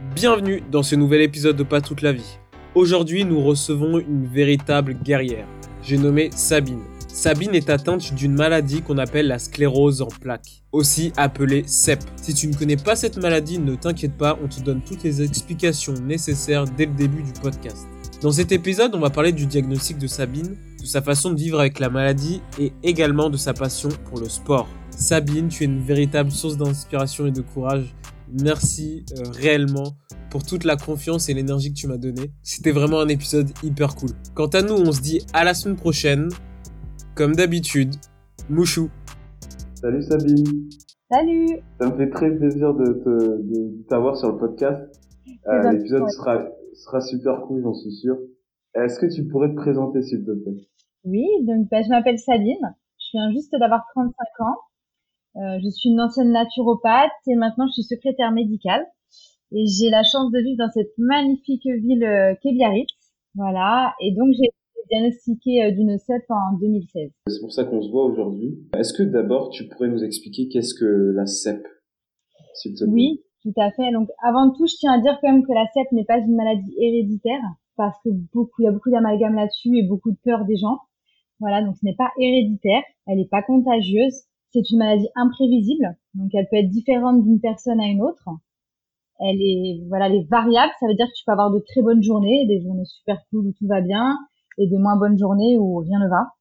Bienvenue 0.00 0.62
dans 0.70 0.84
ce 0.84 0.94
nouvel 0.94 1.22
épisode 1.22 1.56
de 1.56 1.64
Pas 1.64 1.80
toute 1.80 2.02
la 2.02 2.12
vie. 2.12 2.38
Aujourd'hui, 2.76 3.24
nous 3.24 3.42
recevons 3.42 3.98
une 3.98 4.28
véritable 4.28 4.94
guerrière. 4.94 5.48
J'ai 5.82 5.98
nommé 5.98 6.30
Sabine. 6.32 6.84
Sabine 7.08 7.52
est 7.52 7.68
atteinte 7.68 8.14
d'une 8.14 8.34
maladie 8.34 8.80
qu'on 8.80 8.98
appelle 8.98 9.26
la 9.26 9.40
sclérose 9.40 10.00
en 10.00 10.06
plaques, 10.06 10.62
aussi 10.70 11.12
appelée 11.16 11.64
CEP. 11.66 11.98
Si 12.14 12.32
tu 12.32 12.46
ne 12.46 12.54
connais 12.54 12.76
pas 12.76 12.94
cette 12.94 13.16
maladie, 13.16 13.58
ne 13.58 13.74
t'inquiète 13.74 14.16
pas, 14.16 14.38
on 14.40 14.46
te 14.46 14.60
donne 14.60 14.82
toutes 14.82 15.02
les 15.02 15.20
explications 15.20 15.94
nécessaires 15.94 16.66
dès 16.76 16.86
le 16.86 16.94
début 16.94 17.24
du 17.24 17.32
podcast. 17.32 17.88
Dans 18.22 18.30
cet 18.30 18.52
épisode, 18.52 18.94
on 18.94 19.00
va 19.00 19.10
parler 19.10 19.32
du 19.32 19.46
diagnostic 19.46 19.98
de 19.98 20.06
Sabine, 20.06 20.56
de 20.80 20.86
sa 20.86 21.02
façon 21.02 21.32
de 21.32 21.40
vivre 21.40 21.58
avec 21.58 21.80
la 21.80 21.90
maladie 21.90 22.40
et 22.60 22.72
également 22.84 23.30
de 23.30 23.36
sa 23.36 23.52
passion 23.52 23.88
pour 24.04 24.20
le 24.20 24.28
sport. 24.28 24.68
Sabine, 24.90 25.48
tu 25.48 25.64
es 25.64 25.66
une 25.66 25.82
véritable 25.82 26.30
source 26.30 26.56
d'inspiration 26.56 27.26
et 27.26 27.32
de 27.32 27.40
courage. 27.40 27.94
Merci 28.32 29.04
euh, 29.12 29.30
réellement 29.30 29.96
pour 30.30 30.44
toute 30.44 30.64
la 30.64 30.76
confiance 30.76 31.28
et 31.28 31.34
l'énergie 31.34 31.70
que 31.70 31.78
tu 31.78 31.86
m'as 31.86 31.96
donnée. 31.96 32.30
C'était 32.42 32.72
vraiment 32.72 33.00
un 33.00 33.08
épisode 33.08 33.48
hyper 33.62 33.94
cool. 33.94 34.10
Quant 34.34 34.48
à 34.48 34.62
nous, 34.62 34.74
on 34.74 34.92
se 34.92 35.00
dit 35.00 35.20
à 35.32 35.44
la 35.44 35.54
semaine 35.54 35.76
prochaine. 35.76 36.28
Comme 37.14 37.34
d'habitude, 37.34 37.94
Mouchou. 38.48 38.90
Salut 39.74 40.02
Sabine. 40.02 40.68
Salut. 41.10 41.48
Ça 41.80 41.90
me 41.90 41.96
fait 41.96 42.10
très 42.10 42.30
plaisir 42.30 42.74
de 42.74 43.84
t'avoir 43.88 44.16
sur 44.16 44.30
le 44.30 44.38
podcast. 44.38 44.84
Euh, 45.48 45.72
l'épisode 45.72 46.08
sera, 46.10 46.46
sera 46.74 47.00
super 47.00 47.40
cool, 47.42 47.62
j'en 47.62 47.74
suis 47.74 47.92
sûr. 47.92 48.18
Est-ce 48.74 49.00
que 49.00 49.06
tu 49.06 49.26
pourrais 49.26 49.48
te 49.48 49.54
présenter 49.54 50.02
s'il 50.02 50.24
te 50.24 50.32
plaît? 50.32 50.68
Oui, 51.04 51.26
donc 51.42 51.68
bah, 51.70 51.82
je 51.82 51.88
m'appelle 51.88 52.18
Sabine. 52.18 52.76
Je 52.98 53.18
viens 53.18 53.32
juste 53.32 53.52
d'avoir 53.58 53.84
35 53.94 54.12
ans. 54.40 54.56
Euh, 55.36 55.58
je 55.62 55.68
suis 55.70 55.90
une 55.90 56.00
ancienne 56.00 56.32
naturopathe 56.32 57.12
et 57.26 57.36
maintenant 57.36 57.66
je 57.68 57.72
suis 57.72 57.82
secrétaire 57.82 58.32
médicale. 58.32 58.84
Et 59.52 59.64
j'ai 59.66 59.88
la 59.88 60.02
chance 60.02 60.30
de 60.30 60.40
vivre 60.40 60.58
dans 60.58 60.70
cette 60.70 60.92
magnifique 60.98 61.66
ville 61.66 62.04
euh, 62.04 62.34
qu'est 62.42 62.52
Biarritz. 62.52 62.88
Voilà. 63.34 63.94
Et 64.00 64.12
donc 64.14 64.28
j'ai 64.32 64.46
été 64.46 64.54
diagnostiquée 64.90 65.64
euh, 65.64 65.70
d'une 65.70 65.96
CEP 65.98 66.24
en 66.28 66.58
2016. 66.58 67.10
C'est 67.26 67.40
pour 67.40 67.52
ça 67.52 67.64
qu'on 67.64 67.80
se 67.82 67.90
voit 67.90 68.04
aujourd'hui. 68.04 68.58
Est-ce 68.76 68.92
que 68.92 69.02
d'abord 69.02 69.50
tu 69.50 69.68
pourrais 69.68 69.88
nous 69.88 70.02
expliquer 70.02 70.48
qu'est-ce 70.48 70.74
que 70.74 71.12
la 71.14 71.26
CEP 71.26 71.66
Oui, 72.86 73.22
tout 73.42 73.54
à 73.56 73.70
fait. 73.70 73.92
Donc 73.92 74.08
avant 74.22 74.50
tout, 74.50 74.66
je 74.66 74.74
tiens 74.76 74.92
à 74.92 75.00
dire 75.00 75.18
quand 75.22 75.32
même 75.32 75.46
que 75.46 75.52
la 75.52 75.66
CEP 75.72 75.92
n'est 75.92 76.04
pas 76.04 76.18
une 76.18 76.34
maladie 76.34 76.74
héréditaire 76.78 77.40
parce 77.76 77.96
que 78.04 78.10
beaucoup, 78.34 78.60
il 78.60 78.64
y 78.64 78.68
a 78.68 78.72
beaucoup 78.72 78.90
d'amalgame 78.90 79.34
là-dessus 79.34 79.78
et 79.78 79.82
beaucoup 79.84 80.10
de 80.10 80.18
peur 80.24 80.44
des 80.44 80.56
gens. 80.56 80.78
Voilà, 81.40 81.62
donc 81.62 81.76
ce 81.76 81.86
n'est 81.86 81.94
pas 81.94 82.10
héréditaire, 82.18 82.82
elle 83.06 83.18
n'est 83.18 83.28
pas 83.28 83.42
contagieuse, 83.42 84.24
c'est 84.50 84.70
une 84.70 84.78
maladie 84.78 85.08
imprévisible, 85.14 85.96
donc 86.14 86.30
elle 86.34 86.48
peut 86.50 86.56
être 86.56 86.70
différente 86.70 87.22
d'une 87.22 87.40
personne 87.40 87.80
à 87.80 87.86
une 87.86 88.02
autre. 88.02 88.28
Elle 89.20 89.40
est, 89.40 89.84
voilà, 89.88 90.06
elle 90.06 90.14
est 90.14 90.28
variable, 90.30 90.72
ça 90.78 90.86
veut 90.86 90.94
dire 90.94 91.06
que 91.06 91.16
tu 91.16 91.24
peux 91.26 91.32
avoir 91.32 91.50
de 91.50 91.58
très 91.58 91.82
bonnes 91.82 92.02
journées, 92.02 92.46
des 92.46 92.60
journées 92.60 92.84
super 92.84 93.18
cool 93.30 93.48
où 93.48 93.52
tout 93.52 93.66
va 93.66 93.80
bien, 93.80 94.16
et 94.58 94.68
des 94.68 94.78
moins 94.78 94.96
bonnes 94.96 95.18
journées 95.18 95.58
où 95.58 95.76
rien 95.78 95.98
ne 95.98 96.08
va. 96.08 96.34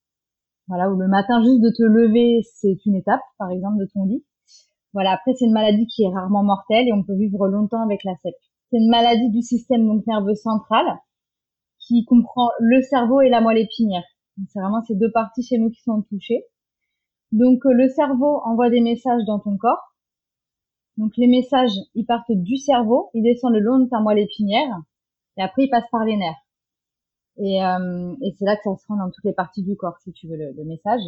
Voilà, 0.68 0.92
où 0.92 1.00
le 1.00 1.08
matin 1.08 1.42
juste 1.44 1.62
de 1.62 1.70
te 1.70 1.84
lever, 1.84 2.42
c'est 2.44 2.78
une 2.86 2.96
étape, 2.96 3.22
par 3.38 3.52
exemple, 3.52 3.80
de 3.80 3.90
ton 3.94 4.06
lit. 4.06 4.24
Voilà, 4.94 5.12
après 5.12 5.34
c'est 5.36 5.46
une 5.46 5.54
maladie 5.54 5.86
qui 5.88 6.04
est 6.04 6.10
rarement 6.10 6.44
mortelle 6.44 6.88
et 6.88 6.94
on 6.94 7.04
peut 7.04 7.16
vivre 7.16 7.48
longtemps 7.48 7.84
avec 7.84 8.04
la 8.04 8.16
CEP. 8.16 8.34
C'est 8.70 8.78
une 8.78 8.90
maladie 8.90 9.30
du 9.30 9.42
système 9.42 9.86
donc 9.86 10.06
nerveux 10.08 10.36
central 10.36 10.86
qui 11.80 12.04
comprend 12.06 12.50
le 12.60 12.82
cerveau 12.82 13.22
et 13.22 13.30
la 13.30 13.42
moelle 13.42 13.60
épinière. 13.60 14.04
C'est 14.48 14.60
vraiment 14.60 14.84
ces 14.86 14.96
deux 14.96 15.12
parties 15.12 15.44
chez 15.44 15.58
nous 15.58 15.70
qui 15.70 15.82
sont 15.82 16.02
touchées. 16.10 16.44
Donc 17.32 17.66
euh, 17.66 17.74
le 17.74 17.90
cerveau 17.90 18.42
envoie 18.46 18.70
des 18.70 18.82
messages 18.82 19.24
dans 19.26 19.40
ton 19.40 19.58
corps. 19.58 19.96
Donc 20.98 21.12
les 21.18 21.28
messages, 21.28 21.76
ils 21.94 22.06
partent 22.06 22.32
du 22.32 22.58
cerveau, 22.58 23.10
ils 23.14 23.24
descendent 23.24 23.54
le 23.54 23.60
long 23.60 23.80
de 23.80 23.90
ta 23.90 24.00
moelle 24.00 24.20
épinière, 24.20 24.82
et 25.38 25.44
après 25.44 25.66
ils 25.66 25.70
passent 25.70 25.90
par 25.92 26.06
les 26.06 26.18
nerfs. 26.18 26.44
Et, 27.40 27.64
euh, 27.64 28.16
et 28.24 28.34
c'est 28.38 28.46
là 28.46 28.56
que 28.56 28.64
ça 28.64 28.76
se 28.76 28.88
rend 28.88 28.98
dans 28.98 29.12
toutes 29.12 29.26
les 29.26 29.34
parties 29.34 29.62
du 29.62 29.76
corps, 29.76 29.98
si 30.04 30.12
tu 30.12 30.28
veux, 30.28 30.38
le, 30.38 30.64
message. 30.64 31.02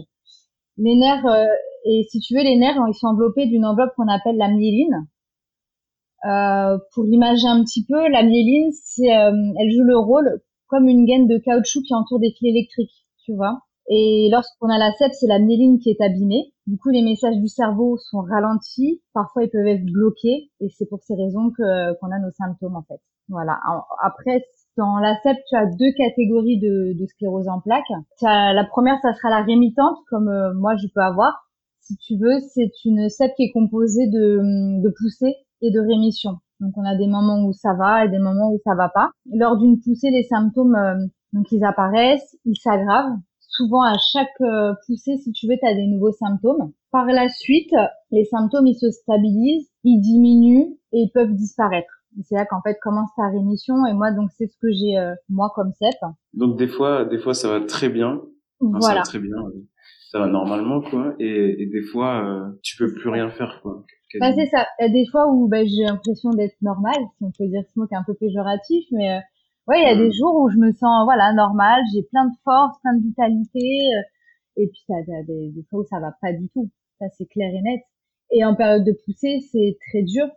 Les 0.78 0.96
nerfs, 0.96 1.26
euh, 1.26 1.46
et 1.86 2.06
si 2.10 2.20
tu 2.20 2.36
veux, 2.36 2.44
les 2.44 2.58
nerfs, 2.58 2.78
ils 2.88 2.94
sont 2.94 3.08
enveloppés 3.08 3.48
d'une 3.48 3.66
enveloppe 3.66 3.96
qu'on 3.96 4.08
appelle 4.08 4.38
la 4.38 4.50
myéline. 4.50 5.08
Euh, 6.26 6.78
pour 6.94 7.08
imager 7.08 7.48
un 7.48 7.64
petit 7.64 7.84
peu, 7.84 8.10
la 8.10 8.22
myéline, 8.22 8.72
c'est, 8.74 9.08
elle 9.08 9.72
joue 9.72 9.84
le 9.84 9.98
rôle 9.98 10.42
comme 10.68 10.88
une 10.88 11.06
gaine 11.06 11.28
de 11.28 11.40
caoutchouc 11.40 11.82
qui 11.82 11.96
entoure 11.96 12.20
des 12.20 12.32
fils 12.32 12.50
électriques, 12.50 13.08
tu 13.26 13.34
vois. 13.34 13.62
Et 13.90 14.30
lorsqu'on 14.32 14.70
a 14.70 14.78
la 14.78 14.92
CEP, 14.94 15.12
c'est 15.14 15.28
la 15.28 15.40
myéline 15.40 15.80
qui 15.80 15.90
est 15.90 16.02
abîmée. 16.02 16.54
Du 16.68 16.78
coup, 16.78 16.90
les 16.90 17.02
messages 17.02 17.38
du 17.38 17.48
cerveau 17.48 17.98
sont 17.98 18.22
ralentis. 18.22 19.02
Parfois, 19.14 19.44
ils 19.44 19.50
peuvent 19.50 19.66
être 19.66 19.84
bloqués. 19.84 20.52
Et 20.60 20.70
c'est 20.70 20.88
pour 20.88 21.00
ces 21.02 21.16
raisons 21.16 21.50
que 21.50 21.94
qu'on 22.00 22.12
a 22.12 22.20
nos 22.20 22.32
symptômes, 22.32 22.76
en 22.76 22.84
fait. 22.84 23.02
Voilà. 23.30 23.60
Après, 24.04 24.46
dans 24.78 25.00
la 25.00 25.16
CEP, 25.24 25.38
tu 25.50 25.56
as 25.56 25.66
deux 25.66 25.92
catégories 25.98 26.60
de, 26.60 26.94
de 27.00 27.06
sclérose 27.08 27.48
en 27.48 27.60
plaques. 27.62 27.90
la 28.22 28.64
première, 28.70 29.00
ça 29.02 29.14
sera 29.14 29.30
la 29.32 29.42
rémitante, 29.42 29.98
comme 30.10 30.30
euh, 30.30 30.54
moi, 30.54 30.76
je 30.76 30.88
peux 30.94 31.02
avoir. 31.02 31.50
Si 31.82 31.98
tu 31.98 32.16
veux, 32.18 32.40
c'est 32.54 32.72
une 32.86 33.10
CEP 33.10 33.34
qui 33.36 33.46
est 33.46 33.52
composée 33.52 34.08
de, 34.08 34.82
de 34.84 34.94
poussées 35.00 35.36
et 35.62 35.72
de 35.72 35.80
rémission. 35.80 36.38
Donc, 36.60 36.74
on 36.78 36.86
a 36.86 36.96
des 36.96 37.08
moments 37.08 37.44
où 37.44 37.54
ça 37.54 37.74
va 37.74 38.06
et 38.06 38.10
des 38.10 38.20
moments 38.20 38.52
où 38.52 38.60
ça 38.64 38.76
va 38.76 38.90
pas. 38.90 39.10
Lors 39.34 39.58
d'une 39.58 39.80
poussée, 39.80 40.12
les 40.12 40.24
symptômes, 40.24 40.76
euh, 40.76 41.08
donc, 41.34 41.52
ils 41.52 41.64
apparaissent, 41.64 42.38
ils 42.46 42.58
s'aggravent 42.58 43.18
souvent 43.60 43.84
à 43.84 43.98
chaque 44.14 44.42
euh, 44.42 44.74
poussée, 44.88 45.18
si 45.18 45.32
tu 45.34 45.48
veux, 45.48 45.56
tu 45.60 45.68
as 45.68 45.76
des 45.76 45.88
nouveaux 45.88 46.14
symptômes. 46.14 46.72
Par 46.92 47.06
la 47.06 47.28
suite, 47.28 47.72
les 48.12 48.24
symptômes, 48.24 48.68
ils 48.68 48.80
se 48.80 48.90
stabilisent, 48.90 49.70
ils 49.84 50.00
diminuent 50.00 50.78
et 50.94 51.02
ils 51.02 51.12
peuvent 51.14 51.34
disparaître. 51.34 51.92
C'est 52.24 52.36
là 52.36 52.46
qu'en 52.46 52.62
fait 52.62 52.78
commence 52.82 53.10
ta 53.16 53.28
rémission 53.28 53.86
et 53.86 53.94
moi 53.94 54.12
donc 54.12 54.32
c'est 54.36 54.48
ce 54.48 54.58
que 54.60 54.68
j'ai 54.72 54.98
euh, 54.98 55.14
moi 55.30 55.52
comme 55.54 55.72
CEP. 55.74 55.94
Donc 56.34 56.58
des 56.58 56.68
fois 56.68 57.06
des 57.06 57.20
fois 57.20 57.36
ça 57.36 57.48
va 57.48 57.66
très 57.66 57.88
bien. 57.88 58.22
voilà. 58.60 58.82
Ça 58.82 58.96
va 58.96 59.02
très 59.04 59.20
bien. 59.20 59.36
Ça 60.12 60.20
va 60.20 60.28
normalement 60.28 60.82
quoi 60.82 61.14
et, 61.20 61.62
et 61.62 61.68
des 61.68 61.84
fois 61.84 62.26
euh, 62.26 62.50
tu 62.64 62.78
peux 62.78 62.92
plus 62.94 63.10
rien 63.10 63.30
faire 63.30 63.60
quoi. 63.62 63.86
Bah, 64.20 64.34
c'est 64.36 64.48
ça. 64.48 64.66
Il 64.80 64.88
y 64.88 64.90
a 64.90 64.92
des 64.92 65.06
fois 65.12 65.28
où 65.32 65.48
bah, 65.48 65.64
j'ai 65.64 65.84
l'impression 65.84 66.32
d'être 66.32 66.60
normale, 66.64 67.04
si 67.18 67.24
on 67.24 67.32
peut 67.32 67.48
dire 67.48 67.62
ce 67.72 67.80
mot 67.80 67.86
qui 67.86 67.94
est 67.94 67.98
un 67.98 68.04
peu 68.04 68.16
péjoratif, 68.16 68.86
mais 68.92 69.12
euh, 69.12 69.20
ouais, 69.70 69.82
il 69.82 69.88
y 69.88 69.92
a 69.92 69.96
des 69.96 70.12
jours 70.12 70.36
où 70.36 70.50
je 70.50 70.58
me 70.58 70.72
sens 70.74 71.06
voilà 71.06 71.32
normale, 71.34 71.82
j'ai 71.94 72.04
plein 72.04 72.26
de 72.26 72.36
force, 72.44 72.78
plein 72.82 72.96
de 72.98 73.04
vitalité, 73.04 73.94
euh, 73.96 74.02
et 74.58 74.68
puis 74.68 74.82
ça, 74.88 74.96
des, 75.28 75.52
des 75.52 75.64
fois 75.70 75.82
où 75.82 75.86
ça 75.86 76.00
va 76.00 76.14
pas 76.22 76.34
du 76.34 76.50
tout. 76.50 76.70
Ça 77.00 77.06
c'est 77.18 77.28
clair 77.28 77.52
et 77.54 77.62
net. 77.62 77.82
Et 78.32 78.44
en 78.44 78.56
période 78.56 78.84
de 78.84 78.92
poussée, 79.06 79.40
c'est 79.52 79.78
très 79.90 80.04
dur 80.04 80.28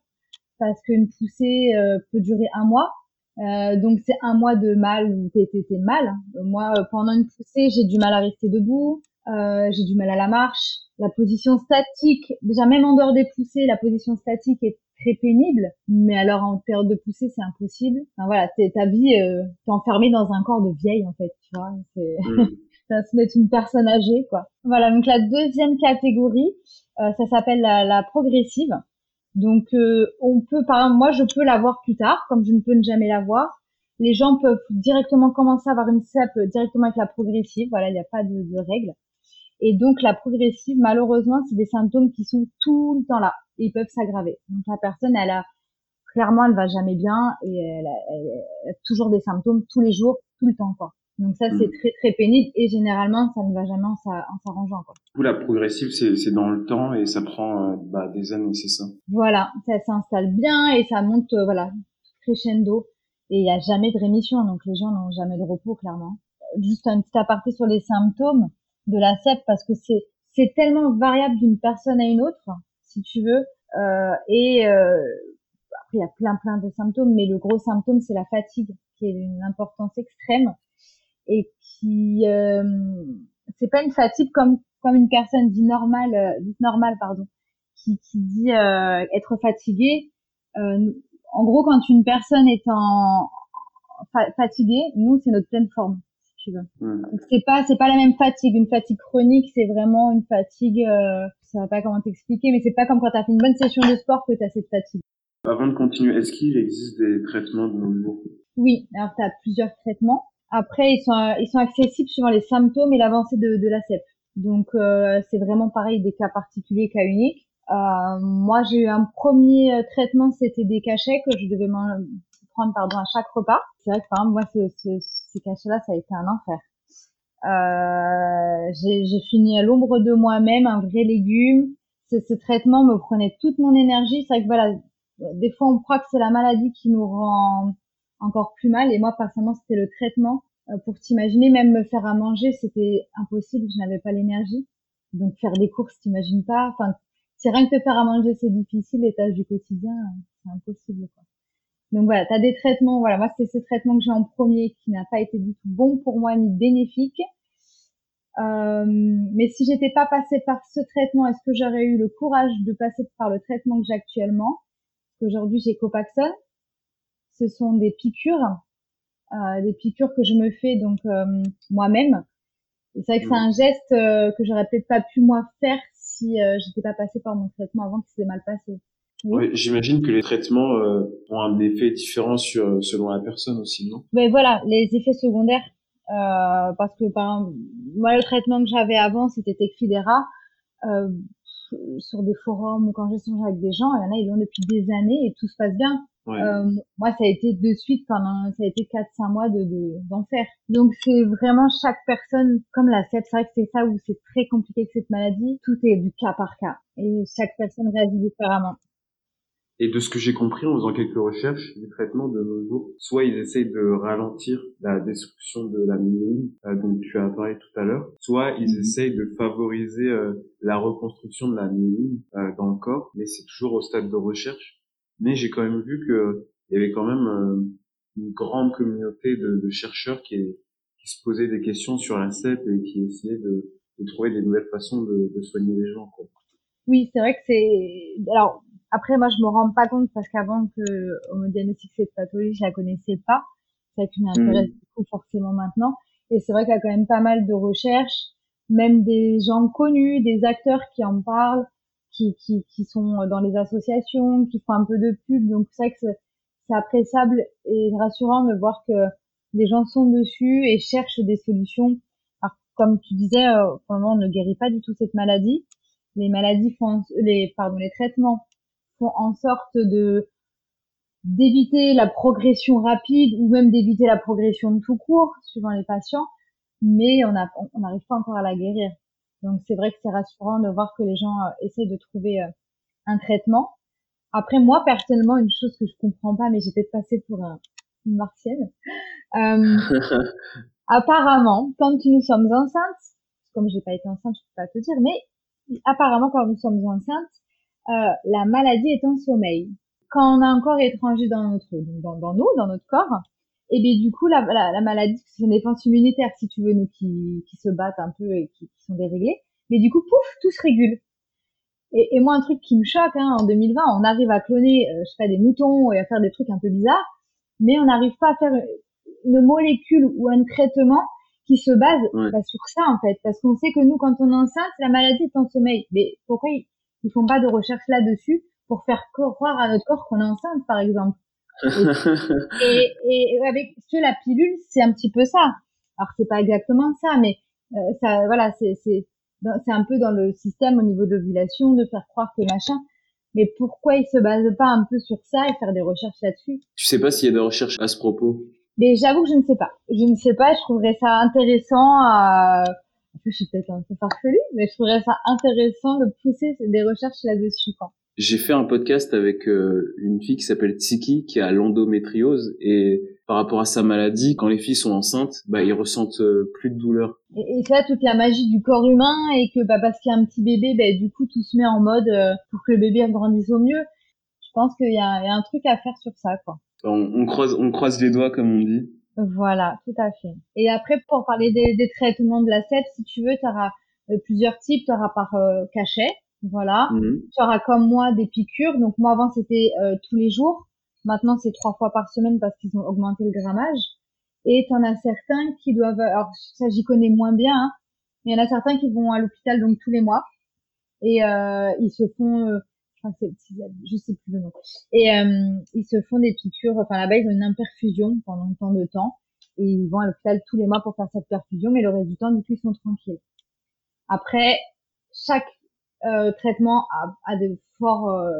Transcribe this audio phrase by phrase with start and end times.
[0.59, 2.91] parce qu'une poussée euh, peut durer un mois.
[3.39, 6.13] Euh, donc c'est un mois de mal où t'es t'es mal.
[6.45, 10.17] Moi, euh, pendant une poussée, j'ai du mal à rester debout, j'ai du mal à
[10.17, 10.77] la marche.
[10.99, 15.73] La position statique, déjà même en dehors des poussées, la position statique est très pénible,
[15.89, 18.01] mais alors en période de poussée, c'est impossible.
[18.17, 21.51] Enfin voilà, ta vie, euh, t'es enfermé dans un corps de vieille en fait, tu
[21.55, 21.73] vois.
[21.95, 22.49] C'est mm.
[22.89, 24.47] ça se met une personne âgée quoi.
[24.65, 26.53] Voilà, donc la deuxième catégorie,
[27.01, 28.73] euh, ça s'appelle la, la, progressive.
[29.35, 32.61] Donc euh, on peut, par exemple, moi je peux l'avoir plus tard, comme je ne
[32.61, 33.47] peux ne jamais l'avoir.
[33.99, 37.69] Les gens peuvent directement commencer à avoir une CEP directement avec la progressive.
[37.71, 38.95] Voilà, il n'y a pas de, de règles.
[39.61, 43.67] Et donc la progressive, malheureusement, c'est des symptômes qui sont tout le temps là et
[43.67, 44.39] ils peuvent s'aggraver.
[44.49, 45.45] Donc la personne, elle a
[46.13, 50.47] clairement, elle va jamais bien et elle a, toujours des symptômes tous les jours, tout
[50.47, 50.93] le temps quoi.
[51.19, 51.79] Donc ça, c'est mm.
[51.79, 54.83] très très pénible et généralement, ça ne va jamais en s'arrangeant.
[54.85, 54.95] Quoi.
[55.07, 58.55] Du coup, la progressive, c'est dans le temps et ça prend euh, bah, des années,
[58.55, 58.85] c'est ça?
[59.09, 61.71] Voilà, ça s'installe bien et ça monte, euh, voilà,
[62.23, 62.87] crescendo.
[63.31, 66.19] Et il n'y a jamais de rémission, donc les gens n'ont jamais de repos, clairement.
[66.61, 68.49] Juste un petit aparté sur les symptômes
[68.87, 72.51] de la CEP parce que c'est c'est tellement variable d'une personne à une autre,
[72.83, 73.45] si tu veux.
[73.79, 75.03] Euh, et euh,
[75.81, 78.71] après, il y a plein plein de symptômes, mais le gros symptôme c'est la fatigue,
[78.99, 80.55] qui est d'une importance extrême
[81.29, 82.65] et qui euh,
[83.59, 87.27] c'est pas une fatigue comme comme une personne dit normale, dit normale pardon,
[87.77, 90.13] qui, qui dit euh, être fatiguée.
[90.57, 90.93] Euh,
[91.33, 93.29] en gros, quand une personne est en
[94.37, 96.69] fatiguée, nous, c'est notre pleine forme, si tu veux.
[96.81, 97.03] Hmm.
[97.31, 98.55] C'est pas, c'est pas la même fatigue.
[98.55, 100.85] Une fatigue chronique, c'est vraiment une fatigue.
[100.85, 101.27] Euh,
[101.59, 103.97] sais pas comment t'expliquer, mais c'est pas comme quand t'as fait une bonne session de
[103.97, 105.01] sport que t'as cette fatigue.
[105.45, 108.23] Avant de continuer, est-ce qu'il existe des traitements de nos jours?
[108.57, 110.25] Oui, alors t'as plusieurs traitements.
[110.51, 114.03] Après, ils sont, ils sont accessibles suivant les symptômes et l'avancée de, de la CEP.
[114.37, 117.47] Donc, euh, c'est vraiment pareil, des cas particuliers, cas uniques.
[117.71, 121.69] Euh, moi, j'ai eu un premier euh, traitement, c'était des cachets que je devais
[122.55, 123.61] prendre pardon à chaque repas.
[123.83, 124.91] C'est vrai que par exemple, moi, ce, ce,
[125.33, 126.59] ces cachets-là, ça a été un enfer.
[127.45, 131.75] Euh, j'ai fini à l'ombre de moi-même, un vrai légume.
[132.11, 134.25] Ce, ce, traitement me prenait toute mon énergie.
[134.27, 134.73] C'est vrai que voilà,
[135.35, 137.75] des fois on croit que c'est la maladie qui nous rend
[138.21, 138.93] encore plus mal.
[138.93, 140.43] Et moi, personnellement, c'était le traitement.
[140.71, 143.67] Euh, pour t'imaginer, même me faire à manger, c'était impossible.
[143.73, 144.67] Je n'avais pas l'énergie.
[145.13, 146.71] Donc faire des courses, t'imagines pas.
[146.71, 146.95] Enfin,
[147.37, 149.01] c'est rien que te faire à manger, c'est difficile.
[149.03, 149.95] Les tâches du quotidien,
[150.43, 151.09] c'est impossible.
[151.93, 153.01] Donc voilà, tu des traitements.
[153.01, 155.69] Voilà, moi c'est ce traitement que j'ai en premier qui n'a pas été du tout
[155.69, 157.21] bon pour moi ni bénéfique.
[158.39, 162.51] Euh, mais si j'étais pas passée par ce traitement, est-ce que j'aurais eu le courage
[162.65, 164.59] de passer par le traitement que j'ai actuellement?
[165.21, 166.33] Aujourd'hui, j'ai Copaxone.
[167.35, 168.63] Ce sont des piqûres,
[169.33, 171.25] euh, des piqûres que je me fais donc euh,
[171.71, 172.25] moi-même.
[172.95, 176.83] C'est vrai que c'est un geste que j'aurais peut-être pas pu moi faire si j'étais
[176.83, 178.81] pas passée par mon traitement avant que c'était mal passé.
[179.25, 183.89] Oui, j'imagine que les traitements euh, ont un effet différent sur, selon la personne aussi,
[183.89, 184.05] non?
[184.13, 185.65] Mais voilà, les effets secondaires,
[186.11, 187.57] euh, parce que par exemple,
[187.97, 190.25] moi le traitement que j'avais avant c'était Tecfidera.
[190.85, 191.09] Euh,
[192.01, 194.37] sur des forums ou quand j'échange avec des gens, il y en a ils l'ont
[194.37, 196.05] depuis des années et tout se passe bien.
[196.29, 199.65] Euh, moi, ça a été de suite pendant, ça a été 4-5 mois de,
[200.09, 200.47] d'enfer.
[200.69, 204.19] Donc, c'est vraiment chaque personne, comme la CEP, c'est vrai que c'est ça où c'est
[204.33, 205.59] très compliqué que cette maladie.
[205.65, 206.77] Tout est du cas par cas.
[206.97, 208.77] Et chaque personne réagit différemment.
[209.79, 212.91] Et de ce que j'ai compris en faisant quelques recherches, les traitements de nos jours,
[212.99, 217.57] soit ils essayent de ralentir la destruction de la myéline, euh, dont tu as parlé
[217.57, 218.81] tout à l'heure, soit ils mhm.
[218.81, 223.45] essayent de favoriser euh, la reconstruction de la myéline euh, dans le corps, mais c'est
[223.47, 224.81] toujours au stade de recherche.
[225.21, 227.61] Mais j'ai quand même vu que il y avait quand même euh,
[228.17, 230.37] une grande communauté de, de chercheurs qui,
[230.99, 234.41] qui, se posaient des questions sur la CEP et qui essayaient de, de trouver des
[234.41, 236.09] nouvelles façons de, de soigner les gens.
[236.17, 236.27] Quoi.
[236.87, 240.67] Oui, c'est vrai que c'est alors après, moi, je me rends pas compte parce qu'avant
[240.77, 240.83] que
[241.33, 243.43] on me diagnostique cette pathologie, je la connaissais pas.
[243.95, 244.79] C'est vrai que je m'intéresse mmh.
[244.97, 245.95] beaucoup forcément maintenant.
[246.31, 248.29] Et c'est vrai qu'il y a quand même pas mal de recherches,
[248.69, 251.67] même des gens connus, des acteurs qui en parlent,
[252.11, 255.49] qui, qui, qui sont dans les associations, qui font un peu de pub.
[255.49, 256.07] Donc c'est vrai que
[256.69, 258.93] c'est appréciable et rassurant de voir que
[259.55, 261.97] les gens sont dessus et cherchent des solutions.
[262.43, 265.15] Alors, comme tu disais, euh, pour le moment, on ne guérit pas du tout cette
[265.15, 265.67] maladie.
[266.17, 268.45] Les maladies font, les, pardon, les traitements
[269.05, 270.29] en sorte de
[271.25, 276.27] d'éviter la progression rapide ou même d'éviter la progression de tout court suivant les patients,
[276.81, 278.91] mais on n'arrive pas encore à la guérir.
[279.43, 282.43] Donc c'est vrai que c'est rassurant de voir que les gens euh, essaient de trouver
[282.43, 282.49] euh,
[283.07, 283.71] un traitement.
[284.33, 287.39] Après moi personnellement une chose que je comprends pas, mais j'ai peut-être passé pour
[288.07, 288.71] une martienne.
[289.37, 289.77] Euh,
[290.89, 293.17] apparemment, quand nous sommes enceintes,
[293.55, 296.85] comme j'ai pas été enceinte, je peux pas te dire, mais apparemment quand nous sommes
[296.87, 297.42] enceintes,
[297.89, 299.71] euh, la maladie est en sommeil.
[300.11, 303.23] Quand on a un corps étranger dans notre, dans, dans nous, dans notre corps,
[303.71, 306.75] et bien du coup la, la, la maladie, c'est une défense immunitaire si tu veux,
[306.75, 309.41] nous qui, qui se battent un peu et qui, qui sont déréglés,
[309.71, 310.99] mais du coup pouf, tout se régule.
[311.95, 314.89] Et, et, moi un truc qui me choque, hein, en 2020, on arrive à cloner,
[314.89, 317.23] euh, je sais pas, des moutons et à faire des trucs un peu bizarres,
[317.61, 318.53] mais on n'arrive pas à faire
[319.25, 321.03] une molécule ou un traitement
[321.47, 324.31] qui se base bah, sur ça en fait, parce qu'on sait que nous quand on
[324.31, 325.87] est enceinte, la maladie est en sommeil.
[325.91, 326.51] Mais pourquoi
[327.03, 330.67] ils font pas de recherche là-dessus pour faire croire à notre corps qu'on est enceinte,
[330.67, 331.19] par exemple.
[331.65, 335.55] et, et, avec ce, la pilule, c'est un petit peu ça.
[335.99, 337.37] Alors c'est pas exactement ça, mais
[337.75, 339.07] euh, ça, voilà, c'est c'est
[339.65, 342.81] c'est un peu dans le système au niveau de l'ovulation de faire croire que machin.
[343.35, 346.61] Mais pourquoi ils se basent pas un peu sur ça et faire des recherches là-dessus?
[346.77, 348.43] Tu sais pas s'il y a des recherches à ce propos?
[348.79, 349.71] Mais j'avoue que je ne sais pas.
[349.89, 350.55] Je ne sais pas.
[350.55, 352.65] Je trouverais ça intéressant à
[353.25, 357.23] je suis peut-être un peu farfelu, mais je trouverais ça intéressant de pousser des recherches
[357.25, 357.73] là-dessus.
[358.19, 363.01] J'ai fait un podcast avec euh, une fille qui s'appelle Tsiki, qui a l'endométriose, et
[363.27, 366.71] par rapport à sa maladie, quand les filles sont enceintes, bah, ils ressentent euh, plus
[366.71, 367.19] de douleur.
[367.35, 370.15] Et, et ça, toute la magie du corps humain, et que bah, parce qu'il y
[370.15, 372.73] a un petit bébé, bah, du coup, tout se met en mode euh, pour que
[372.73, 373.83] le bébé grandisse au mieux.
[374.43, 376.59] Je pense qu'il y, y, a un truc à faire sur ça, quoi.
[376.85, 378.91] On, on, croise, on croise les doigts, comme on dit.
[379.17, 380.35] Voilà, tout à fait.
[380.57, 383.71] Et après, pour parler des, des traitements de la CEP, si tu veux, tu auras
[384.11, 384.85] euh, plusieurs types.
[384.87, 386.09] Tu auras par euh, cachet,
[386.43, 386.89] voilà.
[386.93, 387.21] Mhm.
[387.33, 388.79] Tu auras comme moi des piqûres.
[388.79, 390.67] Donc moi avant c'était euh, tous les jours.
[391.05, 393.81] Maintenant, c'est trois fois par semaine parce qu'ils ont augmenté le grammage.
[394.45, 397.71] Et t'en as certains qui doivent, alors ça j'y connais moins bien, hein,
[398.25, 400.25] mais il y en a certains qui vont à l'hôpital donc tous les mois
[401.01, 402.61] et euh, ils se font,
[403.05, 403.29] euh,
[403.91, 404.53] je sais plus le nom,
[404.93, 406.77] et euh, ils se font des piqûres.
[406.79, 409.19] Enfin là-bas ils ont une imperfusion pendant tant de temps
[409.59, 412.09] et ils vont à l'hôpital tous les mois pour faire cette perfusion, mais le reste
[412.09, 413.19] du temps du coup ils sont tranquilles.
[414.09, 414.57] Après
[415.13, 415.49] chaque
[416.05, 418.31] euh, traitement a, a de forts euh,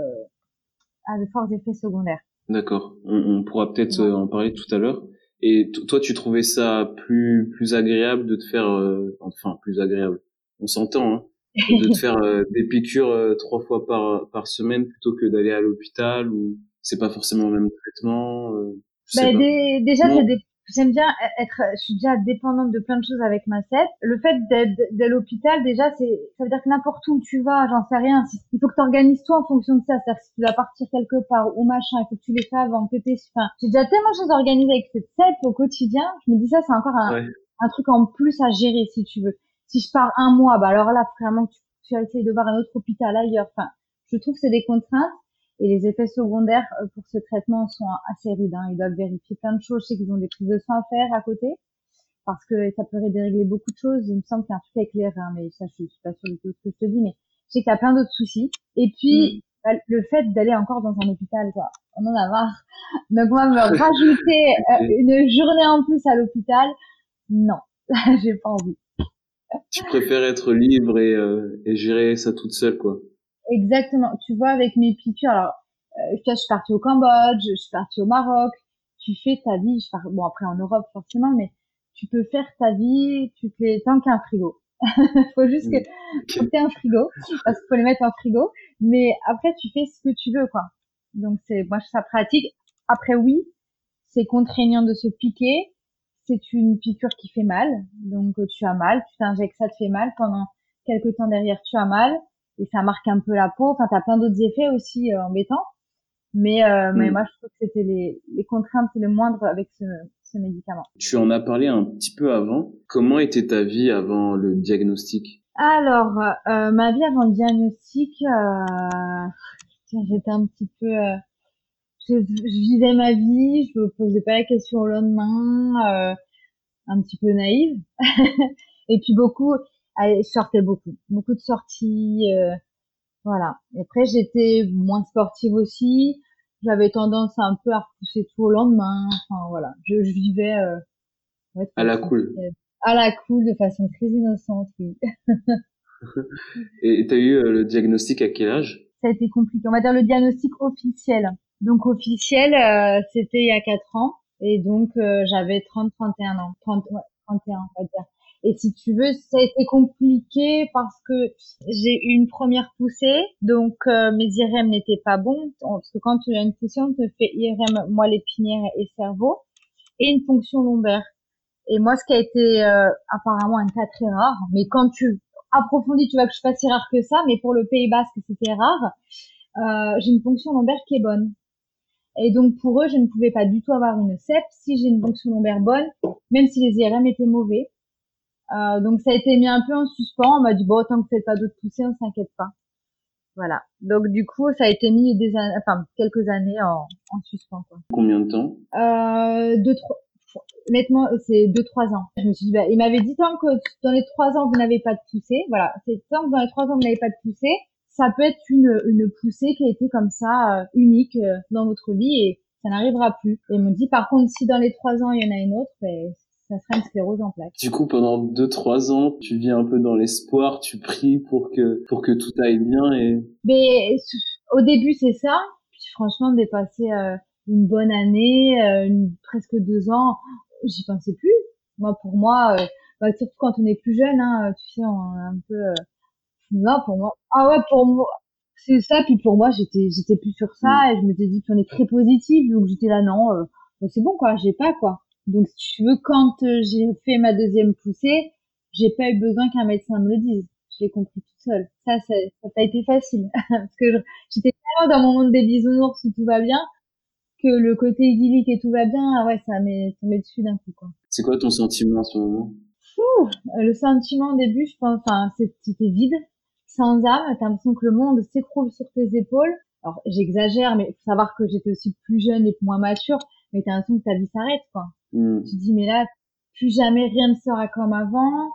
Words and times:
a 1.07 1.19
de 1.19 1.27
forts 1.33 1.53
effets 1.53 1.75
secondaires. 1.75 2.21
D'accord. 2.49 2.97
On, 3.05 3.17
on, 3.17 3.45
pourra 3.45 3.73
peut-être 3.73 4.01
en 4.01 4.27
parler 4.27 4.53
tout 4.53 4.73
à 4.75 4.79
l'heure. 4.79 5.03
Et 5.43 5.73
toi, 5.89 5.99
tu 5.99 6.15
trouvais 6.15 6.45
ça 6.45 6.93
plus 6.97 7.51
plus 7.57 7.75
agréable 7.75 8.27
de 8.27 8.37
te 8.37 8.45
faire, 8.45 8.69
euh, 8.69 9.17
enfin 9.21 9.59
plus 9.63 9.81
agréable. 9.81 10.21
On 10.61 10.69
s'entend, 10.69 11.15
hein, 11.15 11.25
de 11.55 11.93
te 11.93 11.99
faire 11.99 12.17
euh, 12.19 12.45
des 12.51 12.65
piqûres 12.65 13.11
euh, 13.11 13.35
trois 13.35 13.61
fois 13.61 13.87
par 13.87 14.29
par 14.31 14.47
semaine 14.47 14.87
plutôt 14.87 15.15
que 15.15 15.27
d'aller 15.27 15.53
à 15.53 15.61
l'hôpital 15.61 16.29
ou 16.29 16.59
c'est 16.81 16.99
pas 16.99 17.11
forcément 17.11 17.49
le 17.49 17.61
même 17.61 17.71
traitement. 17.71 18.53
Bah, 19.15 19.33
déjà, 19.33 20.09
c'est 20.09 20.25
des 20.25 20.39
j'aime 20.75 20.93
bien 20.93 21.07
être, 21.39 21.61
je 21.75 21.83
suis 21.83 21.95
déjà 21.95 22.17
dépendante 22.25 22.71
de 22.71 22.79
plein 22.79 22.99
de 22.99 23.05
choses 23.05 23.21
avec 23.21 23.47
ma 23.47 23.63
CEP. 23.63 23.89
Le 24.01 24.19
fait 24.19 24.37
d'être 24.49 24.79
à 25.01 25.09
l'hôpital, 25.09 25.63
déjà, 25.65 25.93
c'est, 25.99 26.21
ça 26.39 26.45
veut 26.45 26.51
dire 26.51 26.63
que 26.63 26.69
n'importe 26.69 27.07
où 27.09 27.21
tu 27.21 27.43
vas, 27.43 27.67
j'en 27.69 27.85
sais 27.89 27.99
rien, 27.99 28.25
il 28.53 28.59
faut 28.61 28.69
que 28.69 28.75
tu 28.75 28.81
organises 28.81 29.23
toi 29.25 29.41
en 29.41 29.47
fonction 29.47 29.77
de 29.77 29.83
ça. 29.87 29.95
C'est-à-dire 30.05 30.19
que 30.19 30.25
si 30.25 30.35
tu 30.35 30.41
dois 30.41 30.53
partir 30.53 30.87
quelque 30.91 31.21
part 31.29 31.47
ou 31.57 31.65
machin, 31.65 31.99
il 32.01 32.07
faut 32.09 32.17
que 32.17 32.25
tu 32.25 32.33
les 32.33 32.47
fasses 32.49 32.67
avant 32.67 32.87
que 32.87 32.97
tu 32.97 33.13
enfin, 33.35 33.49
j'ai 33.61 33.69
déjà 33.69 33.85
tellement 33.87 34.11
de 34.11 34.17
choses 34.17 34.31
organisées 34.31 34.73
avec 34.73 34.89
cette 34.93 35.09
CEP 35.17 35.37
au 35.45 35.53
quotidien. 35.53 36.05
Je 36.27 36.33
me 36.33 36.39
dis 36.39 36.49
ça, 36.49 36.61
c'est 36.67 36.75
encore 36.75 36.97
un, 36.97 37.27
un 37.27 37.69
truc 37.69 37.89
en 37.89 38.07
plus 38.07 38.37
à 38.41 38.51
gérer, 38.51 38.87
si 38.95 39.05
tu 39.05 39.21
veux. 39.23 39.37
Si 39.73 39.81
je 39.81 39.91
pars 39.91 40.13
un 40.19 40.37
mois, 40.37 40.59
bah 40.59 40.69
alors 40.69 40.93
là, 40.93 41.09
vraiment, 41.19 41.47
tu, 41.47 41.59
tu 41.85 41.95
vas 41.95 42.03
essayer 42.03 42.25
de 42.25 42.33
voir 42.33 42.47
un 42.47 42.59
autre 42.59 42.71
hôpital 42.75 43.17
ailleurs. 43.17 43.47
Enfin, 43.57 43.69
je 44.13 44.19
trouve 44.19 44.35
que 44.35 44.41
c'est 44.41 44.51
des 44.51 44.65
contraintes. 44.67 45.11
Et 45.61 45.69
les 45.69 45.87
effets 45.87 46.09
secondaires 46.09 46.67
euh, 46.83 46.87
pour 46.95 47.05
ce 47.09 47.19
traitement 47.31 47.69
sont 47.69 47.87
assez 48.11 48.35
rudes. 48.35 48.53
Hein. 48.53 48.69
Ils 48.73 48.77
doivent 48.77 48.97
vérifier 48.99 49.37
plein 49.37 49.55
de 49.55 49.63
choses. 49.63 49.83
Je 49.85 49.95
sais 49.95 49.97
qu'ils 49.97 50.13
ont 50.13 50.19
des 50.19 50.29
prises 50.29 50.49
de 50.49 50.59
sang 50.59 50.75
à 50.75 50.83
faire 50.91 51.15
à 51.15 51.23
côté 51.23 51.47
parce 52.27 52.45
que 52.47 52.71
ça 52.77 52.85
pourrait 52.85 53.11
dérégler 53.11 53.45
beaucoup 53.45 53.71
de 53.71 53.79
choses. 53.79 54.09
Il 54.09 54.17
me 54.17 54.23
semble 54.23 54.45
qu'il 54.45 54.53
y 54.53 54.55
a 54.55 54.57
un 54.57 54.61
truc 54.61 54.77
avec 54.77 54.91
les 54.95 55.09
reins, 55.09 55.33
mais 55.35 55.51
ça, 55.51 55.65
je 55.67 55.85
suis 55.87 56.01
pas 56.03 56.13
sûre 56.13 56.35
de 56.35 56.39
tout 56.43 56.53
ce 56.53 56.69
que 56.69 56.75
je 56.75 56.87
te 56.87 56.91
dis, 56.91 57.01
mais 57.01 57.15
je 57.49 57.59
sais 57.59 57.63
qu'il 57.63 57.71
y 57.71 57.75
a 57.75 57.79
plein 57.79 57.95
d'autres 57.95 58.13
soucis. 58.13 58.51
Et 58.77 58.93
puis, 58.99 59.39
mm. 59.39 59.41
bah, 59.65 59.79
le 59.87 60.03
fait 60.11 60.25
d'aller 60.33 60.55
encore 60.55 60.83
dans 60.83 60.95
un 61.03 61.09
hôpital, 61.09 61.51
quoi, 61.53 61.71
on 61.97 62.07
en 62.07 62.15
a 62.15 62.29
marre. 62.29 62.65
Donc 63.11 63.29
moi, 63.31 63.49
me 63.49 63.57
rajouter 63.57 64.43
euh, 64.73 64.87
une 64.99 65.29
journée 65.31 65.67
en 65.67 65.85
plus 65.85 66.05
à 66.07 66.15
l'hôpital, 66.15 66.69
non, 67.31 67.59
j'ai 68.23 68.35
pas 68.35 68.51
envie. 68.51 68.77
Tu 69.71 69.85
préfères 69.85 70.25
être 70.25 70.53
libre 70.53 70.99
et, 70.99 71.15
euh, 71.15 71.63
et 71.65 71.77
gérer 71.77 72.17
ça 72.17 72.33
toute 72.33 72.53
seule, 72.53 72.79
quoi. 72.79 72.99
Exactement. 73.51 74.17
Tu 74.27 74.35
vois, 74.37 74.51
avec 74.51 74.77
mes 74.77 74.95
piqûres, 74.95 75.31
alors, 75.31 75.55
euh, 75.99 76.17
je 76.27 76.35
suis 76.35 76.49
partie 76.49 76.73
au 76.73 76.79
Cambodge, 76.79 77.43
je 77.43 77.57
suis 77.57 77.71
partie 77.71 78.01
au 78.01 78.07
Maroc. 78.07 78.53
Tu 78.99 79.13
fais 79.23 79.41
ta 79.45 79.57
vie. 79.59 79.81
Je 79.81 79.91
pars, 79.91 80.09
bon, 80.11 80.25
après 80.25 80.47
en 80.47 80.55
Europe 80.55 80.87
forcément, 80.93 81.35
mais 81.37 81.53
tu 81.95 82.07
peux 82.07 82.25
faire 82.31 82.47
ta 82.59 82.73
vie. 82.73 83.33
Tu 83.37 83.53
fais 83.59 83.83
tant 83.85 84.01
qu'un 84.01 84.21
frigo. 84.29 84.59
faut 85.35 85.47
juste 85.47 85.71
que 85.71 85.77
tu 86.27 86.41
aies 86.41 86.59
un 86.59 86.69
frigo 86.71 87.09
parce 87.45 87.59
qu'il 87.59 87.67
faut 87.69 87.77
les 87.77 87.85
mettre 87.85 88.03
en 88.03 88.11
frigo. 88.19 88.53
Mais 88.81 89.13
après, 89.27 89.55
tu 89.61 89.69
fais 89.73 89.87
ce 89.87 90.01
que 90.03 90.15
tu 90.17 90.33
veux, 90.37 90.47
quoi. 90.49 90.63
Donc 91.15 91.41
c'est, 91.47 91.65
moi, 91.65 91.79
je 91.81 91.87
ça 91.89 92.03
pratique. 92.03 92.55
Après, 92.89 93.15
oui, 93.15 93.43
c'est 94.09 94.25
contraignant 94.25 94.83
de 94.83 94.95
se 94.95 95.09
piquer. 95.09 95.73
C'est 96.27 96.53
une 96.53 96.79
piqûre 96.79 97.11
qui 97.19 97.29
fait 97.29 97.43
mal. 97.43 97.69
Donc 98.05 98.35
tu 98.49 98.65
as 98.65 98.75
mal, 98.75 99.03
tu 99.11 99.17
t'injectes, 99.19 99.57
ça 99.59 99.69
te 99.69 99.75
fait 99.79 99.89
mal. 99.89 100.13
Pendant 100.17 100.47
quelques 100.87 101.17
temps 101.17 101.27
derrière, 101.27 101.59
tu 101.65 101.77
as 101.77 101.87
mal 101.87 102.13
et 102.59 102.67
ça 102.73 102.83
marque 102.83 103.07
un 103.09 103.21
peu 103.21 103.35
la 103.35 103.53
peau. 103.57 103.71
Enfin, 103.71 103.87
t'as 103.91 104.01
plein 104.01 104.19
d'autres 104.19 104.41
effets 104.41 104.69
aussi 104.75 105.13
euh, 105.13 105.25
embêtants. 105.25 105.65
Mais, 106.35 106.65
euh, 106.65 106.93
mais 106.95 107.11
mm. 107.11 107.13
moi, 107.13 107.25
je 107.25 107.39
trouve 107.39 107.51
que 107.51 107.67
c'était 107.67 107.83
les, 107.83 108.23
les 108.35 108.45
contraintes 108.45 108.89
les 108.95 109.07
moindres 109.07 109.45
avec 109.45 109.69
ce, 109.79 109.85
ce 110.23 110.39
médicament. 110.39 110.85
Tu 110.99 111.17
en 111.17 111.29
as 111.31 111.41
parlé 111.41 111.67
un 111.67 111.85
petit 111.85 112.15
peu 112.15 112.33
avant. 112.33 112.73
Comment 112.87 113.19
était 113.19 113.47
ta 113.47 113.65
vie 113.65 113.91
avant 113.91 114.35
le 114.35 114.57
diagnostic? 114.57 115.43
Alors, 115.57 116.19
euh, 116.47 116.73
ma 116.73 116.93
vie 116.93 117.05
avant 117.05 117.27
le 117.27 117.33
diagnostic, 117.33 118.15
euh, 118.23 119.27
j'étais 120.09 120.31
un 120.31 120.47
petit 120.47 120.71
peu... 120.81 120.87
Euh, 122.11 122.21
je, 122.21 122.37
je, 122.37 122.43
vivais 122.43 122.95
ma 122.95 123.13
vie, 123.13 123.71
je 123.75 123.81
me 123.81 123.89
posais 123.97 124.21
pas 124.23 124.39
la 124.39 124.45
question 124.45 124.81
au 124.81 124.87
lendemain, 124.87 126.15
un 126.87 127.03
petit 127.03 127.17
peu 127.19 127.33
naïve. 127.33 127.79
et 128.89 128.99
puis 129.01 129.15
beaucoup, 129.15 129.55
je 129.99 130.23
sortais 130.23 130.63
beaucoup, 130.63 130.97
beaucoup 131.09 131.35
de 131.35 131.41
sorties, 131.41 132.33
euh, 132.35 132.55
voilà. 133.25 133.57
Et 133.75 133.81
après, 133.81 134.05
j'étais 134.07 134.69
moins 134.73 135.05
sportive 135.05 135.55
aussi. 135.55 136.23
J'avais 136.63 136.91
tendance 136.91 137.35
un 137.39 137.57
peu 137.65 137.73
à 137.73 137.81
repousser 137.81 138.27
tout 138.35 138.45
au 138.45 138.51
lendemain. 138.51 139.09
Enfin, 139.09 139.49
voilà. 139.51 139.73
Je, 139.85 140.03
je 140.03 140.13
vivais 140.13 140.55
euh, 140.55 140.79
à 141.77 141.85
la 141.85 141.99
cool. 141.99 142.35
À 142.83 142.95
la 142.95 143.13
cool, 143.27 143.45
de 143.45 143.55
façon 143.57 143.89
très 143.97 144.07
innocente, 144.07 144.69
oui. 144.79 144.97
Et 146.83 147.07
t'as 147.07 147.17
eu 147.17 147.35
euh, 147.35 147.53
le 147.53 147.65
diagnostic 147.65 148.23
à 148.23 148.29
quel 148.29 148.49
âge? 148.49 148.89
Ça 149.03 149.09
a 149.09 149.11
été 149.13 149.29
compliqué. 149.29 149.67
On 149.69 149.73
va 149.73 149.81
dire 149.81 149.93
le 149.93 150.03
diagnostic 150.03 150.53
officiel. 150.61 151.31
Donc 151.63 151.87
officiel, 151.87 152.55
euh, 152.55 153.01
c'était 153.13 153.39
il 153.39 153.47
y 153.47 153.53
a 153.53 153.61
4 153.61 153.97
ans. 153.97 154.15
Et 154.41 154.59
donc 154.59 154.91
j'avais 154.97 155.65
30-31 155.75 156.39
ans. 156.41 156.55
30, 156.63 156.85
31, 157.27 157.59
on 157.77 157.83
va 157.83 157.89
dire. 157.89 158.05
Et 158.45 158.57
si 158.57 158.73
tu 158.75 158.93
veux, 158.93 159.13
ça 159.31 159.39
a 159.39 159.43
été 159.43 159.65
compliqué 159.67 160.69
parce 160.75 160.95
que 161.07 161.15
j'ai 161.69 161.95
eu 161.95 162.15
une 162.15 162.27
première 162.27 162.73
poussée, 162.77 163.23
donc 163.41 163.77
euh, 163.87 164.11
mes 164.13 164.27
IRM 164.27 164.69
n'étaient 164.69 165.01
pas 165.05 165.17
bons. 165.17 165.53
Parce 165.61 165.91
que 165.93 165.99
quand 165.99 166.19
tu 166.19 166.35
as 166.35 166.43
une 166.43 166.55
poussée, 166.55 166.81
on 166.81 166.93
te 166.93 167.03
fait 167.19 167.31
IRM 167.35 167.89
moelle 167.91 168.15
épinière 168.15 168.65
et 168.77 168.91
cerveau 168.97 169.39
et 170.01 170.11
une 170.11 170.25
fonction 170.25 170.61
lombaire. 170.63 171.05
Et 171.69 171.79
moi, 171.79 171.95
ce 171.95 172.05
qui 172.05 172.15
a 172.15 172.19
été 172.19 172.65
euh, 172.65 172.91
apparemment 173.11 173.59
un 173.59 173.67
cas 173.67 173.87
très 173.93 174.11
rare, 174.11 174.39
mais 174.53 174.67
quand 174.69 174.91
tu 174.91 175.21
approfondis, 175.53 176.09
tu 176.09 176.17
vois 176.17 176.27
que 176.27 176.33
je 176.33 176.39
suis 176.39 176.43
pas 176.43 176.57
si 176.57 176.69
rare 176.69 176.87
que 176.91 177.01
ça, 177.03 177.19
mais 177.29 177.39
pour 177.41 177.55
le 177.55 177.65
Pays 177.67 177.89
Basque, 177.89 178.11
c'était 178.27 178.55
rare. 178.55 178.93
Euh, 179.59 180.01
j'ai 180.01 180.11
une 180.11 180.23
fonction 180.23 180.53
lombaire 180.53 180.81
qui 180.89 180.97
est 180.97 181.03
bonne. 181.03 181.33
Et 182.19 182.31
donc 182.31 182.57
pour 182.61 182.83
eux, 182.83 182.89
je 182.89 182.97
ne 182.97 183.07
pouvais 183.07 183.31
pas 183.31 183.47
du 183.47 183.63
tout 183.63 183.73
avoir 183.73 183.99
une 183.99 184.17
CEP 184.19 184.43
si 184.51 184.77
j'ai 184.77 184.89
une 184.89 185.01
fonction 185.01 185.31
lombaire 185.31 185.61
bonne, 185.61 185.87
même 186.31 186.47
si 186.47 186.61
les 186.61 186.77
IRM 186.79 187.07
étaient 187.07 187.27
mauvais. 187.27 187.71
Euh, 188.55 188.81
donc 188.81 189.01
ça 189.01 189.13
a 189.13 189.15
été 189.15 189.37
mis 189.39 189.49
un 189.49 189.63
peu 189.67 189.75
en 189.75 189.87
suspens. 189.87 190.39
On 190.39 190.43
m'a 190.43 190.55
dit 190.55 190.67
bon 190.67 190.83
tant 190.89 190.97
que 190.97 191.03
vous 191.03 191.09
faites 191.09 191.25
pas 191.25 191.37
d'autres 191.37 191.55
poussées, 191.61 191.85
on 191.87 191.95
s'inquiète 191.95 192.31
pas. 192.37 192.49
Voilà. 193.35 193.63
Donc 193.81 194.09
du 194.09 194.27
coup 194.27 194.49
ça 194.59 194.65
a 194.65 194.69
été 194.69 194.91
mis 194.91 195.17
des 195.17 195.35
années, 195.37 195.55
enfin 195.59 195.85
quelques 195.97 196.29
années 196.29 196.61
en, 196.63 196.87
en 197.17 197.21
suspens. 197.25 197.65
Quoi. 197.69 197.79
Combien 197.93 198.21
de 198.21 198.31
temps? 198.31 198.57
Euh, 198.75 199.57
Deux 199.63 199.75
trois. 199.75 199.97
Honnêtement, 200.71 201.09
c'est 201.27 201.49
deux 201.49 201.65
trois 201.65 201.87
ans. 201.89 202.05
Je 202.17 202.27
me 202.27 202.33
suis 202.33 202.47
dit, 202.47 202.53
bah, 202.53 202.65
il 202.71 202.79
m'avait 202.79 203.01
dit 203.01 203.15
tant 203.17 203.37
que 203.37 203.47
dans 203.83 203.91
les 203.91 204.05
trois 204.15 204.29
ans 204.39 204.47
vous 204.49 204.59
n'avez 204.59 204.81
pas 204.81 204.95
de 204.95 204.99
poussée, 205.11 205.45
voilà, 205.49 205.75
c'est 205.85 206.03
tant 206.11 206.25
que 206.25 206.31
dans 206.31 206.39
les 206.39 206.49
trois 206.49 206.65
ans 206.65 206.75
vous 206.75 206.81
n'avez 206.83 206.97
pas 206.97 207.09
de 207.09 207.15
poussée, 207.23 207.53
ça 207.93 208.13
peut 208.17 208.23
être 208.23 208.41
une 208.51 208.81
une 208.87 209.11
poussée 209.21 209.55
qui 209.57 209.65
a 209.65 209.71
été 209.71 209.89
comme 209.91 210.11
ça 210.11 210.61
euh, 210.61 210.65
unique 210.75 211.17
euh, 211.17 211.37
dans 211.51 211.67
votre 211.67 211.93
vie 211.93 212.27
et 212.27 212.41
ça 212.63 212.71
n'arrivera 212.71 213.17
plus. 213.21 213.41
Et 213.51 213.59
me 213.59 213.75
dit 213.75 213.89
par 213.89 214.09
contre 214.09 214.31
si 214.31 214.47
dans 214.47 214.59
les 214.59 214.73
trois 214.73 215.03
ans 215.03 215.11
il 215.13 215.25
y 215.25 215.29
en 215.29 215.35
a 215.35 215.41
une 215.41 215.55
autre, 215.55 215.73
ben, 215.81 216.13
ça 216.49 216.59
serait 216.59 216.81
une 216.81 216.85
sclérose 216.85 217.21
en 217.21 217.31
plaques. 217.31 217.55
Du 217.61 217.71
coup, 217.71 217.87
pendant 217.87 218.19
deux 218.19 218.49
trois 218.49 218.93
ans, 218.93 219.17
tu 219.21 219.37
vis 219.37 219.51
un 219.51 219.65
peu 219.65 219.79
dans 219.79 219.95
l'espoir, 219.95 220.61
tu 220.61 220.79
pries 220.79 221.19
pour 221.19 221.51
que 221.51 221.83
pour 221.89 222.03
que 222.03 222.13
tout 222.13 222.33
aille 222.43 222.59
bien 222.59 222.93
et. 222.93 223.23
Mais 223.45 223.97
au 224.53 224.61
début, 224.61 224.95
c'est 224.95 225.15
ça. 225.15 225.39
Puis 225.71 225.81
franchement, 225.95 226.33
dépasser 226.33 226.91
euh, 226.93 227.17
une 227.49 227.67
bonne 227.67 227.91
année, 227.91 228.63
euh, 228.63 229.09
presque 229.23 229.57
deux 229.57 229.91
ans, 229.91 230.19
j'y 230.65 230.85
pensais 230.85 231.15
plus. 231.15 231.31
Moi, 231.79 231.97
pour 232.03 232.17
moi, 232.17 232.57
euh, 232.59 232.65
bah, 233.01 233.09
surtout 233.17 233.35
quand 233.39 233.53
on 233.59 233.67
est 233.67 233.81
plus 233.83 233.97
jeune, 233.97 234.21
hein, 234.21 234.53
tu 234.59 234.75
sais, 234.75 234.85
on 234.85 235.17
est 235.17 235.27
un 235.27 235.39
peu. 235.49 235.83
Non, 236.53 236.79
pour 236.85 236.97
moi. 236.97 237.17
Ah 237.31 237.49
ouais, 237.49 237.63
pour 237.69 237.87
moi. 237.87 238.07
C'est 238.57 238.81
ça, 238.81 239.03
puis 239.05 239.19
pour 239.19 239.37
moi, 239.37 239.51
j'étais, 239.51 239.89
j'étais 239.91 240.17
plus 240.17 240.33
sur 240.33 240.53
ça, 240.55 240.69
mm. 240.69 240.91
et 240.91 241.01
je 241.01 241.07
me 241.07 241.15
suis 241.15 241.29
dit 241.29 241.43
qu'on 241.43 241.59
est 241.59 241.69
très 241.69 241.87
positif, 241.87 242.51
donc 242.53 242.67
j'étais 242.67 242.87
là, 242.87 243.03
non, 243.03 243.29
bah, 243.81 243.89
c'est 243.89 244.03
bon, 244.03 244.17
quoi, 244.17 244.37
j'ai 244.37 244.53
pas, 244.53 244.73
quoi. 244.75 245.01
Donc, 245.27 245.47
si 245.57 245.77
tu 245.77 245.85
veux, 245.85 245.97
quand 246.03 246.43
euh, 246.43 246.61
j'ai 246.63 246.87
fait 247.05 247.19
ma 247.19 247.33
deuxième 247.33 247.75
poussée, 247.75 248.33
j'ai 248.73 248.91
pas 248.97 249.11
eu 249.11 249.19
besoin 249.19 249.49
qu'un 249.51 249.65
médecin 249.65 249.99
me 250.01 250.09
le 250.09 250.19
dise. 250.19 250.45
Je 250.71 250.85
l'ai 250.85 250.91
compris 250.91 251.21
toute 251.21 251.41
seule. 251.41 251.69
Ça, 251.85 251.99
ça, 252.07 252.15
ça 252.43 252.49
a 252.57 252.63
été 252.63 252.83
facile. 252.85 253.29
Parce 253.49 253.77
que 253.79 253.87
j'étais 254.31 254.53
tellement 254.53 254.95
dans 254.95 255.03
mon 255.03 255.23
monde 255.23 255.33
des 255.33 255.45
bisounours 255.45 256.03
où 256.05 256.13
tout 256.13 256.25
va 256.25 256.41
bien, 256.41 256.59
que 257.43 257.49
le 257.49 257.77
côté 257.77 258.05
idyllique 258.05 258.49
et 258.49 258.59
tout 258.61 258.71
va 258.71 258.87
bien, 258.87 259.03
ah 259.19 259.27
ouais, 259.27 259.41
ça 259.47 259.61
m'est 259.61 259.97
tombé 260.01 260.19
dessus 260.19 260.43
d'un 260.43 260.57
coup, 260.59 260.73
quoi. 260.77 260.89
C'est 261.09 261.23
quoi 261.23 261.39
ton 261.39 261.51
sentiment 261.51 262.01
en 262.01 262.05
ce 262.05 262.19
moment? 262.19 262.53
Ouh, 262.99 263.29
le 263.59 263.75
sentiment 263.75 264.35
au 264.35 264.37
début, 264.37 264.67
je 264.67 264.77
pense, 264.79 265.01
enfin, 265.05 265.31
c'était 265.37 265.91
vide, 265.91 266.15
sans 266.75 267.05
âme, 267.05 267.37
t'as 267.39 267.49
l'impression 267.49 267.75
que 267.75 267.87
le 267.87 267.93
monde 267.93 268.23
s'écroule 268.33 268.71
sur 268.73 268.87
tes 268.95 269.09
épaules. 269.17 269.55
alors 269.83 270.01
j'exagère, 270.07 270.77
mais 270.77 270.87
faut 270.93 271.11
savoir 271.11 271.35
que 271.37 271.45
j'étais 271.49 271.71
aussi 271.71 271.95
plus 272.05 272.21
jeune 272.21 272.47
et 272.47 272.57
moins 272.63 272.79
mature, 272.79 273.19
mais 273.53 273.63
t'as 273.65 273.73
l'impression 273.73 273.99
que 273.99 274.05
ta 274.05 274.15
vie 274.15 274.29
s'arrête, 274.33 274.63
quoi. 274.73 274.87
Mm. 275.13 275.43
Tu 275.43 275.51
te 275.51 275.61
dis, 275.61 275.75
mais 275.75 275.87
là, 275.87 276.07
plus 276.55 276.75
jamais 276.75 277.09
rien 277.09 277.29
ne 277.29 277.35
sera 277.35 277.69
comme 277.69 277.93
avant, 277.93 278.51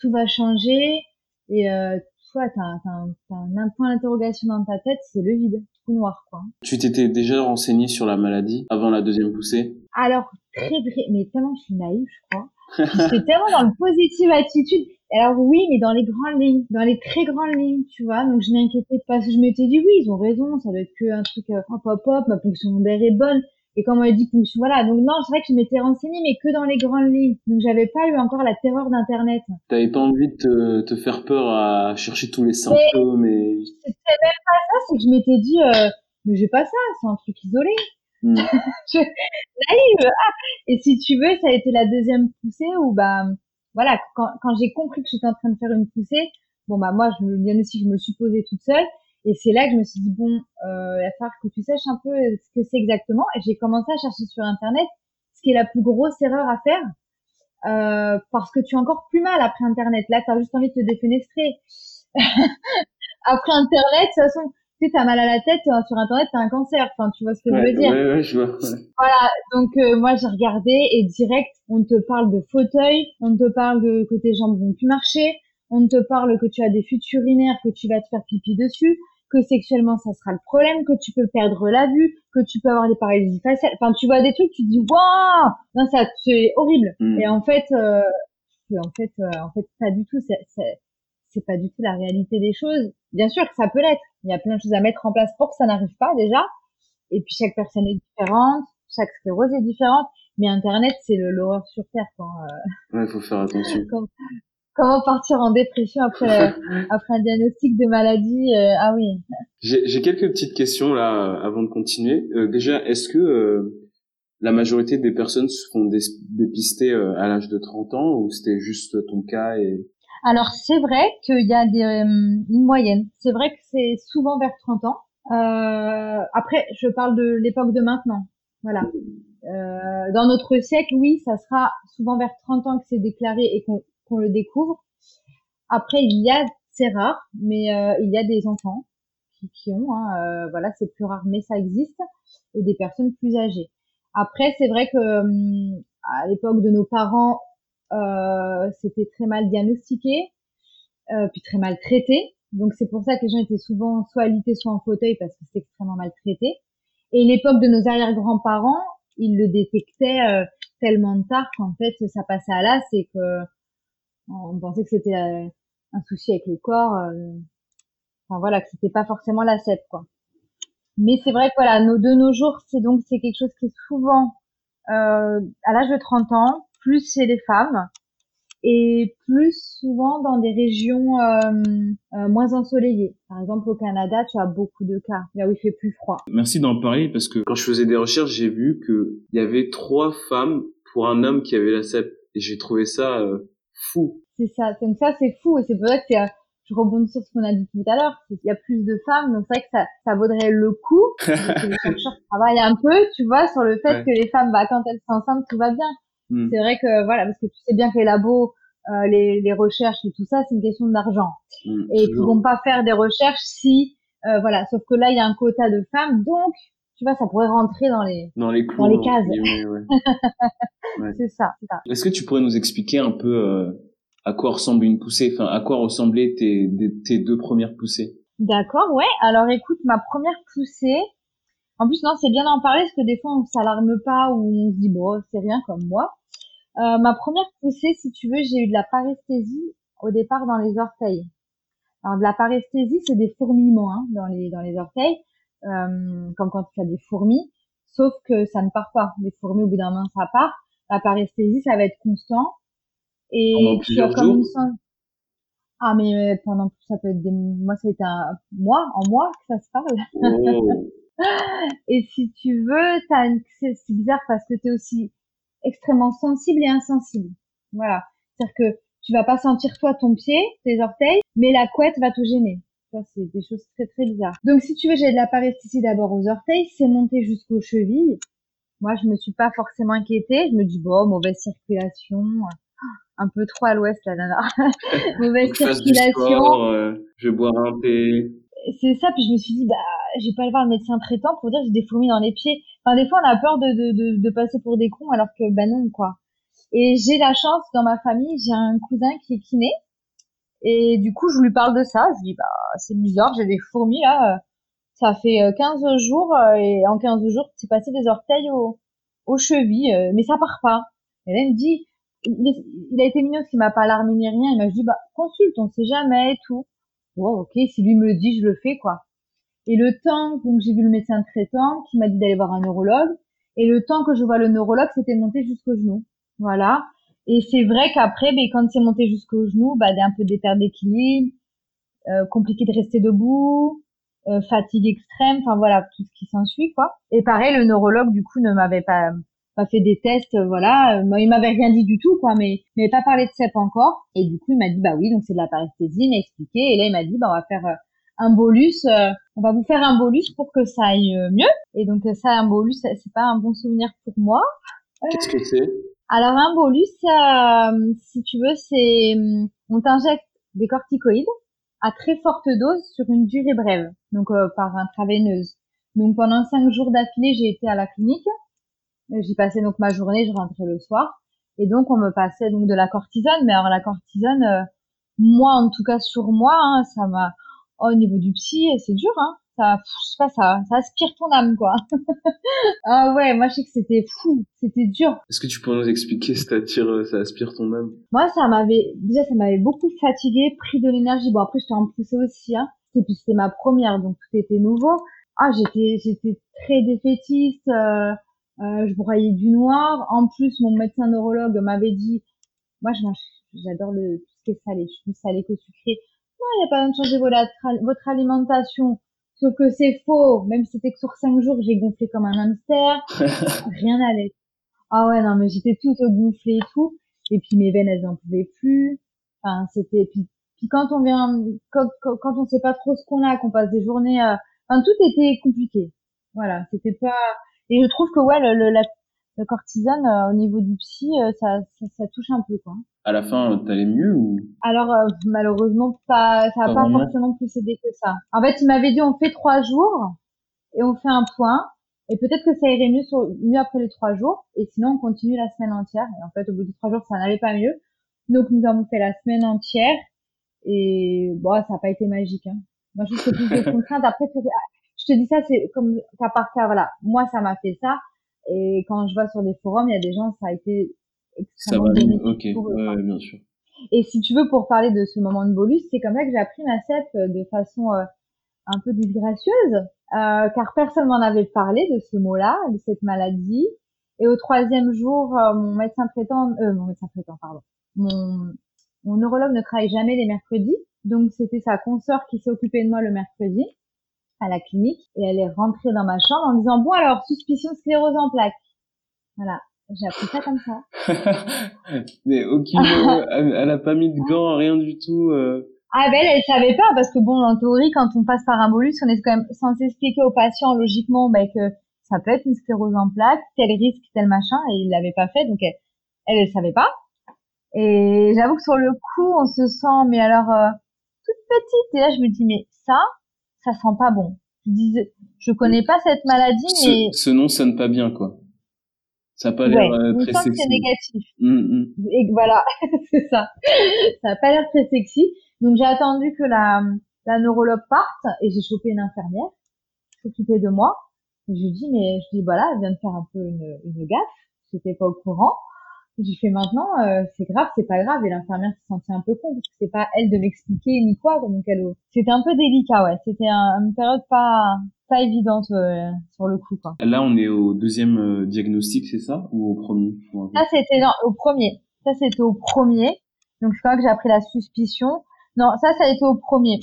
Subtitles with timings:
[0.00, 1.02] tout va changer,
[1.48, 1.98] et euh,
[2.32, 6.42] toi, t'as un, un, point d'interrogation dans ta tête, c'est le vide, tout noir, quoi.
[6.62, 9.76] Tu t'étais déjà renseigné sur la maladie avant la deuxième poussée?
[9.94, 12.48] Alors, très, très, mais tellement je suis naïve, je crois.
[12.78, 14.86] J'étais tellement dans le positive attitude.
[15.12, 18.24] Alors oui, mais dans les grandes lignes, dans les très grandes lignes, tu vois.
[18.24, 20.80] Donc je m'inquiétais pas, parce que je m'étais dit oui, ils ont raison, ça doit
[20.80, 23.42] être que un truc euh, hop hop hop, ma fonction d'air est bonne.
[23.78, 24.84] Et comme on a dit fonction, voilà.
[24.84, 27.36] Donc non, c'est vrai que je m'étais renseignée, mais que dans les grandes lignes.
[27.46, 29.42] Donc j'avais pas eu encore la terreur d'internet.
[29.68, 33.58] T'avais pas envie de te, te, faire peur à chercher tous les symptômes et.
[33.84, 35.90] C'était même pas ça, c'est que je m'étais dit, euh,
[36.24, 37.70] mais j'ai pas ça, c'est un truc isolé.
[38.22, 38.34] Hmm.
[38.94, 40.04] Naïve.
[40.04, 40.32] Ah.
[40.68, 43.26] Et si tu veux, ça a été la deuxième poussée où bah
[43.76, 46.32] voilà, quand, j'ai compris que j'étais en train de faire une poussée,
[46.66, 48.86] bon bah moi, je me, bien aussi, je me suis posée toute seule.
[49.26, 51.62] Et c'est là que je me suis dit bon, euh, il va falloir que tu
[51.62, 53.26] saches un peu ce que c'est exactement.
[53.36, 54.86] Et j'ai commencé à chercher sur internet
[55.34, 56.82] ce qui est la plus grosse erreur à faire.
[57.66, 60.06] Euh, parce que tu as encore plus mal après internet.
[60.08, 61.60] Là, tu as juste envie de te défenestrer.
[63.26, 66.28] après internet, de toute façon, tu sais, t'as mal à la tête, euh, sur internet,
[66.32, 66.88] t'as un cancer.
[66.98, 67.90] Enfin, tu vois ce que je veux dire.
[67.92, 68.58] Ouais, ouais, je vois.
[68.98, 69.30] Voilà.
[69.54, 73.82] Donc, euh, moi, j'ai regardé et direct, on te parle de fauteuil, on te parle
[73.82, 75.40] de que tes jambes vont plus marcher,
[75.70, 78.54] on te parle que tu as des fuites urinaires, que tu vas te faire pipi
[78.56, 78.98] dessus,
[79.30, 82.68] que sexuellement, ça sera le problème, que tu peux perdre la vue, que tu peux
[82.68, 83.72] avoir des paralysies faciales.
[83.80, 85.52] Enfin, tu vois des trucs, tu te dis, waouh!
[85.74, 86.94] Non, ça, c'est horrible.
[87.00, 87.20] Mm.
[87.20, 88.02] Et en fait, euh,
[88.76, 90.18] en fait, en fait, pas du tout.
[91.30, 92.92] C'est pas du tout la réalité des choses.
[93.12, 94.00] Bien sûr que ça peut l'être.
[94.26, 96.12] Il y a plein de choses à mettre en place pour que ça n'arrive pas
[96.16, 96.44] déjà.
[97.12, 98.64] Et puis chaque personne est différente,
[98.94, 100.06] chaque sclérose est différente.
[100.38, 102.06] Mais Internet, c'est l'horreur sur terre.
[102.16, 102.98] Quand, euh...
[102.98, 103.80] Ouais, faut faire attention.
[104.74, 106.52] Comment, partir en dépression après
[106.90, 109.22] après un diagnostic de maladie euh, Ah oui.
[109.60, 112.28] J'ai quelques petites questions là avant de continuer.
[112.34, 113.88] Euh, déjà, est-ce que euh,
[114.40, 115.88] la majorité des personnes se font
[116.28, 119.86] dépister à l'âge de 30 ans ou c'était juste ton cas et
[120.24, 123.08] alors c'est vrai qu'il y a des, euh, une moyenne.
[123.18, 124.98] C'est vrai que c'est souvent vers 30 ans.
[125.32, 128.26] Euh, après, je parle de l'époque de maintenant.
[128.62, 128.82] Voilà.
[129.44, 133.64] Euh, dans notre siècle, oui, ça sera souvent vers 30 ans que c'est déclaré et
[133.64, 134.84] qu'on le découvre.
[135.68, 138.86] Après, il y a, c'est rare, mais euh, il y a des enfants
[139.38, 142.00] qui, qui ont, hein, euh, voilà, c'est plus rare, mais ça existe,
[142.54, 143.70] et des personnes plus âgées.
[144.14, 147.40] Après, c'est vrai que hum, à l'époque de nos parents,
[148.80, 150.32] c'était très mal diagnostiqué,
[151.12, 152.34] euh, puis très mal traité.
[152.52, 155.32] Donc c'est pour ça que les gens étaient souvent soit alités, soit en fauteuil parce
[155.32, 156.54] que c'était extrêmement mal traité.
[157.12, 158.82] Et l'époque de nos arrière-grands-parents,
[159.16, 160.44] ils le détectaient euh,
[160.80, 163.44] tellement tard qu'en fait ça passait à l'as et que
[164.28, 165.46] on pensait que c'était euh,
[165.92, 166.92] un souci avec le corps.
[168.28, 169.58] enfin voilà, que c'était pas forcément la
[169.90, 170.06] quoi.
[170.98, 173.66] Mais c'est vrai que voilà, nos, de nos jours, c'est donc c'est quelque chose qui
[173.66, 174.32] est souvent
[174.88, 177.88] euh, à l'âge de 30 ans, plus chez les femmes
[178.62, 181.52] et plus souvent dans des régions euh,
[182.14, 183.16] euh, moins ensoleillées.
[183.28, 186.16] Par exemple, au Canada, tu as beaucoup de cas, là où il fait plus froid.
[186.28, 189.68] Merci d'en parler parce que quand je faisais des recherches, j'ai vu qu'il y avait
[189.70, 192.12] trois femmes pour un homme qui avait la CEP.
[192.34, 194.22] Et j'ai trouvé ça euh, fou.
[194.38, 196.14] C'est ça, donc ça c'est fou et c'est pour ça que
[196.68, 199.00] je rebondis sur ce qu'on a dit tout à l'heure, il y a plus de
[199.06, 202.74] femmes, donc c'est vrai que ça, ça vaudrait le coup que les chercheurs travaillent un
[202.74, 205.56] peu, tu vois, sur le fait que les femmes, bah, quand elles sont enceintes, tout
[205.56, 205.88] va bien.
[206.30, 206.48] Hmm.
[206.50, 208.54] C'est vrai que voilà, parce que tu sais bien que les labos,
[208.88, 211.30] euh, les, les, recherches et tout ça, c'est une question d'argent.
[211.64, 215.16] Hmm, et ils vont pas faire des recherches si, euh, voilà, sauf que là il
[215.16, 216.54] y a un quota de femmes, donc
[216.96, 219.26] tu vois, ça pourrait rentrer dans les dans les, dans les cases.
[221.00, 221.12] ouais.
[221.18, 221.52] c'est ça.
[221.88, 223.72] Est-ce que tu pourrais nous expliquer un peu euh,
[224.24, 226.70] à quoi ressemble une poussée, enfin à quoi ressemblaient tes,
[227.04, 228.18] tes deux premières poussées?
[228.38, 229.04] D'accord, ouais.
[229.20, 231.00] Alors écoute, ma première poussée,
[231.78, 234.68] en plus, non, c'est bien d'en parler parce que des fois, on s'alarme pas ou
[234.68, 236.14] on se dit, bon, c'est rien comme moi.
[236.78, 240.58] Euh, ma première poussée, si tu veux, j'ai eu de la paresthésie au départ dans
[240.58, 241.28] les orteils.
[242.02, 245.16] Alors, de la paresthésie, c'est des fourmillements hein, dans, les, dans les orteils,
[245.64, 247.52] euh, comme quand tu as des fourmis,
[247.92, 249.12] sauf que ça ne part pas.
[249.22, 250.54] Les fourmis, au bout d'un moment, ça part.
[250.88, 252.54] La paresthésie, ça va être constant.
[253.32, 254.44] Et tu as comme une
[255.78, 259.30] ah mais pendant ça peut être des moi ça a été un mois en mois
[259.32, 260.90] que ça se parle oh.
[261.88, 263.00] et si tu veux,
[263.50, 265.12] c'est bizarre parce que tu es aussi
[265.64, 267.30] extrêmement sensible et insensible.
[267.72, 268.04] Voilà.
[268.38, 272.10] C'est-à-dire que tu vas pas sentir toi ton pied, tes orteils, mais la couette va
[272.10, 272.60] te gêner.
[272.92, 274.36] Ça, c'est des choses très très bizarres.
[274.44, 278.18] Donc si tu veux, j'ai de la paresthésie d'abord aux orteils, c'est monté jusqu'aux chevilles.
[278.80, 280.48] Moi, je me suis pas forcément inquiétée.
[280.50, 282.22] Je me dis, bon, mauvaise circulation,
[283.18, 284.48] un peu trop à l'ouest, là, nana.
[285.18, 286.72] mauvaise circulation.
[286.72, 288.30] Euh, je vais boire un thé
[288.80, 289.08] c'est ça.
[289.14, 289.74] Puis je me suis dit, bah,
[290.18, 292.62] j'ai pas le voir le médecin traitant pour dire j'ai des fourmis dans les pieds.
[292.84, 295.28] Enfin, des fois, on a peur de, de, de, de passer pour des cons, alors
[295.38, 296.16] que, bah non, quoi.
[296.72, 299.70] Et j'ai la chance, dans ma famille, j'ai un cousin qui est kiné.
[300.62, 302.06] Et du coup, je lui parle de ça.
[302.14, 302.44] Je lui dis, bah,
[302.78, 304.40] c'est bizarre, j'ai des fourmis, là.
[304.94, 308.78] Ça fait 15 euh, jours, euh, et en 15 jours, c'est passé des orteils aux,
[309.26, 310.82] aux chevilles, euh, mais ça part pas.
[311.26, 311.86] Et là, il me dit,
[312.24, 314.52] il, a été mignon qu'il m'a pas alarmé ni rien.
[314.52, 316.66] Il m'a dit, bah, consulte, on sait jamais et tout.
[317.16, 319.00] Bon, ok, si lui me le dit, je le fais, quoi.
[319.66, 322.60] Et le temps, donc j'ai vu le médecin traitant qui m'a dit d'aller voir un
[322.60, 323.16] neurologue.
[323.56, 326.04] Et le temps que je vois le neurologue, c'était monté jusqu'au genou.
[326.38, 326.84] Voilà.
[327.26, 330.58] Et c'est vrai qu'après, ben, quand c'est monté jusqu'au genou, bah, un peu des pertes
[330.58, 331.32] d'équilibre,
[332.08, 333.82] euh, compliqué de rester debout,
[334.28, 336.92] euh, fatigue extrême, enfin voilà, tout ce qui s'ensuit, quoi.
[337.10, 339.10] Et pareil, le neurologue, du coup, ne m'avait pas
[339.56, 341.00] pas fait des tests, euh, voilà.
[341.00, 343.56] Euh, il m'avait rien dit du tout, quoi, mais il m'avait pas parlé de CEP
[343.56, 344.06] encore.
[344.14, 346.18] Et du coup, il m'a dit, bah oui, donc c'est de la paresthésie, il m'a
[346.18, 346.60] expliqué.
[346.60, 347.74] Et là, il m'a dit, bah on va faire euh,
[348.18, 348.86] un bolus,
[349.36, 351.52] on va vous faire un bolus pour que ça aille mieux.
[351.74, 354.40] Et donc ça, un bolus, c'est pas un bon souvenir pour moi.
[355.10, 355.70] Qu'est-ce que c'est?
[356.08, 356.86] Alors un bolus,
[357.98, 359.16] si tu veux, c'est
[359.68, 361.26] on t'injecte des corticoïdes
[361.82, 365.58] à très forte dose sur une durée brève, donc par intraveineuse.
[365.94, 368.26] Donc pendant cinq jours d'affilée, j'ai été à la clinique
[369.10, 371.20] J'y passais donc ma journée, je rentrais le soir.
[371.58, 373.44] Et donc, on me passait donc de la cortisone.
[373.44, 374.62] Mais alors, la cortisone, euh,
[375.18, 377.32] moi, en tout cas, sur moi, hein, ça m'a...
[377.78, 379.36] Oh, au niveau du psy, c'est dur, hein.
[379.58, 381.74] Ça, je sais pas, ça, ça aspire ton âme, quoi.
[382.84, 384.44] ah ouais, moi, je sais que c'était fou.
[384.56, 385.18] C'était dur.
[385.30, 387.90] Est-ce que tu peux nous expliquer, euh, ça aspire ton âme?
[388.12, 391.32] Moi, ça m'avait, déjà, ça m'avait beaucoup fatigué, pris de l'énergie.
[391.32, 392.68] Bon, après, j'étais en poussée aussi, hein.
[392.96, 395.02] Et puis, c'était ma première, donc tout était nouveau.
[395.38, 398.14] Ah, j'étais, j'étais très défaitiste, euh, euh,
[398.58, 400.06] je broyais du noir.
[400.10, 402.22] En plus, mon médecin neurologue m'avait dit,
[402.82, 403.18] moi, je mange,
[403.54, 404.86] j'adore le tout ce qui est salé.
[404.86, 405.98] Je suis plus salé que sucré.
[406.38, 409.00] Non, il n'y a pas besoin de changer votre, votre alimentation.
[409.36, 410.44] Sauf que c'est faux.
[410.44, 413.04] Même si c'était que sur cinq jours, j'ai gonflé comme un hamster.
[413.80, 414.34] Rien n'allait.
[414.90, 416.98] Ah ouais, non, mais j'étais toute gonflée et tout.
[417.30, 419.00] Et puis mes veines, elles en pouvaient plus.
[419.42, 421.28] Enfin, c'était, puis, puis quand on vient,
[421.70, 424.36] quand, quand, on sait pas trop ce qu'on a, qu'on passe des journées, euh...
[424.68, 425.92] enfin, tout était compliqué.
[426.34, 426.66] Voilà.
[426.70, 427.16] C'était pas,
[427.70, 428.82] et je trouve que ouais, le, le, la,
[429.38, 432.74] le cortisone euh, au niveau du psy, euh, ça, ça, ça, touche un peu quoi.
[433.04, 434.38] À la fin, t'allais mieux ou?
[434.62, 438.14] Alors euh, malheureusement pas, ça a pas, forcément plus aidé que ça.
[438.32, 440.16] En fait, il m'avait dit on fait trois jours
[440.74, 441.66] et on fait un point.
[442.08, 444.46] Et peut-être que ça irait mieux, sur, mieux après les trois jours.
[444.54, 446.06] Et sinon, on continue la semaine entière.
[446.20, 447.72] Et en fait, au bout de trois jours, ça n'allait pas mieux.
[448.28, 449.96] Donc, nous avons fait la semaine entière.
[450.64, 452.46] Et bon, ça n'a pas été magique.
[452.46, 452.58] Hein.
[452.94, 454.04] Moi, je trouve que plus de contraintes.
[454.04, 454.26] Après,
[455.06, 456.66] je te dis ça, c'est comme cas par cas.
[456.66, 457.98] Voilà, moi, ça m'a fait ça.
[458.48, 460.94] Et quand je vois sur des forums, il y a des gens, ça a été
[461.36, 463.38] extrêmement ça va, ok, ouais, bien sûr.
[463.92, 466.30] Et si tu veux, pour parler de ce moment de bolus, c'est comme ça que
[466.30, 468.04] j'ai appris ma CEP de façon euh,
[468.66, 473.66] un peu disgracieuse, euh, car personne m'en avait parlé de ce mot-là, de cette maladie.
[474.18, 477.60] Et au troisième jour, euh, mon médecin traitant, euh, mon médecin traitant, pardon,
[477.96, 478.52] mon,
[479.04, 482.88] mon neurologue ne travaille jamais les mercredis, donc c'était sa consoeur qui s'est occupée de
[482.88, 483.64] moi le mercredi
[484.40, 487.70] à la clinique et elle est rentrée dans ma chambre en disant bon alors suspicion
[487.72, 488.52] de sclérose en plaques.
[489.36, 490.82] Voilà, j'ai appris ça comme ça.
[492.24, 492.80] Mais aucune,
[493.30, 495.30] elle, a pas mis de gants, rien du tout.
[495.30, 495.66] Euh...
[495.92, 498.60] Ah ben elle, elle savait pas parce que bon en théorie quand on passe par
[498.60, 501.72] un bolus on est quand même censé expliquer au patient logiquement ben, que
[502.02, 505.28] ça peut être une sclérose en plaques, tel risque, tel machin et il l'avait pas
[505.28, 505.74] fait donc elle,
[506.26, 506.88] elle, elle savait pas.
[507.74, 510.68] Et j'avoue que sur le coup on se sent mais alors euh,
[511.24, 512.98] toute petite et là je me dis mais ça
[513.66, 514.36] ça sent pas bon.
[514.64, 518.38] Je disais, je connais pas cette maladie, mais ce, nom sonne pas bien, quoi.
[519.34, 520.50] Ça a pas l'air euh, très sexy.
[520.54, 521.22] c'est négatif.
[521.38, 522.08] Mmh, mmh.
[522.10, 522.64] Et voilà,
[523.10, 523.48] c'est ça.
[524.22, 525.34] Ça a pas l'air très sexy.
[525.60, 526.82] Donc j'ai attendu que la,
[527.26, 529.50] la neurologue parte et j'ai chopé une infirmière
[530.22, 530.96] s'occuper de moi.
[531.48, 534.06] je lui dis mais je dis voilà, elle vient de faire un peu une, une
[534.06, 534.20] gaffe.
[534.72, 535.52] J'étais pas au courant.
[536.18, 538.24] J'ai fait maintenant, euh, c'est grave, c'est pas grave.
[538.24, 541.18] Et l'infirmière se sentait un peu con parce que c'est pas elle de m'expliquer ni
[541.18, 541.40] quoi.
[541.40, 543.16] Donc elle, c'était un peu délicat, ouais.
[543.24, 546.96] C'était une période pas pas évidente euh, sur le coup, quoi.
[547.00, 550.14] Là, on est au deuxième euh, diagnostic, c'est ça, ou au premier?
[550.54, 551.82] Ça, c'était au premier.
[552.02, 553.20] Ça, c'était au premier.
[553.60, 555.22] Donc je crois que j'ai appris la suspicion.
[555.56, 556.78] Non, ça, ça a été au premier.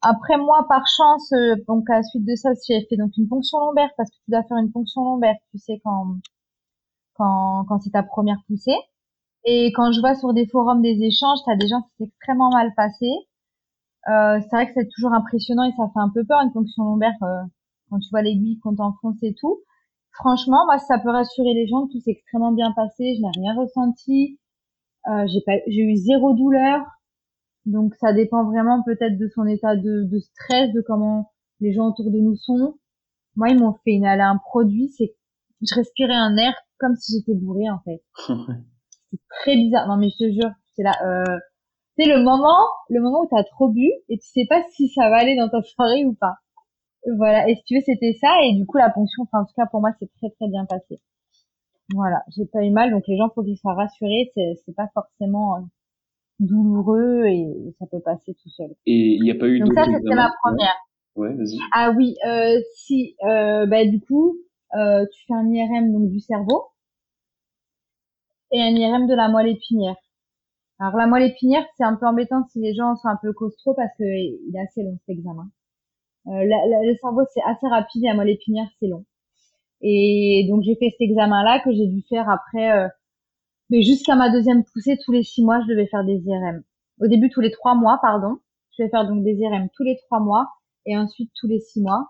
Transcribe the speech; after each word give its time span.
Après 0.00 0.38
moi, 0.38 0.64
par 0.68 0.82
chance, 0.96 1.30
donc 1.66 1.88
à 1.90 1.96
la 1.96 2.02
suite 2.04 2.24
de 2.24 2.34
ça 2.36 2.52
aussi, 2.52 2.72
j'ai 2.72 2.86
fait 2.88 2.96
donc 2.96 3.10
une 3.18 3.28
ponction 3.28 3.58
lombaire 3.58 3.90
parce 3.96 4.10
que 4.10 4.16
tu 4.24 4.30
dois 4.30 4.44
faire 4.44 4.58
une 4.58 4.70
ponction 4.70 5.02
lombaire, 5.02 5.34
tu 5.50 5.58
sais 5.58 5.80
quand 5.82 6.16
quand, 7.18 7.80
c'est 7.80 7.90
ta 7.90 8.02
première 8.02 8.42
poussée. 8.46 8.76
Et 9.44 9.72
quand 9.72 9.92
je 9.92 10.00
vois 10.00 10.14
sur 10.14 10.32
des 10.34 10.46
forums 10.46 10.82
des 10.82 11.02
échanges, 11.02 11.38
tu 11.44 11.50
as 11.50 11.56
des 11.56 11.68
gens 11.68 11.82
qui 11.82 11.90
s'est 11.98 12.04
extrêmement 12.04 12.50
mal 12.50 12.72
passé. 12.76 13.06
Euh, 14.08 14.40
c'est 14.40 14.56
vrai 14.56 14.66
que 14.66 14.72
c'est 14.74 14.88
toujours 14.88 15.12
impressionnant 15.12 15.64
et 15.64 15.72
ça 15.76 15.88
fait 15.92 16.00
un 16.00 16.10
peu 16.10 16.24
peur 16.24 16.40
une 16.42 16.52
fonction 16.52 16.84
lombaire 16.84 17.14
euh, 17.22 17.42
quand 17.90 17.98
tu 17.98 18.08
vois 18.10 18.22
l'aiguille 18.22 18.58
qu'on 18.60 18.74
t'enfonce 18.74 19.22
et 19.22 19.34
tout. 19.34 19.58
Franchement, 20.12 20.64
moi, 20.66 20.78
ça 20.78 20.98
peut 20.98 21.10
rassurer 21.10 21.54
les 21.54 21.66
gens, 21.68 21.86
tout 21.88 22.00
s'est 22.00 22.12
extrêmement 22.12 22.52
bien 22.52 22.72
passé, 22.72 23.16
je 23.16 23.20
n'ai 23.22 23.30
rien 23.36 23.54
ressenti. 23.54 24.38
Euh, 25.08 25.26
j'ai 25.26 25.42
j'ai 25.66 25.82
eu 25.82 25.96
zéro 25.96 26.34
douleur, 26.34 26.84
Donc 27.66 27.94
ça 27.96 28.12
dépend 28.12 28.44
vraiment 28.44 28.82
peut-être 28.82 29.18
de 29.18 29.28
son 29.28 29.46
état 29.46 29.76
de, 29.76 30.04
de, 30.04 30.18
stress, 30.18 30.72
de 30.72 30.82
comment 30.86 31.30
les 31.60 31.72
gens 31.72 31.88
autour 31.88 32.10
de 32.10 32.18
nous 32.18 32.36
sont. 32.36 32.78
Moi, 33.36 33.50
ils 33.50 33.58
m'ont 33.58 33.74
fait 33.84 33.92
inhaler 33.92 34.22
un 34.22 34.38
produit, 34.38 34.88
c'est 34.88 35.14
je 35.62 35.74
respirais 35.74 36.14
un 36.14 36.36
air 36.36 36.54
comme 36.78 36.96
si 36.96 37.18
j'étais 37.18 37.38
bourrée 37.38 37.70
en 37.70 37.80
fait. 37.84 38.02
c'est 39.10 39.20
très 39.40 39.56
bizarre. 39.56 39.88
Non 39.88 39.96
mais 39.96 40.10
je 40.10 40.24
te 40.24 40.32
jure, 40.32 40.50
c'est 40.74 40.82
là. 40.82 40.92
Euh, 41.04 41.38
c'est 41.98 42.06
le 42.06 42.22
moment, 42.22 42.64
le 42.88 43.00
moment 43.00 43.22
où 43.22 43.28
t'as 43.28 43.42
trop 43.42 43.68
bu 43.68 43.90
et 44.08 44.18
tu 44.18 44.28
sais 44.28 44.46
pas 44.48 44.62
si 44.70 44.88
ça 44.88 45.10
va 45.10 45.16
aller 45.16 45.36
dans 45.36 45.48
ta 45.48 45.62
soirée 45.62 46.04
ou 46.04 46.14
pas. 46.14 46.36
Voilà. 47.16 47.48
Et 47.48 47.56
si 47.56 47.62
tu 47.64 47.74
veux, 47.74 47.82
c'était 47.84 48.16
ça. 48.20 48.28
Et 48.44 48.54
du 48.54 48.66
coup, 48.66 48.78
la 48.78 48.90
ponction, 48.90 49.24
enfin, 49.24 49.42
en 49.42 49.44
tout 49.44 49.54
cas, 49.56 49.66
pour 49.66 49.80
moi, 49.80 49.90
c'est 49.98 50.10
très, 50.18 50.30
très 50.30 50.48
bien 50.48 50.64
passé. 50.66 51.00
Voilà. 51.94 52.22
J'ai 52.36 52.46
pas 52.46 52.62
eu 52.62 52.70
mal. 52.70 52.90
Donc, 52.90 53.04
les 53.08 53.16
gens, 53.16 53.30
faut 53.34 53.42
qu'ils 53.42 53.58
soient 53.58 53.74
rassurés. 53.74 54.30
C'est, 54.34 54.60
c'est 54.64 54.74
pas 54.74 54.88
forcément 54.94 55.68
douloureux 56.38 57.24
et 57.26 57.74
ça 57.78 57.86
peut 57.90 58.00
passer 58.00 58.34
tout 58.34 58.50
seul. 58.50 58.70
Et 58.86 59.16
il 59.16 59.22
n'y 59.22 59.30
a 59.30 59.34
pas 59.34 59.48
eu 59.48 59.58
Donc 59.58 59.74
ça, 59.74 59.84
c'était 59.84 60.14
ma 60.14 60.30
première. 60.42 60.76
Ouais, 61.16 61.34
vas-y. 61.34 61.58
Ah 61.72 61.92
oui, 61.96 62.14
euh, 62.28 62.60
si, 62.76 63.16
euh, 63.24 63.66
bah, 63.66 63.84
du 63.84 64.00
coup, 64.00 64.36
euh, 64.74 65.06
tu 65.12 65.26
fais 65.26 65.34
un 65.34 65.46
IRM 65.46 65.92
donc 65.92 66.10
du 66.10 66.20
cerveau 66.20 66.68
et 68.52 68.60
un 68.60 68.70
IRM 68.70 69.06
de 69.06 69.14
la 69.14 69.28
moelle 69.28 69.48
épinière. 69.48 69.96
Alors 70.78 70.96
la 70.96 71.06
moelle 71.06 71.24
épinière, 71.24 71.64
c'est 71.76 71.84
un 71.84 71.96
peu 71.96 72.06
embêtant 72.06 72.44
si 72.52 72.60
les 72.60 72.74
gens 72.74 72.94
sont 72.96 73.08
un 73.08 73.18
peu 73.20 73.32
costauds 73.32 73.74
parce 73.74 73.92
que 73.98 74.04
il 74.04 74.52
est 74.54 74.60
assez 74.60 74.82
long 74.82 74.98
cet 75.06 75.16
examen. 75.16 75.48
Euh, 76.28 76.44
le 76.44 76.94
cerveau 77.00 77.22
c'est 77.32 77.42
assez 77.42 77.66
rapide 77.68 78.04
et 78.04 78.08
la 78.08 78.14
moelle 78.14 78.30
épinière 78.30 78.68
c'est 78.78 78.88
long. 78.88 79.04
Et 79.80 80.46
donc 80.48 80.62
j'ai 80.62 80.76
fait 80.76 80.90
cet 80.90 81.00
examen-là 81.00 81.60
que 81.60 81.72
j'ai 81.72 81.86
dû 81.86 82.02
faire 82.08 82.28
après, 82.28 82.72
euh, 82.72 82.88
mais 83.70 83.82
jusqu'à 83.82 84.16
ma 84.16 84.30
deuxième 84.30 84.64
poussée, 84.64 84.98
tous 85.04 85.12
les 85.12 85.22
six 85.22 85.42
mois, 85.44 85.60
je 85.62 85.68
devais 85.68 85.86
faire 85.86 86.04
des 86.04 86.18
IRM. 86.18 86.62
Au 87.00 87.06
début 87.06 87.30
tous 87.30 87.40
les 87.40 87.50
trois 87.50 87.74
mois, 87.74 87.98
pardon. 88.02 88.38
Je 88.76 88.84
vais 88.84 88.90
faire 88.90 89.06
donc 89.06 89.24
des 89.24 89.34
IRM 89.34 89.68
tous 89.74 89.82
les 89.84 89.96
trois 90.06 90.20
mois 90.20 90.48
et 90.86 90.96
ensuite 90.96 91.30
tous 91.34 91.48
les 91.48 91.60
six 91.60 91.80
mois. 91.80 92.08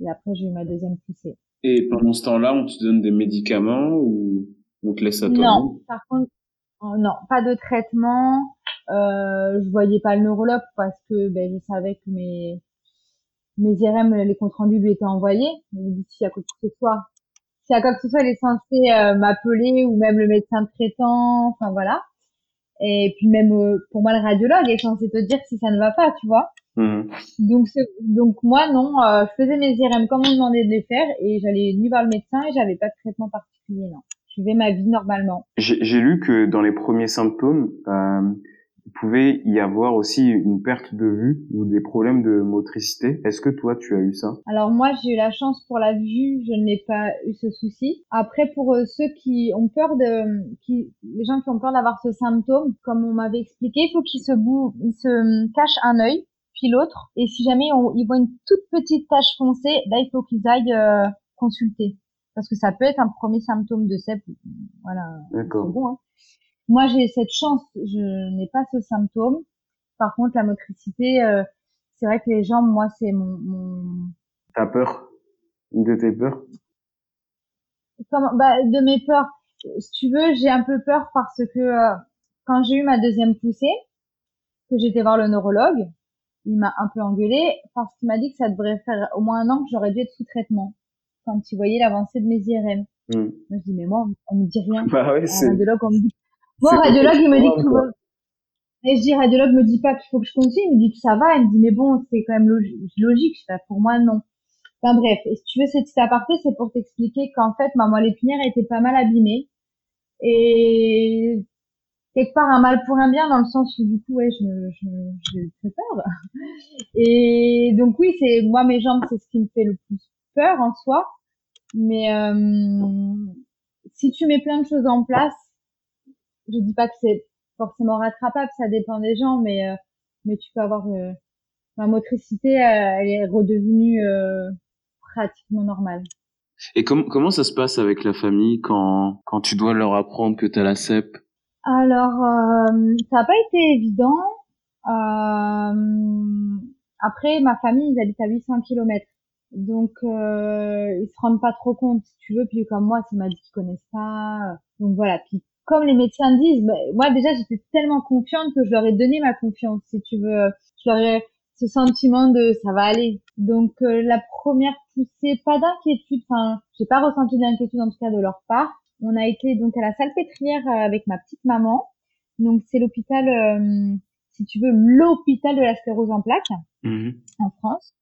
Et 0.00 0.08
après 0.10 0.34
j'ai 0.34 0.46
eu 0.46 0.50
ma 0.52 0.64
deuxième 0.64 0.98
poussée. 1.06 1.36
Et 1.62 1.88
pendant 1.88 2.12
ce 2.12 2.24
temps-là, 2.24 2.54
on 2.54 2.66
te 2.66 2.82
donne 2.82 3.00
des 3.00 3.10
médicaments 3.10 3.90
ou 3.90 4.46
on 4.84 4.94
te 4.94 5.02
laisse 5.02 5.22
à 5.22 5.28
toi 5.28 5.44
Non, 5.44 5.80
par 5.88 6.00
contre, 6.08 6.30
euh, 6.82 6.96
non, 6.98 7.12
pas 7.28 7.42
de 7.42 7.54
traitement. 7.54 8.56
Euh, 8.90 9.60
je 9.64 9.70
voyais 9.70 10.00
pas 10.00 10.14
le 10.14 10.22
neurologue 10.22 10.62
parce 10.76 10.96
que 11.08 11.28
ben, 11.30 11.50
je 11.52 11.58
savais 11.66 11.96
que 11.96 12.10
mes 12.10 12.62
mes 13.58 13.74
IRM, 13.80 14.14
les 14.14 14.36
comptes 14.36 14.54
rendus 14.54 14.78
lui 14.78 14.92
étaient 14.92 15.04
envoyés. 15.04 15.48
Je 15.72 15.78
me 15.78 15.90
dis 15.90 16.06
si 16.08 16.24
à 16.24 16.30
quoi 16.30 16.42
que 16.42 16.68
ce 16.68 16.74
soit, 16.78 17.02
si 17.64 17.74
à 17.74 17.80
quoi 17.80 17.94
que 17.94 18.00
ce 18.02 18.08
soit, 18.08 18.20
il 18.22 18.28
est 18.28 18.38
censé 18.38 18.92
euh, 18.92 19.14
m'appeler 19.16 19.84
ou 19.86 19.96
même 19.96 20.18
le 20.18 20.26
médecin 20.26 20.66
traitant. 20.74 21.48
Enfin 21.48 21.72
voilà. 21.72 22.02
Et 22.80 23.14
puis 23.16 23.28
même 23.28 23.52
euh, 23.52 23.78
pour 23.90 24.02
moi 24.02 24.12
le 24.12 24.22
radiologue 24.22 24.68
est 24.68 24.78
censé 24.78 25.08
te 25.08 25.18
dire 25.26 25.38
si 25.48 25.56
ça 25.58 25.70
ne 25.70 25.78
va 25.78 25.92
pas, 25.92 26.14
tu 26.20 26.26
vois. 26.26 26.50
Mmh. 26.76 27.02
Donc 27.38 27.66
donc 28.00 28.36
moi 28.42 28.70
non, 28.72 28.92
je 29.00 29.42
faisais 29.42 29.56
mes 29.56 29.74
IRM 29.74 30.08
comme 30.08 30.22
on 30.26 30.32
demandait 30.32 30.64
de 30.64 30.70
les 30.70 30.82
faire 30.82 31.06
et 31.20 31.40
j'allais 31.40 31.74
ni 31.78 31.88
voir 31.88 32.02
le 32.02 32.08
médecin 32.08 32.42
et 32.48 32.52
j'avais 32.52 32.76
pas 32.76 32.88
de 32.88 32.92
traitement 33.02 33.28
particulier 33.30 33.88
non 33.90 34.02
je 34.36 34.56
ma 34.56 34.70
vie 34.70 34.88
normalement. 34.88 35.46
J'ai 35.56 36.00
lu 36.00 36.20
que 36.20 36.46
dans 36.46 36.60
les 36.60 36.72
premiers 36.72 37.06
symptômes, 37.06 37.70
euh, 37.88 38.20
il 38.84 38.92
pouvait 38.92 39.42
y 39.44 39.58
avoir 39.58 39.94
aussi 39.94 40.28
une 40.28 40.62
perte 40.62 40.94
de 40.94 41.06
vue 41.06 41.46
ou 41.52 41.64
des 41.64 41.80
problèmes 41.80 42.22
de 42.22 42.40
motricité. 42.42 43.20
Est-ce 43.24 43.40
que 43.40 43.50
toi, 43.50 43.74
tu 43.76 43.96
as 43.96 44.00
eu 44.00 44.14
ça? 44.14 44.34
Alors 44.46 44.70
moi, 44.70 44.90
j'ai 45.02 45.14
eu 45.14 45.16
la 45.16 45.30
chance 45.30 45.64
pour 45.66 45.78
la 45.78 45.92
vue, 45.94 46.44
je 46.46 46.64
n'ai 46.64 46.84
pas 46.86 47.08
eu 47.26 47.34
ce 47.34 47.50
souci. 47.50 48.04
Après, 48.10 48.50
pour 48.54 48.74
euh, 48.74 48.84
ceux 48.84 49.08
qui 49.22 49.52
ont 49.56 49.68
peur 49.68 49.96
de, 49.96 50.54
qui, 50.64 50.92
les 51.02 51.24
gens 51.24 51.40
qui 51.40 51.50
ont 51.50 51.58
peur 51.58 51.72
d'avoir 51.72 51.98
ce 52.02 52.12
symptôme, 52.12 52.74
comme 52.82 53.04
on 53.04 53.14
m'avait 53.14 53.40
expliqué, 53.40 53.80
il 53.80 53.90
faut 53.92 54.02
qu'ils 54.02 54.22
se, 54.22 54.32
bou 54.32 54.74
se 54.92 55.52
cachent 55.52 55.80
un 55.82 55.98
œil 55.98 56.24
puis 56.56 56.68
l'autre. 56.70 57.10
Et 57.16 57.26
si 57.26 57.44
jamais 57.44 57.72
on, 57.72 57.94
ils 57.94 58.06
voient 58.06 58.18
une 58.18 58.30
toute 58.46 58.64
petite 58.72 59.08
tache 59.08 59.36
foncée, 59.38 59.82
là, 59.90 59.98
il 59.98 60.08
faut 60.10 60.22
qu'ils 60.22 60.46
aillent 60.46 60.72
euh, 60.72 61.08
consulter 61.36 61.96
parce 62.36 62.48
que 62.48 62.54
ça 62.54 62.70
peut 62.70 62.84
être 62.84 63.00
un 63.00 63.08
premier 63.08 63.40
symptôme 63.40 63.88
de 63.88 63.96
CEP. 63.96 64.22
Voilà. 64.82 65.02
D'accord. 65.32 65.68
Bon, 65.68 65.88
hein. 65.88 65.98
Moi, 66.68 66.86
j'ai 66.88 67.08
cette 67.08 67.30
chance, 67.30 67.62
je 67.74 68.36
n'ai 68.36 68.48
pas 68.52 68.64
ce 68.72 68.80
symptôme. 68.80 69.38
Par 69.98 70.14
contre, 70.14 70.32
la 70.34 70.42
motricité, 70.42 71.22
euh, 71.22 71.42
c'est 71.94 72.06
vrai 72.06 72.20
que 72.20 72.28
les 72.28 72.44
jambes, 72.44 72.68
moi, 72.68 72.88
c'est 72.98 73.12
mon, 73.12 73.38
mon... 73.38 74.10
T'as 74.54 74.66
peur 74.66 75.08
Une 75.72 75.84
de 75.84 75.94
tes 75.94 76.12
peurs? 76.12 76.42
Comment 78.10 78.34
bah, 78.34 78.62
De 78.62 78.84
mes 78.84 79.02
peurs. 79.06 79.26
Si 79.78 79.90
tu 79.92 80.10
veux, 80.12 80.34
j'ai 80.34 80.50
un 80.50 80.62
peu 80.62 80.82
peur 80.84 81.08
parce 81.14 81.40
que 81.54 81.60
euh, 81.60 81.96
quand 82.44 82.62
j'ai 82.64 82.76
eu 82.76 82.82
ma 82.82 82.98
deuxième 82.98 83.34
poussée, 83.36 83.72
que 84.68 84.76
j'étais 84.76 85.02
voir 85.02 85.16
le 85.16 85.28
neurologue, 85.28 85.88
il 86.46 86.56
m'a 86.56 86.72
un 86.78 86.88
peu 86.94 87.00
engueulé 87.02 87.60
parce 87.74 87.94
qu'il 87.98 88.08
m'a 88.08 88.18
dit 88.18 88.30
que 88.30 88.36
ça 88.36 88.48
devrait 88.48 88.80
faire 88.84 89.08
au 89.16 89.20
moins 89.20 89.40
un 89.40 89.50
an 89.50 89.58
que 89.64 89.70
j'aurais 89.72 89.92
dû 89.92 90.00
être 90.00 90.12
sous 90.16 90.24
traitement 90.24 90.74
quand 91.24 91.40
tu 91.40 91.56
voyais 91.56 91.78
l'avancée 91.78 92.20
de 92.20 92.26
mes 92.26 92.40
IRM. 92.46 92.86
Hmm. 93.12 93.30
Moi, 93.50 93.58
je 93.58 93.64
dis, 93.64 93.74
mais 93.74 93.86
moi, 93.86 94.06
on, 94.30 94.36
me 94.36 94.46
dit 94.46 94.60
rien. 94.60 94.86
Bah 94.86 95.12
ouais, 95.12 95.26
c'est... 95.26 95.48
Radiologue, 95.48 95.78
on 95.82 95.90
me 95.90 96.00
dit... 96.00 96.14
Moi, 96.62 96.72
radiologue, 96.72 97.20
il 97.20 97.30
me 97.30 97.40
dit 97.40 97.50
que 97.56 97.62
tout 97.62 97.72
va. 97.72 97.82
Et 98.84 98.96
je 98.96 99.02
dis, 99.02 99.14
radiologue 99.14 99.52
me 99.52 99.64
dit 99.64 99.80
pas 99.80 99.94
qu'il 99.94 100.08
faut 100.10 100.20
que 100.20 100.26
je 100.26 100.34
continue, 100.34 100.66
il 100.70 100.76
me 100.76 100.80
dit 100.80 100.92
que 100.92 100.98
ça 100.98 101.16
va, 101.16 101.36
il 101.36 101.46
me 101.46 101.50
dit, 101.50 101.58
mais 101.58 101.72
bon, 101.72 102.00
c'est 102.10 102.24
quand 102.24 102.34
même 102.34 102.48
logique. 102.48 103.36
Je 103.40 103.44
fais, 103.46 103.58
pour 103.66 103.80
moi, 103.80 103.98
non. 103.98 104.20
Enfin 104.82 104.96
bref, 104.96 105.18
et 105.24 105.36
si 105.36 105.44
tu 105.44 105.60
veux, 105.60 105.66
cette 105.66 105.84
petite 105.84 105.98
aparté, 105.98 106.34
c'est 106.42 106.54
pour 106.56 106.70
t'expliquer 106.70 107.32
qu'en 107.34 107.54
fait, 107.54 107.70
ma 107.74 107.88
moelle 107.88 108.06
épinière 108.06 108.38
était 108.46 108.64
pas 108.64 108.80
mal 108.80 108.94
abîmée. 108.94 109.48
Et 110.20 111.44
quelque 112.16 112.32
part 112.32 112.48
un 112.50 112.60
mal 112.60 112.80
pour 112.86 112.96
un 112.96 113.10
bien 113.10 113.28
dans 113.28 113.38
le 113.38 113.44
sens 113.44 113.78
où 113.78 113.84
du 113.84 114.02
coup 114.02 114.14
ouais 114.14 114.30
je 114.40 114.46
je 114.80 114.88
j'ai 115.32 115.52
très 115.60 115.70
peur. 115.70 116.04
Et 116.94 117.74
donc 117.78 117.98
oui 117.98 118.16
c'est 118.18 118.42
moi 118.42 118.64
mes 118.64 118.80
jambes 118.80 119.02
c'est 119.08 119.18
ce 119.18 119.28
qui 119.30 119.40
me 119.40 119.48
fait 119.54 119.64
le 119.64 119.76
plus 119.86 120.00
peur 120.34 120.58
en 120.60 120.72
soi. 120.74 121.06
Mais 121.74 122.12
euh, 122.14 123.14
si 123.92 124.10
tu 124.12 124.26
mets 124.26 124.40
plein 124.40 124.62
de 124.62 124.66
choses 124.66 124.86
en 124.86 125.04
place, 125.04 125.34
je 126.48 126.58
dis 126.58 126.74
pas 126.74 126.88
que 126.88 126.94
c'est 127.00 127.26
forcément 127.58 127.98
rattrapable, 127.98 128.48
ça 128.56 128.68
dépend 128.68 128.98
des 129.00 129.14
gens, 129.16 129.40
mais 129.42 129.68
euh, 129.68 129.74
mais 130.24 130.36
tu 130.38 130.48
peux 130.54 130.62
avoir 130.62 130.86
euh, 130.86 131.12
ma 131.76 131.86
motricité, 131.86 132.48
elle 132.48 133.08
est 133.08 133.26
redevenue 133.26 134.00
pratiquement 135.14 135.62
normale. 135.64 136.02
Et 136.74 136.84
comment 136.84 137.04
comment 137.04 137.30
ça 137.30 137.44
se 137.44 137.52
passe 137.52 137.78
avec 137.78 138.04
la 138.04 138.14
famille 138.14 138.62
quand 138.62 139.20
quand 139.26 139.42
tu 139.42 139.56
dois 139.56 139.74
leur 139.74 139.94
apprendre 139.94 140.36
que 140.36 140.46
tu 140.46 140.58
as 140.58 140.62
la 140.62 140.74
CEP 140.74 141.18
Alors 141.66 142.12
ça 143.10 143.16
n'a 143.16 143.24
pas 143.24 143.34
été 143.48 143.58
évident. 143.74 144.16
après 147.00 147.40
ma 147.40 147.56
famille 147.56 147.92
ils 147.92 148.00
habitent 148.00 148.20
à 148.20 148.28
800 148.28 148.62
km 148.62 149.04
donc 149.52 149.92
euh, 150.02 150.98
ils 151.00 151.08
se 151.08 151.14
rendent 151.20 151.40
pas 151.40 151.52
trop 151.60 151.74
compte 151.74 152.04
si 152.04 152.14
tu 152.18 152.34
veux. 152.34 152.46
Puis 152.46 152.66
comme 152.66 152.84
moi 152.84 153.00
c'est 153.08 153.16
m'a 153.16 153.28
dit 153.28 153.36
qu'ils 153.36 153.52
connaissent 153.52 153.88
pas. 153.92 154.38
Donc 154.80 154.94
voilà. 154.96 155.20
Puis 155.30 155.42
comme 155.64 155.84
les 155.84 155.94
médecins 155.94 156.36
disent 156.38 156.64
bah, 156.64 156.74
moi 156.94 157.10
déjà 157.10 157.30
j'étais 157.34 157.62
tellement 157.72 158.00
confiante 158.00 158.52
que 158.54 158.64
je 158.64 158.70
leur 158.70 158.84
ai 158.86 158.92
donné 158.92 159.20
ma 159.20 159.34
confiance 159.34 159.82
si 159.86 160.00
tu 160.02 160.18
veux. 160.18 160.50
Je 160.84 160.90
leur 160.90 160.98
ai 160.98 161.24
ce 161.56 161.66
sentiment 161.66 162.28
de 162.28 162.52
ça 162.62 162.72
va 162.72 162.84
aller 162.84 163.22
donc 163.38 163.72
euh, 163.82 164.02
la 164.02 164.20
première 164.42 164.74
poussée 164.94 165.40
pas 165.44 165.58
d'inquiétude. 165.58 166.22
Enfin 166.28 166.60
j'ai 166.78 166.86
pas 166.86 167.00
ressenti 167.00 167.38
d'inquiétude 167.38 167.80
en 167.80 167.90
tout 167.90 167.98
cas 168.00 168.10
de 168.10 168.20
leur 168.20 168.42
part 168.48 168.70
on 169.02 169.16
a 169.16 169.26
été 169.26 169.54
donc 169.56 169.76
à 169.76 169.80
la 169.80 169.94
salle 169.94 170.12
pétrière 170.14 170.66
euh, 170.66 170.86
avec 170.86 171.06
ma 171.06 171.18
petite 171.18 171.44
maman 171.44 171.84
donc 172.38 172.62
c'est 172.66 172.78
l'hôpital 172.78 173.28
euh, 173.28 173.96
si 174.32 174.44
tu 174.44 174.60
veux 174.60 174.72
l'hôpital 174.72 175.56
de 175.56 175.62
la 175.62 175.74
sclérose 175.76 176.10
en 176.10 176.22
plaques 176.22 176.44
mmh 176.82 177.10
en 177.38 177.50
France 177.58 177.94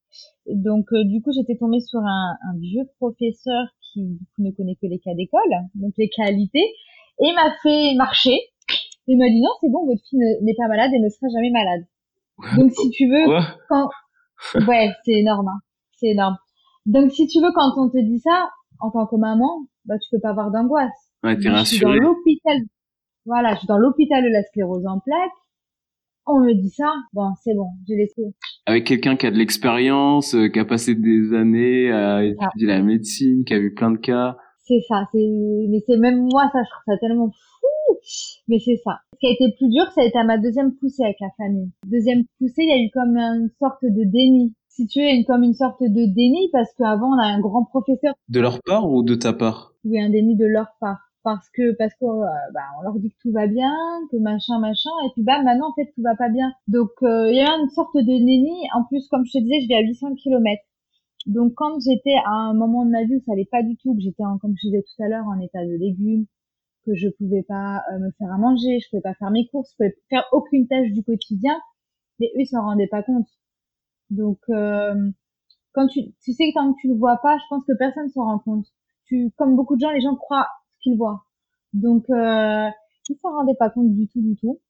donc 0.47 0.91
euh, 0.93 1.03
du 1.03 1.21
coup, 1.21 1.31
j'étais 1.31 1.57
tombée 1.57 1.79
sur 1.79 1.99
un, 1.99 2.37
un, 2.49 2.57
vieux 2.59 2.83
professeur 2.99 3.67
qui 3.81 4.19
ne 4.37 4.51
connaît 4.51 4.75
que 4.75 4.87
les 4.87 4.99
cas 4.99 5.13
d'école, 5.13 5.41
donc 5.75 5.93
les 5.97 6.09
qualités, 6.09 6.65
et 7.19 7.33
m'a 7.33 7.51
fait 7.63 7.95
marcher. 7.95 8.37
Il 9.07 9.17
m'a 9.17 9.29
dit 9.29 9.41
non, 9.41 9.49
c'est 9.61 9.69
bon, 9.69 9.85
votre 9.85 10.01
fille 10.09 10.19
n'est 10.41 10.55
pas 10.55 10.67
malade 10.67 10.91
et 10.93 10.99
ne 10.99 11.09
sera 11.09 11.27
jamais 11.33 11.51
malade. 11.51 11.85
Donc 12.57 12.71
si 12.71 12.89
tu 12.91 13.07
veux, 13.07 13.25
quand 13.69 13.89
ouais, 14.67 14.91
c'est 15.03 15.13
énorme, 15.13 15.47
hein. 15.47 15.59
c'est 15.97 16.07
énorme. 16.07 16.37
Donc 16.85 17.11
si 17.11 17.27
tu 17.27 17.39
veux, 17.41 17.51
quand 17.53 17.71
on 17.77 17.89
te 17.89 17.97
dit 17.97 18.19
ça, 18.19 18.49
en 18.79 18.91
tant 18.91 19.07
que 19.07 19.15
maman, 19.15 19.67
bah 19.85 19.95
tu 19.99 20.09
peux 20.11 20.21
pas 20.21 20.29
avoir 20.29 20.51
d'angoisse. 20.51 21.11
Ouais, 21.23 21.37
t'es 21.37 21.49
rassurée. 21.49 21.63
Je 21.63 21.75
suis 21.75 21.79
dans 21.79 21.93
l'hôpital. 21.93 22.57
Voilà, 23.25 23.53
je 23.53 23.59
suis 23.59 23.67
dans 23.67 23.77
l'hôpital 23.77 24.23
de 24.23 24.29
la 24.29 24.43
sclérose 24.43 24.85
en 24.85 24.99
plaques 24.99 25.31
on 26.27 26.39
me 26.39 26.53
dit 26.53 26.69
ça, 26.69 26.91
bon, 27.13 27.33
c'est 27.43 27.53
bon, 27.53 27.67
j'ai 27.87 27.95
laissé. 27.95 28.23
Avec 28.65 28.85
quelqu'un 28.85 29.15
qui 29.15 29.27
a 29.27 29.31
de 29.31 29.37
l'expérience, 29.37 30.33
euh, 30.33 30.47
qui 30.47 30.59
a 30.59 30.65
passé 30.65 30.95
des 30.95 31.33
années 31.33 31.91
à 31.91 32.23
étudier 32.23 32.67
la 32.67 32.81
médecine, 32.81 33.43
qui 33.45 33.53
a 33.53 33.59
vu 33.59 33.73
plein 33.73 33.91
de 33.91 33.97
cas. 33.97 34.37
C'est 34.67 34.81
ça, 34.87 35.07
c'est, 35.11 35.19
mais 35.69 35.83
c'est 35.85 35.97
même 35.97 36.27
moi, 36.31 36.49
ça, 36.51 36.59
je 36.63 36.69
trouve 36.69 36.83
ça 36.87 36.97
tellement 36.99 37.29
fou. 37.29 37.97
Mais 38.47 38.57
c'est 38.59 38.77
ça. 38.83 38.99
Ce 39.13 39.19
qui 39.19 39.27
a 39.27 39.31
été 39.31 39.55
plus 39.57 39.69
dur, 39.69 39.85
ça 39.93 40.01
a 40.01 40.05
été 40.05 40.17
à 40.17 40.23
ma 40.23 40.37
deuxième 40.37 40.73
poussée 40.75 41.03
avec 41.03 41.17
la 41.21 41.29
famille. 41.37 41.71
Deuxième 41.85 42.23
poussée, 42.39 42.63
il 42.63 42.69
y 42.69 42.71
a 42.71 42.83
eu 42.83 42.89
comme 42.91 43.17
une 43.17 43.49
sorte 43.59 43.83
de 43.83 44.03
déni. 44.03 44.55
Si 44.75 44.87
tu 44.87 44.99
es 44.99 45.23
comme 45.23 45.43
une 45.43 45.53
sorte 45.53 45.81
de 45.81 46.05
déni, 46.13 46.49
parce 46.51 46.73
qu'avant, 46.73 47.15
on 47.15 47.17
a 47.17 47.27
un 47.27 47.39
grand 47.39 47.63
professeur. 47.63 48.13
De 48.27 48.41
leur 48.41 48.61
part 48.61 48.91
ou 48.91 49.03
de 49.03 49.15
ta 49.15 49.31
part? 49.31 49.73
Oui, 49.85 50.01
un 50.01 50.09
déni 50.09 50.35
de 50.35 50.45
leur 50.45 50.67
part 50.81 50.99
parce 51.23 51.49
que 51.51 51.75
parce 51.77 51.93
qu'on 51.95 52.21
euh, 52.21 52.27
bah, 52.53 52.61
on 52.77 52.83
leur 52.83 52.99
dit 52.99 53.09
que 53.09 53.15
tout 53.21 53.31
va 53.31 53.47
bien, 53.47 53.73
que 54.11 54.17
machin 54.17 54.59
machin, 54.59 54.91
et 55.05 55.09
puis 55.13 55.23
bah 55.23 55.41
maintenant 55.41 55.69
en 55.69 55.73
fait 55.73 55.91
tout 55.95 56.03
va 56.03 56.15
pas 56.15 56.27
bien. 56.29 56.51
Donc 56.67 56.91
euh, 57.03 57.31
il 57.31 57.37
y 57.37 57.41
a 57.41 57.55
une 57.57 57.69
sorte 57.69 57.95
de 57.95 58.01
néni. 58.01 58.53
En 58.75 58.83
plus, 58.83 59.07
comme 59.07 59.25
je 59.25 59.31
te 59.31 59.37
disais, 59.41 59.61
je 59.61 59.67
vais 59.69 59.75
à 59.75 59.81
800 59.81 60.13
km. 60.21 60.61
Donc 61.25 61.53
quand 61.55 61.79
j'étais 61.79 62.13
à 62.25 62.31
un 62.31 62.53
moment 62.53 62.85
de 62.85 62.91
ma 62.91 63.05
vie 63.05 63.15
où 63.15 63.21
ça 63.25 63.31
allait 63.31 63.47
pas 63.49 63.63
du 63.63 63.77
tout, 63.77 63.95
que 63.95 64.01
j'étais 64.01 64.23
comme 64.41 64.55
je 64.61 64.67
disais 64.67 64.83
tout 64.83 65.03
à 65.03 65.07
l'heure 65.07 65.25
en 65.25 65.39
état 65.39 65.65
de 65.65 65.71
légumes, 65.71 66.25
que 66.85 66.93
je 66.93 67.07
pouvais 67.17 67.43
pas 67.43 67.81
euh, 67.93 67.99
me 67.99 68.11
faire 68.19 68.31
à 68.31 68.37
manger, 68.37 68.79
je 68.81 68.89
pouvais 68.89 69.01
pas 69.01 69.13
faire 69.15 69.31
mes 69.31 69.47
courses, 69.47 69.71
je 69.71 69.77
pouvais 69.77 69.95
faire 70.09 70.25
aucune 70.33 70.67
tâche 70.67 70.91
du 70.91 71.01
quotidien, 71.01 71.57
mais 72.19 72.27
eux 72.35 72.41
ils 72.41 72.47
s'en 72.47 72.61
rendaient 72.61 72.87
pas 72.87 73.03
compte. 73.03 73.27
Donc 74.09 74.39
quand 74.47 75.87
tu 75.87 76.01
tu 76.23 76.33
sais 76.33 76.49
que 76.49 76.53
tant 76.53 76.73
que 76.73 76.79
tu 76.79 76.87
le 76.87 76.95
vois 76.95 77.17
pas, 77.17 77.37
je 77.37 77.43
pense 77.49 77.63
que 77.65 77.73
personne 77.77 78.09
s'en 78.09 78.25
rend 78.25 78.39
compte. 78.39 78.65
Tu 79.05 79.31
comme 79.37 79.55
beaucoup 79.55 79.75
de 79.75 79.81
gens, 79.81 79.91
les 79.91 80.01
gens 80.01 80.15
croient 80.15 80.49
qu'ils 80.81 80.97
voient. 80.97 81.25
Donc, 81.75 82.09
euh, 82.09 82.69
ils 83.09 83.17
s'en 83.21 83.31
rendaient 83.33 83.57
pas 83.59 83.69
compte 83.69 83.93
du 83.93 84.07
tout, 84.07 84.21
du 84.21 84.35
tout. 84.37 84.61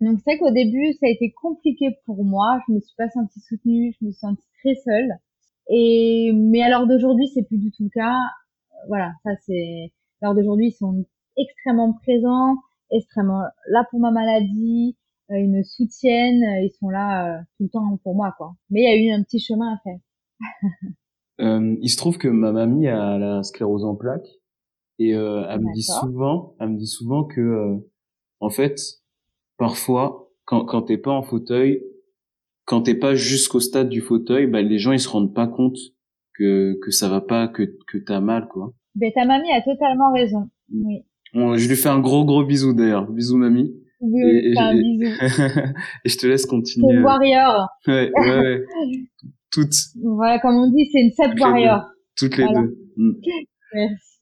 Donc, 0.00 0.18
c'est 0.24 0.38
qu'au 0.38 0.50
début, 0.50 0.94
ça 0.94 1.06
a 1.06 1.10
été 1.10 1.30
compliqué 1.30 1.96
pour 2.06 2.24
moi. 2.24 2.58
Je 2.66 2.72
me 2.72 2.80
suis 2.80 2.94
pas 2.96 3.08
sentie 3.10 3.40
soutenue, 3.40 3.94
je 4.00 4.06
me 4.06 4.10
suis 4.10 4.18
sentie 4.18 4.48
très 4.60 4.74
seule. 4.74 5.10
Et, 5.68 6.32
mais 6.34 6.68
l'heure 6.68 6.86
d'aujourd'hui, 6.86 7.28
c'est 7.34 7.42
plus 7.42 7.58
du 7.58 7.70
tout 7.70 7.84
le 7.84 7.90
cas. 7.90 8.18
Voilà, 8.88 9.12
ça 9.24 9.30
c'est, 9.46 9.92
l'heure 10.22 10.34
d'aujourd'hui, 10.34 10.68
ils 10.68 10.72
sont 10.72 11.04
extrêmement 11.36 11.92
présents, 11.92 12.56
extrêmement 12.90 13.42
là 13.68 13.86
pour 13.90 14.00
ma 14.00 14.10
maladie, 14.10 14.96
euh, 14.96 15.01
ils 15.38 15.50
me 15.50 15.62
soutiennent, 15.62 16.42
ils 16.62 16.72
sont 16.78 16.88
là 16.88 17.26
euh, 17.26 17.42
tout 17.56 17.64
le 17.64 17.68
temps 17.70 17.98
pour 18.02 18.14
moi, 18.14 18.34
quoi. 18.36 18.54
Mais 18.70 18.82
il 18.82 18.84
y 18.84 18.86
a 18.86 18.96
eu 18.96 19.18
un 19.18 19.22
petit 19.22 19.40
chemin 19.40 19.74
à 19.74 19.78
faire. 19.82 19.98
euh, 21.40 21.76
il 21.80 21.88
se 21.88 21.96
trouve 21.96 22.18
que 22.18 22.28
ma 22.28 22.52
mamie 22.52 22.88
a 22.88 23.18
la 23.18 23.42
sclérose 23.42 23.84
en 23.84 23.94
plaques 23.94 24.40
et 24.98 25.14
euh, 25.14 25.44
elle 25.48 25.60
me 25.60 25.74
dit 25.74 25.82
souvent, 25.82 26.54
elle 26.60 26.70
me 26.70 26.78
dit 26.78 26.86
souvent 26.86 27.24
que, 27.24 27.40
euh, 27.40 27.76
en 28.40 28.50
fait, 28.50 28.78
parfois, 29.58 30.30
quand 30.44 30.64
quand 30.64 30.82
t'es 30.82 30.98
pas 30.98 31.10
en 31.10 31.22
fauteuil, 31.22 31.82
quand 32.66 32.82
t'es 32.82 32.94
pas 32.94 33.14
jusqu'au 33.14 33.60
stade 33.60 33.88
du 33.88 34.00
fauteuil, 34.00 34.46
bah 34.46 34.62
les 34.62 34.78
gens 34.78 34.92
ils 34.92 35.00
se 35.00 35.08
rendent 35.08 35.34
pas 35.34 35.48
compte 35.48 35.78
que 36.34 36.78
que 36.82 36.90
ça 36.90 37.08
va 37.08 37.20
pas, 37.20 37.48
que 37.48 37.76
que 37.88 37.98
t'as 37.98 38.20
mal 38.20 38.48
quoi. 38.48 38.72
Ben 38.94 39.10
ta 39.12 39.24
mamie 39.24 39.50
a 39.52 39.62
totalement 39.62 40.12
raison. 40.12 40.48
Oui. 40.72 41.04
je 41.34 41.68
lui 41.68 41.76
fais 41.76 41.88
un 41.88 42.00
gros 42.00 42.24
gros 42.24 42.44
bisou 42.44 42.72
d'ailleurs, 42.72 43.10
bisou 43.10 43.36
mamie. 43.36 43.74
Oui, 44.02 44.20
et, 44.22 44.58
un 44.58 44.74
bisou. 44.74 45.04
et 46.04 46.08
je 46.08 46.18
te 46.18 46.26
laisse 46.26 46.44
continuer. 46.46 46.96
C'est 46.96 47.02
warrior. 47.02 47.68
Ouais, 47.86 48.10
ouais, 48.14 48.38
ouais. 48.38 48.64
Toutes. 49.50 49.74
Voilà, 50.02 50.38
comme 50.40 50.56
on 50.56 50.70
dit, 50.70 50.88
c'est 50.92 51.00
une 51.00 51.12
set 51.12 51.38
warrior. 51.38 51.82
Toutes 52.16 52.36
les 52.36 52.46
deux. 52.46 52.76
Mm. 52.96 53.12
Merci. 53.74 54.12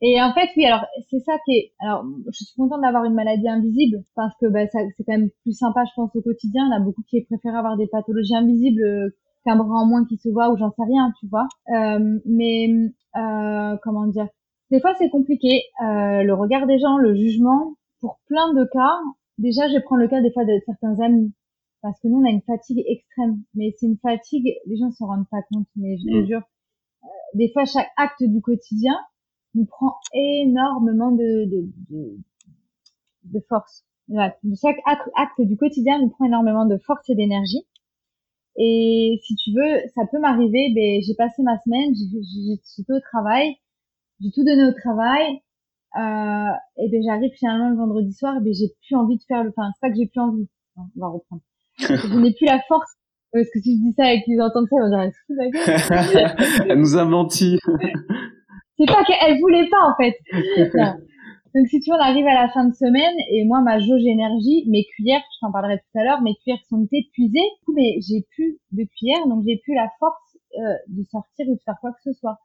Et 0.00 0.22
en 0.22 0.32
fait, 0.32 0.48
oui, 0.56 0.64
alors 0.64 0.84
c'est 1.10 1.18
ça 1.20 1.32
qui 1.44 1.56
est. 1.56 1.72
Alors, 1.80 2.04
je 2.26 2.44
suis 2.44 2.54
contente 2.56 2.82
d'avoir 2.82 3.04
une 3.04 3.14
maladie 3.14 3.48
invisible 3.48 4.04
parce 4.14 4.32
que 4.40 4.46
bah, 4.46 4.66
ça, 4.68 4.78
c'est 4.96 5.04
quand 5.04 5.12
même 5.12 5.30
plus 5.42 5.52
sympa, 5.52 5.82
je 5.84 5.90
pense, 5.96 6.14
au 6.14 6.22
quotidien. 6.22 6.64
Il 6.66 6.70
y 6.70 6.74
en 6.74 6.82
a 6.82 6.84
beaucoup 6.84 7.02
qui 7.08 7.20
préfèrent 7.22 7.56
avoir 7.56 7.76
des 7.76 7.88
pathologies 7.88 8.36
invisibles 8.36 8.82
euh, 8.82 9.08
qu'un 9.44 9.56
bras 9.56 9.74
en 9.74 9.86
moins 9.86 10.04
qui 10.04 10.16
se 10.16 10.28
voit 10.28 10.50
ou 10.50 10.56
j'en 10.56 10.70
sais 10.70 10.84
rien, 10.84 11.12
tu 11.18 11.26
vois. 11.26 11.48
Euh, 11.74 12.18
mais 12.26 12.68
euh, 13.16 13.76
comment 13.82 14.06
dire? 14.06 14.28
Des 14.70 14.80
fois, 14.80 14.94
c'est 14.98 15.10
compliqué. 15.10 15.62
Euh, 15.82 16.22
le 16.22 16.34
regard 16.34 16.66
des 16.66 16.78
gens, 16.78 16.96
le 16.98 17.14
jugement. 17.14 17.74
Pour 18.00 18.20
plein 18.28 18.54
de 18.54 18.64
cas, 18.72 18.94
déjà, 19.38 19.68
je 19.68 19.78
prends 19.78 19.96
le 19.96 20.08
cas 20.08 20.20
des 20.20 20.32
fois 20.32 20.44
de 20.44 20.60
certains 20.66 20.98
amis 21.00 21.32
parce 21.80 21.98
que 22.00 22.08
nous, 22.08 22.18
on 22.18 22.26
a 22.26 22.30
une 22.30 22.42
fatigue 22.42 22.82
extrême. 22.86 23.42
Mais 23.54 23.74
c'est 23.78 23.86
une 23.86 23.98
fatigue, 23.98 24.54
les 24.66 24.76
gens 24.76 24.90
s'en 24.90 25.06
rendent 25.06 25.28
pas 25.30 25.42
compte. 25.52 25.66
Mais 25.76 25.96
je 25.98 26.04
te 26.04 26.22
mmh. 26.22 26.26
jure, 26.26 26.42
euh, 27.04 27.06
des 27.34 27.50
fois, 27.52 27.64
chaque 27.64 27.90
acte 27.96 28.22
du 28.22 28.40
quotidien 28.40 28.98
nous 29.54 29.66
prend 29.66 29.94
énormément 30.12 31.12
de, 31.12 31.44
de, 31.46 31.70
de, 31.90 32.18
de 33.24 33.40
force. 33.48 33.84
Chaque 34.60 34.78
acte, 34.86 35.40
du 35.40 35.56
quotidien 35.56 36.00
nous 36.00 36.08
prend 36.08 36.24
énormément 36.24 36.64
de 36.64 36.78
force 36.78 37.08
et 37.10 37.14
d'énergie. 37.14 37.66
Et 38.56 39.20
si 39.22 39.36
tu 39.36 39.52
veux, 39.52 39.82
ça 39.94 40.02
peut 40.10 40.18
m'arriver, 40.18 40.72
ben, 40.74 41.00
j'ai 41.02 41.14
passé 41.14 41.42
ma 41.42 41.58
semaine, 41.60 41.94
j'ai 41.94 42.84
tout 42.84 42.92
au 42.92 43.00
travail, 43.00 43.54
j'ai 44.20 44.30
tout 44.32 44.44
donné 44.44 44.64
au 44.64 44.72
travail, 44.72 45.40
euh, 45.96 46.52
et 46.76 46.88
ben 46.90 47.02
j'arrive 47.02 47.32
finalement 47.38 47.70
le 47.70 47.76
vendredi 47.76 48.12
soir, 48.12 48.36
et 48.36 48.40
ben 48.40 48.52
j'ai 48.52 48.68
plus 48.86 48.96
envie 48.96 49.16
de 49.16 49.22
faire 49.26 49.42
le, 49.42 49.50
enfin 49.50 49.70
c'est 49.74 49.80
pas 49.80 49.90
que 49.90 49.96
j'ai 49.96 50.06
plus 50.06 50.20
envie, 50.20 50.48
on 50.76 51.00
va 51.00 51.08
reprendre. 51.08 51.42
je 51.78 52.18
n'ai 52.18 52.34
plus 52.34 52.46
la 52.46 52.60
force, 52.68 52.90
parce 53.32 53.46
que 53.52 53.60
si 53.60 53.76
je 53.76 53.82
dis 53.88 53.94
ça 53.96 54.12
et 54.12 54.22
qu'ils 54.22 54.40
entendent 54.40 54.68
ça, 54.68 54.76
ils 54.76 54.82
vont 54.82 54.90
dire, 54.90 56.66
Elle 56.68 56.78
nous 56.78 56.96
a 56.96 57.04
menti. 57.04 57.58
C'est 58.78 58.86
pas 58.86 59.02
qu'elle 59.04 59.40
voulait 59.40 59.68
pas 59.68 59.82
en 59.82 59.96
fait. 59.96 60.14
Donc 61.54 61.66
si 61.68 61.80
tu 61.80 61.90
vois, 61.90 61.98
on 61.98 62.02
arrive 62.02 62.26
à 62.26 62.34
la 62.34 62.48
fin 62.50 62.66
de 62.66 62.74
semaine 62.74 63.14
et 63.30 63.44
moi 63.44 63.60
ma 63.62 63.78
jauge 63.78 64.04
énergie, 64.04 64.64
mes 64.68 64.84
cuillères, 64.84 65.22
je 65.34 65.46
t'en 65.46 65.50
parlerai 65.50 65.78
tout 65.78 65.98
à 65.98 66.04
l'heure, 66.04 66.20
mes 66.20 66.34
cuillères 66.36 66.62
sont 66.68 66.86
épuisées, 66.92 67.48
mais 67.74 67.98
j'ai 68.06 68.26
plus 68.36 68.58
de 68.72 68.84
cuillères, 68.84 69.26
donc 69.26 69.44
j'ai 69.46 69.56
plus 69.64 69.74
la 69.74 69.88
force 69.98 70.36
euh, 70.58 70.74
de 70.88 71.02
sortir 71.04 71.48
ou 71.48 71.54
de 71.54 71.60
faire 71.64 71.76
quoi 71.80 71.92
que 71.92 72.02
ce 72.02 72.12
soit. 72.12 72.38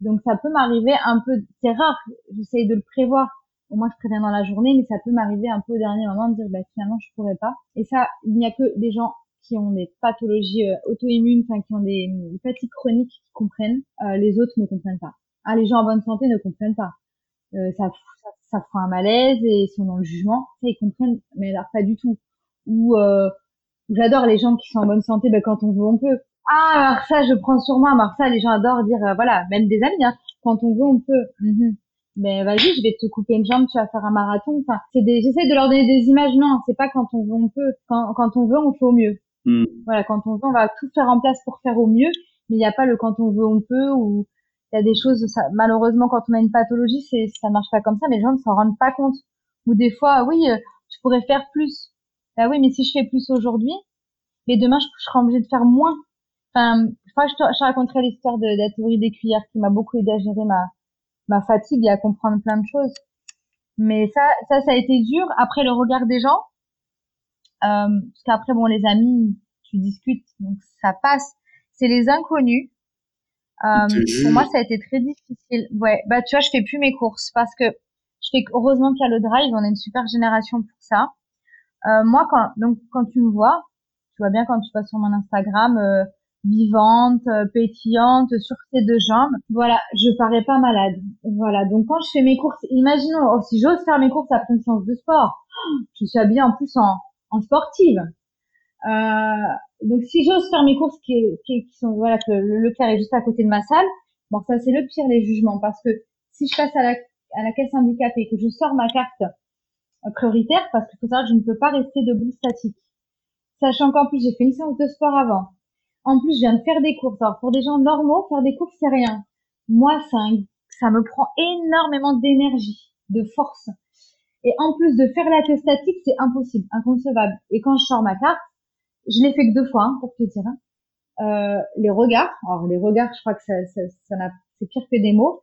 Donc 0.00 0.20
ça 0.24 0.36
peut 0.36 0.50
m'arriver 0.50 0.94
un 1.04 1.20
peu, 1.24 1.32
c'est 1.62 1.72
rare, 1.72 1.96
j'essaye 2.36 2.66
de 2.68 2.74
le 2.74 2.82
prévoir. 2.82 3.28
Au 3.70 3.76
moins 3.76 3.88
je 3.92 3.98
préviens 3.98 4.22
dans 4.22 4.30
la 4.30 4.44
journée, 4.44 4.74
mais 4.76 4.86
ça 4.88 4.96
peut 5.04 5.12
m'arriver 5.12 5.48
un 5.50 5.62
peu 5.66 5.74
au 5.74 5.78
dernier 5.78 6.06
moment 6.06 6.30
de 6.30 6.36
dire 6.36 6.46
bah 6.50 6.60
finalement 6.72 6.98
je 7.00 7.14
pourrais 7.14 7.36
pas. 7.36 7.54
Et 7.76 7.84
ça, 7.84 8.08
il 8.24 8.34
n'y 8.34 8.46
a 8.46 8.50
que 8.50 8.78
des 8.78 8.92
gens 8.92 9.12
qui 9.42 9.56
ont 9.58 9.72
des 9.72 9.92
pathologies 10.00 10.68
euh, 10.68 10.76
auto-immunes, 10.86 11.44
enfin 11.48 11.60
qui 11.62 11.74
ont 11.74 11.80
des, 11.80 12.08
des 12.08 12.38
fatigues 12.42 12.70
chroniques 12.70 13.10
qui 13.10 13.32
comprennent. 13.32 13.82
Euh, 14.02 14.16
les 14.16 14.38
autres 14.40 14.52
ne 14.56 14.66
comprennent 14.66 14.98
pas 14.98 15.14
ah, 15.48 15.56
les 15.56 15.66
gens 15.66 15.78
en 15.78 15.84
bonne 15.84 16.02
santé 16.02 16.28
ne 16.28 16.36
comprennent 16.36 16.74
pas. 16.74 16.90
Euh, 17.54 17.72
ça, 17.78 17.90
ça, 18.50 18.58
ça 18.60 18.66
un 18.74 18.88
malaise 18.88 19.38
et 19.42 19.64
ils 19.64 19.72
sont 19.74 19.86
dans 19.86 19.96
le 19.96 20.04
jugement. 20.04 20.46
Ça, 20.60 20.68
ils 20.68 20.76
comprennent, 20.78 21.20
mais 21.36 21.50
alors 21.50 21.64
pas 21.72 21.82
du 21.82 21.96
tout. 21.96 22.18
Ou 22.66 22.96
euh, 22.98 23.30
j'adore 23.88 24.26
les 24.26 24.36
gens 24.36 24.56
qui 24.56 24.68
sont 24.68 24.80
en 24.80 24.86
bonne 24.86 25.00
santé, 25.00 25.30
ben, 25.30 25.40
quand 25.42 25.62
on 25.62 25.72
veut, 25.72 25.84
on 25.84 25.96
peut. 25.96 26.18
Ah, 26.48 26.92
alors 26.92 27.06
ça, 27.06 27.22
je 27.24 27.34
prends 27.34 27.58
sur 27.60 27.78
moi. 27.78 27.92
Alors 27.92 28.14
ça, 28.16 28.28
les 28.28 28.40
gens 28.40 28.50
adorent 28.50 28.84
dire, 28.84 28.98
euh, 29.04 29.14
voilà, 29.14 29.44
même 29.50 29.68
des 29.68 29.80
amis, 29.82 30.04
hein, 30.04 30.14
quand 30.42 30.62
on 30.62 30.74
veut, 30.74 30.84
on 30.84 31.00
peut. 31.00 31.26
Mhm. 31.40 31.76
Mais 32.16 32.42
vas-y, 32.44 32.74
je 32.76 32.82
vais 32.82 32.96
te 33.00 33.06
couper 33.06 33.34
une 33.34 33.46
jambe, 33.46 33.66
tu 33.70 33.78
vas 33.78 33.86
faire 33.86 34.04
un 34.04 34.10
marathon. 34.10 34.60
Enfin, 34.66 34.80
c'est 34.92 35.02
des, 35.02 35.20
j'essaie 35.22 35.48
de 35.48 35.54
leur 35.54 35.68
donner 35.68 35.86
des 35.86 36.08
images. 36.08 36.34
Non, 36.34 36.60
c'est 36.66 36.76
pas 36.76 36.88
quand 36.88 37.06
on 37.12 37.24
veut, 37.24 37.34
on 37.34 37.48
peut. 37.48 37.72
Quand, 37.88 38.12
quand 38.14 38.36
on 38.36 38.46
veut, 38.46 38.58
on 38.58 38.72
fait 38.72 38.84
au 38.84 38.92
mieux. 38.92 39.18
Mm. 39.44 39.64
Voilà, 39.86 40.04
quand 40.04 40.22
on 40.26 40.34
veut, 40.34 40.44
on 40.44 40.52
va 40.52 40.68
tout 40.68 40.88
faire 40.94 41.08
en 41.08 41.20
place 41.20 41.38
pour 41.44 41.60
faire 41.62 41.78
au 41.78 41.86
mieux. 41.86 42.10
Mais 42.48 42.56
il 42.56 42.58
n'y 42.58 42.66
a 42.66 42.72
pas 42.72 42.86
le 42.86 42.96
quand 42.96 43.20
on 43.20 43.30
veut, 43.30 43.46
on 43.46 43.60
peut 43.60 43.90
ou 43.92 44.26
il 44.72 44.76
y 44.76 44.78
a 44.78 44.82
des 44.82 44.94
choses, 44.94 45.24
ça, 45.28 45.42
malheureusement, 45.54 46.08
quand 46.08 46.22
on 46.28 46.34
a 46.34 46.40
une 46.40 46.50
pathologie, 46.50 47.02
c'est, 47.08 47.26
ça 47.40 47.48
marche 47.48 47.68
pas 47.70 47.80
comme 47.80 47.98
ça, 48.00 48.06
mais 48.10 48.16
les 48.16 48.22
gens 48.22 48.32
ne 48.32 48.38
s'en 48.38 48.54
rendent 48.54 48.78
pas 48.78 48.92
compte. 48.92 49.14
Ou 49.66 49.74
des 49.74 49.90
fois, 49.90 50.24
oui, 50.24 50.42
je 50.46 50.52
euh, 50.52 50.58
pourrais 51.02 51.22
faire 51.22 51.44
plus. 51.52 51.90
Bah 52.36 52.48
oui, 52.48 52.60
mais 52.60 52.70
si 52.70 52.84
je 52.84 52.92
fais 52.92 53.06
plus 53.08 53.30
aujourd'hui, 53.30 53.72
mais 54.46 54.56
demain, 54.56 54.78
je, 54.80 54.86
serai 55.04 55.20
obligée 55.20 55.40
de 55.40 55.46
faire 55.48 55.64
moins. 55.64 55.96
Enfin, 56.60 57.28
je 57.28 57.34
te, 57.34 57.42
je 57.58 57.64
raconterai 57.64 58.02
l'histoire 58.02 58.38
de, 58.38 58.46
la 58.46 58.70
théorie 58.74 58.98
des 58.98 59.10
cuillères 59.10 59.42
qui 59.52 59.58
m'a 59.58 59.70
beaucoup 59.70 59.98
aidé 59.98 60.10
à 60.12 60.18
gérer 60.18 60.44
ma, 60.46 60.66
ma 61.28 61.42
fatigue 61.42 61.84
et 61.84 61.90
à 61.90 61.96
comprendre 61.96 62.42
plein 62.42 62.58
de 62.58 62.66
choses. 62.66 62.94
Mais 63.76 64.10
ça, 64.14 64.22
ça, 64.48 64.60
ça 64.62 64.72
a 64.72 64.74
été 64.74 65.02
dur. 65.02 65.26
Après, 65.36 65.62
le 65.62 65.72
regard 65.72 66.06
des 66.06 66.20
gens, 66.20 66.40
euh, 67.64 67.88
parce 67.88 68.22
qu'après, 68.24 68.54
bon, 68.54 68.66
les 68.66 68.82
amis, 68.86 69.38
tu 69.64 69.78
discutes, 69.78 70.26
donc 70.40 70.58
ça 70.80 70.94
passe. 71.02 71.32
C'est 71.72 71.88
les 71.88 72.08
inconnus 72.08 72.70
euh, 73.64 73.88
pour 74.22 74.32
moi, 74.32 74.44
ça 74.52 74.58
a 74.58 74.60
été 74.60 74.78
très 74.78 75.00
difficile. 75.00 75.66
Ouais, 75.80 76.02
bah 76.06 76.22
tu 76.22 76.36
vois, 76.36 76.40
je 76.40 76.50
fais 76.50 76.62
plus 76.62 76.78
mes 76.78 76.92
courses 76.92 77.30
parce 77.34 77.52
que 77.58 77.64
je 77.64 78.28
fais 78.30 78.44
heureusement 78.52 78.92
qu'il 78.92 79.02
y 79.02 79.06
a 79.06 79.08
le 79.08 79.20
drive, 79.20 79.52
on 79.54 79.64
est 79.64 79.68
une 79.68 79.76
super 79.76 80.06
génération 80.06 80.62
pour 80.62 80.78
ça. 80.78 81.12
Euh, 81.86 82.04
moi, 82.04 82.26
quand 82.30 82.50
donc 82.56 82.78
quand 82.92 83.04
tu 83.06 83.20
me 83.20 83.30
vois, 83.30 83.64
tu 84.14 84.22
vois 84.22 84.30
bien 84.30 84.44
quand 84.46 84.60
tu 84.60 84.70
passes 84.72 84.88
sur 84.88 84.98
mon 84.98 85.12
Instagram, 85.12 85.76
euh, 85.76 86.04
vivante, 86.44 87.22
euh, 87.28 87.46
pétillante, 87.52 88.30
sur 88.38 88.56
tes 88.72 88.84
deux 88.84 88.98
jambes. 89.08 89.32
Voilà, 89.50 89.80
je 89.94 90.16
parais 90.16 90.44
pas 90.44 90.58
malade. 90.58 90.94
Voilà, 91.24 91.64
donc 91.66 91.86
quand 91.86 92.00
je 92.00 92.10
fais 92.12 92.22
mes 92.22 92.36
courses, 92.36 92.64
imaginons, 92.70 93.32
oh, 93.34 93.40
si 93.42 93.60
j'ose 93.60 93.84
faire 93.84 93.98
mes 93.98 94.10
courses 94.10 94.30
après 94.30 94.54
une 94.54 94.62
séance 94.62 94.84
de 94.84 94.94
sport, 94.94 95.44
je 96.00 96.06
suis 96.06 96.18
habillée 96.18 96.42
en 96.42 96.52
plus 96.52 96.76
en, 96.76 96.94
en 97.30 97.40
sportive. 97.40 98.00
Euh, 98.86 99.54
donc 99.82 100.02
si 100.04 100.24
j'ose 100.24 100.48
faire 100.50 100.62
mes 100.62 100.76
courses 100.76 100.98
qui, 101.04 101.14
qui, 101.44 101.66
qui 101.66 101.78
sont 101.78 101.92
voilà 101.94 102.16
que 102.18 102.30
le, 102.30 102.60
le 102.60 102.72
est 102.78 102.98
juste 102.98 103.12
à 103.12 103.20
côté 103.20 103.42
de 103.42 103.48
ma 103.48 103.60
salle, 103.62 103.86
bon 104.30 104.40
ça 104.46 104.58
c'est 104.58 104.70
le 104.70 104.86
pire 104.86 105.04
les 105.08 105.24
jugements 105.24 105.58
parce 105.58 105.80
que 105.84 105.90
si 106.32 106.46
je 106.46 106.56
passe 106.56 106.74
à 106.76 106.82
la, 106.82 106.90
à 106.90 107.42
la 107.42 107.52
caisse 107.56 107.74
handicapée 107.74 108.22
et 108.22 108.28
que 108.28 108.40
je 108.40 108.48
sors 108.48 108.74
ma 108.74 108.86
carte 108.88 109.22
euh, 109.22 110.10
prioritaire 110.14 110.62
parce 110.72 110.88
qu'il 110.88 110.98
faut 111.00 111.08
savoir 111.08 111.24
que 111.24 111.30
je 111.30 111.34
ne 111.34 111.42
peux 111.42 111.58
pas 111.58 111.70
rester 111.70 112.04
debout 112.04 112.30
statique. 112.30 112.76
Sachant 113.60 113.90
qu'en 113.90 114.06
plus 114.06 114.22
j'ai 114.22 114.34
fait 114.36 114.44
une 114.44 114.52
séance 114.52 114.78
de 114.78 114.86
sport 114.86 115.16
avant. 115.16 115.48
En 116.04 116.20
plus 116.20 116.34
je 116.34 116.40
viens 116.40 116.54
de 116.54 116.62
faire 116.62 116.80
des 116.82 116.96
courses. 116.96 117.20
Alors 117.20 117.38
pour 117.40 117.50
des 117.50 117.62
gens 117.62 117.78
normaux 117.78 118.26
faire 118.28 118.42
des 118.42 118.56
courses 118.56 118.74
c'est 118.80 118.88
rien. 118.88 119.24
Moi 119.68 119.98
ça 120.10 120.18
ça 120.80 120.90
me 120.90 121.02
prend 121.02 121.28
énormément 121.36 122.16
d'énergie, 122.18 122.92
de 123.08 123.24
force. 123.34 123.68
Et 124.44 124.52
en 124.58 124.74
plus 124.76 124.96
de 124.96 125.12
faire 125.14 125.28
la 125.28 125.42
statique 125.56 125.98
c'est 126.04 126.14
impossible, 126.18 126.66
inconcevable. 126.72 127.38
Et 127.50 127.60
quand 127.60 127.76
je 127.76 127.84
sors 127.84 128.02
ma 128.02 128.16
carte 128.16 128.38
je 129.08 129.22
l'ai 129.22 129.32
fait 129.32 129.48
que 129.48 129.54
deux 129.54 129.68
fois, 129.70 129.84
hein, 129.84 129.96
pour 130.00 130.14
te 130.16 130.22
dire. 130.22 130.42
Hein. 130.46 130.56
Euh, 131.20 131.62
les 131.76 131.90
regards, 131.90 132.30
alors 132.48 132.66
les 132.66 132.76
regards, 132.76 133.10
je 133.14 133.20
crois 133.20 133.34
que 133.34 133.42
ça, 133.44 133.54
ça, 133.74 133.80
ça 134.08 134.16
c'est 134.58 134.68
pire 134.68 134.82
que 134.90 135.02
des 135.02 135.12
mots. 135.12 135.42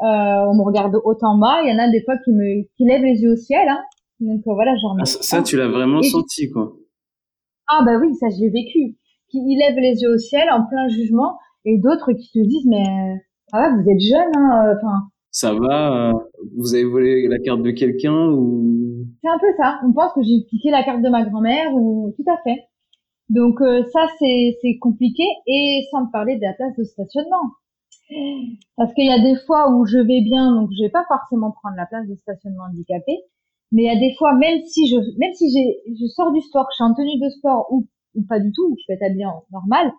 Euh, 0.00 0.06
on 0.48 0.54
me 0.54 0.62
regarde 0.62 0.94
haut 1.04 1.18
en 1.22 1.38
bas. 1.38 1.60
Il 1.62 1.70
y 1.70 1.74
en 1.74 1.78
a 1.78 1.90
des 1.90 2.02
fois 2.04 2.16
qui 2.24 2.32
me 2.32 2.62
qui 2.76 2.84
lèvent 2.84 3.02
les 3.02 3.20
yeux 3.20 3.32
au 3.32 3.36
ciel. 3.36 3.68
Hein. 3.68 3.82
Donc 4.20 4.40
euh, 4.46 4.54
voilà, 4.54 4.74
genre. 4.76 4.96
Ah, 4.98 5.04
ça, 5.04 5.42
tu 5.42 5.56
l'as 5.56 5.68
vraiment 5.68 6.02
senti, 6.02 6.48
quoi. 6.50 6.72
Ah 7.68 7.82
bah 7.84 7.98
oui, 8.00 8.14
ça 8.14 8.28
je 8.30 8.40
l'ai 8.40 8.50
vécu. 8.50 8.96
Qui 9.30 9.38
lèvent 9.56 9.78
les 9.78 10.02
yeux 10.02 10.12
au 10.14 10.18
ciel 10.18 10.50
en 10.50 10.66
plein 10.66 10.88
jugement, 10.88 11.38
et 11.64 11.78
d'autres 11.78 12.12
qui 12.12 12.30
te 12.32 12.38
disent 12.38 12.66
mais 12.66 13.20
ah 13.52 13.60
ouais, 13.60 13.82
vous 13.82 13.90
êtes 13.90 14.00
jeune, 14.00 14.32
hein. 14.36 14.74
Enfin. 14.76 15.08
Ça 15.32 15.54
va. 15.54 16.12
vous 16.56 16.74
avez 16.74 16.84
volé 16.84 17.28
la 17.28 17.38
carte 17.38 17.62
de 17.62 17.70
quelqu'un 17.70 18.30
ou? 18.32 19.06
C'est 19.22 19.30
un 19.30 19.38
peu 19.38 19.46
ça. 19.56 19.80
On 19.86 19.92
pense 19.92 20.12
que 20.14 20.22
j'ai 20.22 20.44
piqué 20.48 20.70
la 20.70 20.82
carte 20.82 21.02
de 21.02 21.08
ma 21.08 21.24
grand-mère 21.24 21.72
ou 21.74 22.12
tout 22.16 22.28
à 22.28 22.36
fait. 22.42 22.64
Donc 23.28 23.60
euh, 23.60 23.84
ça 23.92 24.06
c'est 24.18 24.58
c'est 24.60 24.78
compliqué 24.78 25.22
et 25.46 25.82
sans 25.92 26.06
parler 26.06 26.36
de 26.36 26.42
la 26.42 26.52
place 26.54 26.74
de 26.76 26.82
stationnement. 26.82 27.52
Parce 28.76 28.92
qu'il 28.94 29.06
y 29.06 29.12
a 29.12 29.20
des 29.20 29.36
fois 29.46 29.70
où 29.70 29.86
je 29.86 29.98
vais 29.98 30.20
bien, 30.22 30.52
donc 30.52 30.70
je 30.76 30.82
vais 30.82 30.90
pas 30.90 31.04
forcément 31.06 31.52
prendre 31.52 31.76
la 31.76 31.86
place 31.86 32.08
de 32.08 32.16
stationnement 32.16 32.64
handicapé, 32.68 33.12
mais 33.72 33.82
il 33.82 33.86
y 33.86 33.88
a 33.88 33.98
des 33.98 34.14
fois, 34.18 34.34
même 34.34 34.62
si 34.64 34.88
je, 34.88 34.96
même 35.18 35.32
si 35.34 35.50
j'ai, 35.50 35.94
je 35.94 36.06
sors 36.06 36.32
du 36.32 36.40
sport, 36.40 36.66
que 36.66 36.72
je 36.72 36.82
suis 36.82 36.84
en 36.84 36.94
tenue 36.94 37.20
de 37.20 37.28
sport 37.30 37.66
ou, 37.70 37.86
ou 38.14 38.22
pas 38.22 38.40
du 38.40 38.52
tout, 38.52 38.76
je 38.78 38.84
vais 38.88 38.94
être 38.94 39.02
habillée 39.02 39.26
en 39.26 39.44
normal, 39.52 39.92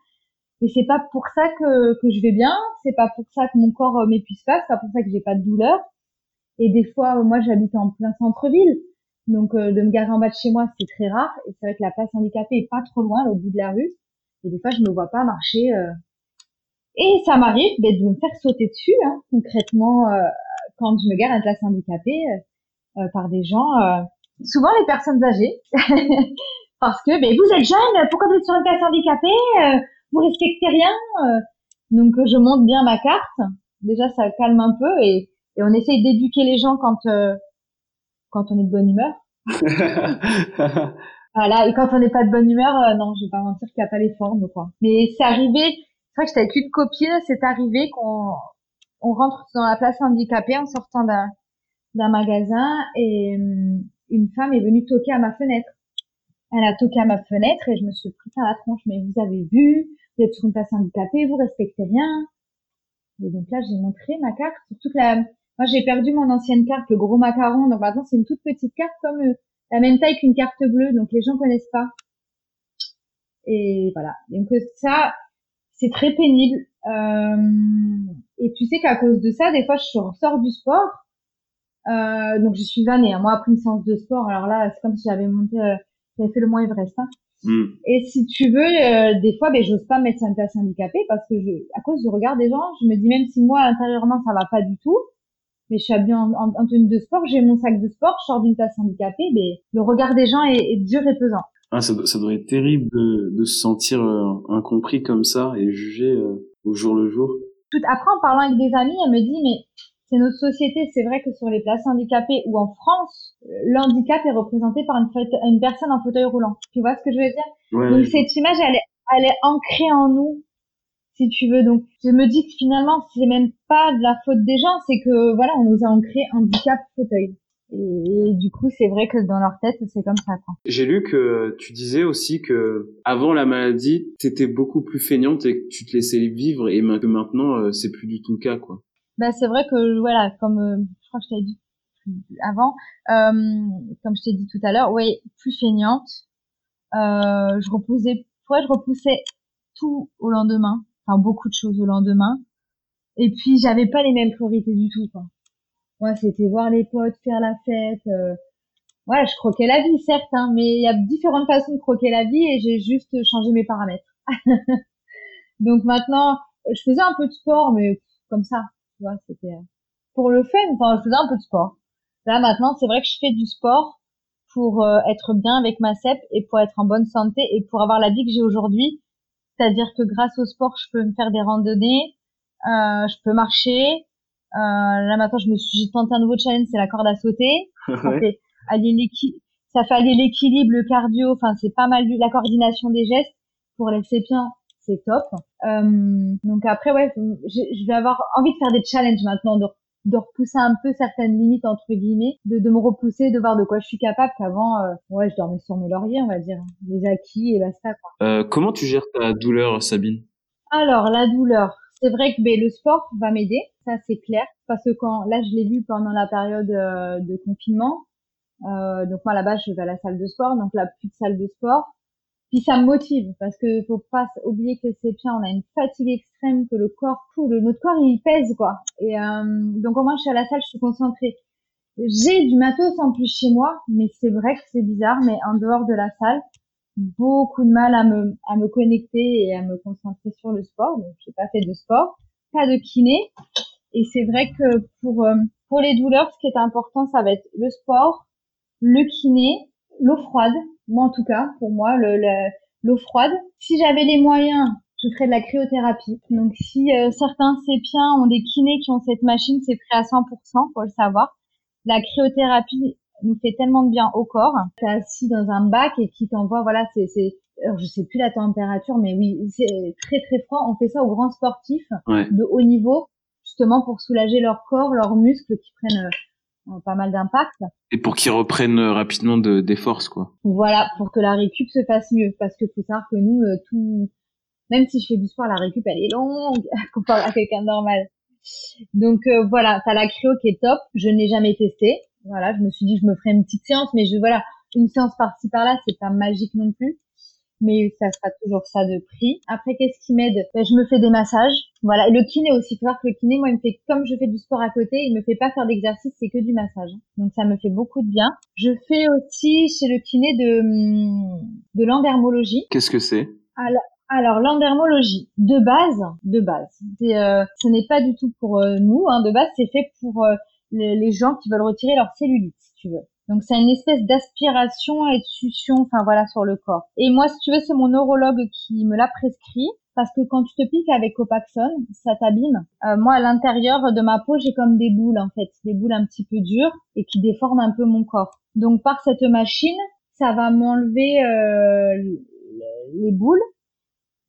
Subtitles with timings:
[0.62, 3.72] mais c'est pas pour ça que, je vais bien, c'est pas pour ça que mon
[3.72, 5.80] corps euh, m'épuise pas, c'est pas pour ça que j'ai pas de douleur.
[6.60, 8.80] Et des fois, moi, j'habite en plein centre-ville,
[9.28, 11.34] donc euh, de me garer en bas de chez moi, c'est très rare.
[11.48, 13.72] Et c'est vrai que la place handicapée est pas trop loin, au bout de la
[13.72, 13.96] rue.
[14.44, 15.74] Et des fois, je me vois pas marcher.
[15.74, 15.92] Euh.
[16.98, 20.28] Et ça m'arrive ben, de me faire sauter dessus, hein, concrètement, euh,
[20.78, 22.24] quand je me gare à une place handicapée
[23.14, 23.70] par des gens,
[24.44, 25.62] souvent les personnes âgées,
[26.82, 30.68] parce que ben, vous êtes jeune, pourquoi vous êtes sur une place handicapée Vous respectez
[30.68, 30.90] rien
[31.92, 33.40] Donc je monte bien ma carte.
[33.82, 36.98] Déjà, ça calme un peu et, et on essaye d'éduquer les gens quand
[38.32, 39.14] quand on est de bonne humeur.
[41.36, 43.68] voilà, et quand on n'est pas de bonne humeur, euh, non, je vais pas mentir
[43.68, 44.72] qu'il n'y a pas les formes, quoi.
[44.82, 48.34] Mais c'est arrivé, c'est vrai que j'étais avec une copine, c'est arrivé qu'on
[49.02, 51.30] on rentre dans la place handicapée en sortant d'un
[51.94, 55.70] d'un magasin et hum, une femme est venue toquer à ma fenêtre.
[56.52, 58.82] Elle a toqué à ma fenêtre et je me suis pris à la tronche.
[58.86, 59.88] Mais vous avez vu,
[60.18, 62.28] vous êtes sur une place handicapée, vous respectez rien.
[63.24, 65.24] Et donc là, j'ai montré ma carte, surtout que la,
[65.62, 67.68] moi, j'ai perdu mon ancienne carte, le gros macaron.
[67.68, 69.34] Donc maintenant, c'est une toute petite carte comme euh,
[69.72, 70.92] la même taille qu'une carte bleue.
[70.94, 71.88] Donc les gens connaissent pas.
[73.46, 74.16] Et voilà.
[74.30, 75.14] Donc ça,
[75.76, 76.66] c'est très pénible.
[76.88, 80.90] Euh, et tu sais qu'à cause de ça, des fois, je ressors du sport.
[81.88, 83.14] Euh, donc je suis vannée.
[83.14, 83.20] Hein.
[83.20, 85.58] Moi, après une séance de sport, alors là, c'est comme si j'avais monté,
[86.30, 86.94] fait le Mont Everest.
[86.98, 87.08] Hein.
[87.44, 87.64] Mm.
[87.88, 91.52] Et si tu veux, des fois, ben, j'ose pas mettre place handicapée parce que je,
[91.76, 94.46] à cause du regard des gens, je me dis même si moi intérieurement ça va
[94.50, 94.98] pas du tout,
[95.72, 98.26] mais je suis habillée en, en, tenue de sport, j'ai mon sac de sport, je
[98.26, 101.44] sors d'une place handicapée, mais le regard des gens est, dur et pesant.
[101.72, 105.72] Ah, ça, ça doit être terrible de, de se sentir euh, incompris comme ça et
[105.72, 107.30] jugé euh, au jour le jour.
[107.72, 109.66] Tout, après, en parlant avec des amis, elle me dit, mais
[110.12, 114.32] c'est notre société, c'est vrai que sur les places handicapées ou en France, l'handicap est
[114.32, 115.10] représenté par une,
[115.48, 116.58] une, personne en fauteuil roulant.
[116.74, 117.90] Tu vois ce que je veux dire?
[117.90, 118.86] Donc cette image, elle est,
[119.18, 120.44] elle est ancrée en nous
[121.16, 121.64] si tu veux.
[121.64, 125.00] Donc, je me dis que finalement, c'est même pas de la faute des gens, c'est
[125.04, 127.36] que voilà, on nous a ancré handicap fauteuil.
[127.74, 130.34] Et, du coup, c'est vrai que dans leur tête, c'est comme ça.
[130.66, 135.62] J'ai lu que tu disais aussi que avant la maladie, t'étais beaucoup plus feignante et
[135.62, 138.58] que tu te laissais vivre, et que maintenant, euh, c'est plus du tout le cas,
[138.58, 138.82] quoi.
[139.18, 141.60] Bah, c'est vrai que voilà, comme euh, je crois que je t'avais dit
[142.44, 142.76] avant,
[143.10, 143.32] euh,
[144.04, 146.10] comme je t'ai dit tout à l'heure, oui, plus feignante.
[146.94, 149.24] je reposais, ouais, je repoussais
[149.76, 152.40] tout au lendemain enfin beaucoup de choses au lendemain.
[153.18, 155.24] Et puis j'avais pas les mêmes priorités du tout quoi.
[156.00, 158.06] Moi c'était voir les potes, faire la fête.
[158.08, 158.36] Euh...
[159.08, 162.12] Ouais, je croquais la vie certes, hein, mais il y a différentes façons de croquer
[162.12, 164.06] la vie et j'ai juste changé mes paramètres.
[165.60, 166.38] Donc maintenant,
[166.72, 168.00] je faisais un peu de sport, mais
[168.30, 168.62] comme ça,
[169.02, 169.62] tu vois, c'était euh,
[170.14, 170.58] pour le fun.
[170.74, 171.78] Enfin, je faisais un peu de sport.
[172.28, 174.00] Là maintenant, c'est vrai que je fais du sport
[174.54, 177.82] pour euh, être bien avec ma CEP et pour être en bonne santé et pour
[177.82, 179.02] avoir la vie que j'ai aujourd'hui
[179.62, 182.16] c'est-à-dire que grâce au sport, je peux me faire des randonnées,
[182.66, 184.06] euh, je peux marcher.
[184.56, 187.16] Euh, là maintenant, je me suis j'ai tenté un nouveau challenge, c'est la corde à
[187.16, 187.72] sauter.
[187.88, 188.40] Ça fait
[188.70, 189.10] allier
[189.74, 191.32] ça fait allier l'équilibre, le cardio.
[191.32, 193.34] Enfin, c'est pas mal la coordination des gestes
[193.78, 194.52] pour les sépiens,
[194.92, 195.24] c'est top.
[195.66, 199.66] Euh, donc après, ouais, je vais avoir envie de faire des challenges maintenant, de
[200.06, 203.64] de repousser un peu certaines limites entre guillemets, de, de me repousser, de voir de
[203.64, 206.58] quoi je suis capable qu'avant, euh, ouais, je dormais sur mes lauriers, on va dire,
[206.88, 207.94] les acquis et basta.
[207.94, 208.28] Quoi.
[208.28, 210.24] Euh, comment tu gères ta douleur, Sabine?
[210.72, 214.84] Alors la douleur, c'est vrai que ben, le sport va m'aider, ça c'est clair, parce
[214.84, 218.06] que quand là je l'ai vu pendant la période euh, de confinement,
[218.64, 221.38] donc moi là-bas je vais à la salle de sport, donc là plus de salle
[221.38, 221.94] de sport,
[222.52, 225.64] puis ça me motive parce que faut pas oublier que c'est bien, on a une
[225.74, 228.80] fatigue extrême, que le corps, tout, le, notre corps il pèse quoi.
[229.00, 229.44] Et euh,
[229.82, 231.38] donc au moins je suis à la salle, je suis concentrée.
[231.98, 235.58] J'ai du matos en plus chez moi, mais c'est vrai que c'est bizarre, mais en
[235.58, 236.42] dehors de la salle,
[236.98, 240.98] beaucoup de mal à me à me connecter et à me concentrer sur le sport.
[240.98, 242.18] Donc j'ai pas fait de sport,
[242.52, 243.32] pas de kiné.
[243.94, 245.36] Et c'est vrai que pour euh,
[245.70, 248.26] pour les douleurs, ce qui est important, ça va être le sport,
[248.82, 249.70] le kiné,
[250.02, 250.54] l'eau froide
[250.92, 251.98] moi en tout cas, pour moi,
[252.84, 253.32] l'eau froide.
[253.60, 254.70] Si j'avais les moyens,
[255.04, 256.20] je ferai de la cryothérapie.
[256.30, 260.04] Donc si euh, certains sépiens ont des kinés qui ont cette machine, c'est prêt à
[260.04, 261.38] 100%, faut le savoir.
[261.86, 264.56] La cryothérapie nous fait tellement de bien au corps.
[264.78, 267.36] T'es assis dans un bac et qui t'envoie, voilà, c'est, c'est,
[267.78, 270.66] je sais plus la température, mais oui, c'est très très froid.
[270.68, 273.08] On fait ça aux grands sportifs de haut niveau,
[273.46, 276.10] justement pour soulager leur corps, leurs muscles qui prennent euh,
[276.80, 277.62] pas mal d'impact.
[277.92, 280.32] Et pour qu'ils reprennent euh, rapidement de, des forces, quoi.
[280.44, 283.58] Voilà, pour que la récup se fasse mieux, parce que faut savoir que nous, euh,
[283.70, 284.10] tout,
[284.70, 286.64] même si je fais du sport, la récup elle est longue
[286.94, 288.08] comparé à quelqu'un de normal.
[288.96, 289.20] Donc
[289.50, 290.80] voilà, t'as la cryo qui est top.
[290.96, 292.00] Je n'ai jamais testé.
[292.26, 294.44] Voilà, je me suis dit je me ferai une petite séance, mais je voilà,
[294.76, 296.98] une séance par-ci par-là, c'est pas magique non plus
[297.62, 299.42] mais ça sera toujours ça de prix.
[299.48, 300.36] Après, qu'est-ce qui m'aide?
[300.54, 301.54] Ben, Je me fais des massages.
[301.84, 302.76] Voilà, et le kiné aussi.
[302.76, 304.62] Il faut voir que le kiné, moi, il me fait comme je fais du sport
[304.62, 306.92] à côté, il me fait pas faire d'exercice, c'est que du massage.
[307.18, 308.30] Donc ça me fait beaucoup de bien.
[308.56, 311.42] Je fais aussi chez le kiné de hum,
[311.76, 312.66] de l'endermologie.
[312.70, 313.28] Qu'est-ce que c'est?
[313.56, 316.68] Alors, alors l'endermologie, de base, de base,
[317.02, 319.06] euh, ce n'est pas du tout pour euh, nous.
[319.08, 320.36] Hein, de base, c'est fait pour euh,
[320.72, 323.06] les, les gens qui veulent retirer leur cellulite, si tu veux.
[323.30, 326.84] Donc c'est une espèce d'aspiration et de succion, enfin voilà, sur le corps.
[326.98, 329.68] Et moi, si tu veux, c'est mon neurologue qui me l'a prescrit.
[329.94, 332.66] Parce que quand tu te piques avec Copaxone, ça t'abîme.
[332.86, 335.50] Euh, moi, à l'intérieur de ma peau, j'ai comme des boules, en fait.
[335.66, 338.40] Des boules un petit peu dures et qui déforment un peu mon corps.
[338.56, 339.78] Donc, par cette machine,
[340.14, 342.04] ça va m'enlever euh,
[342.94, 343.42] les boules.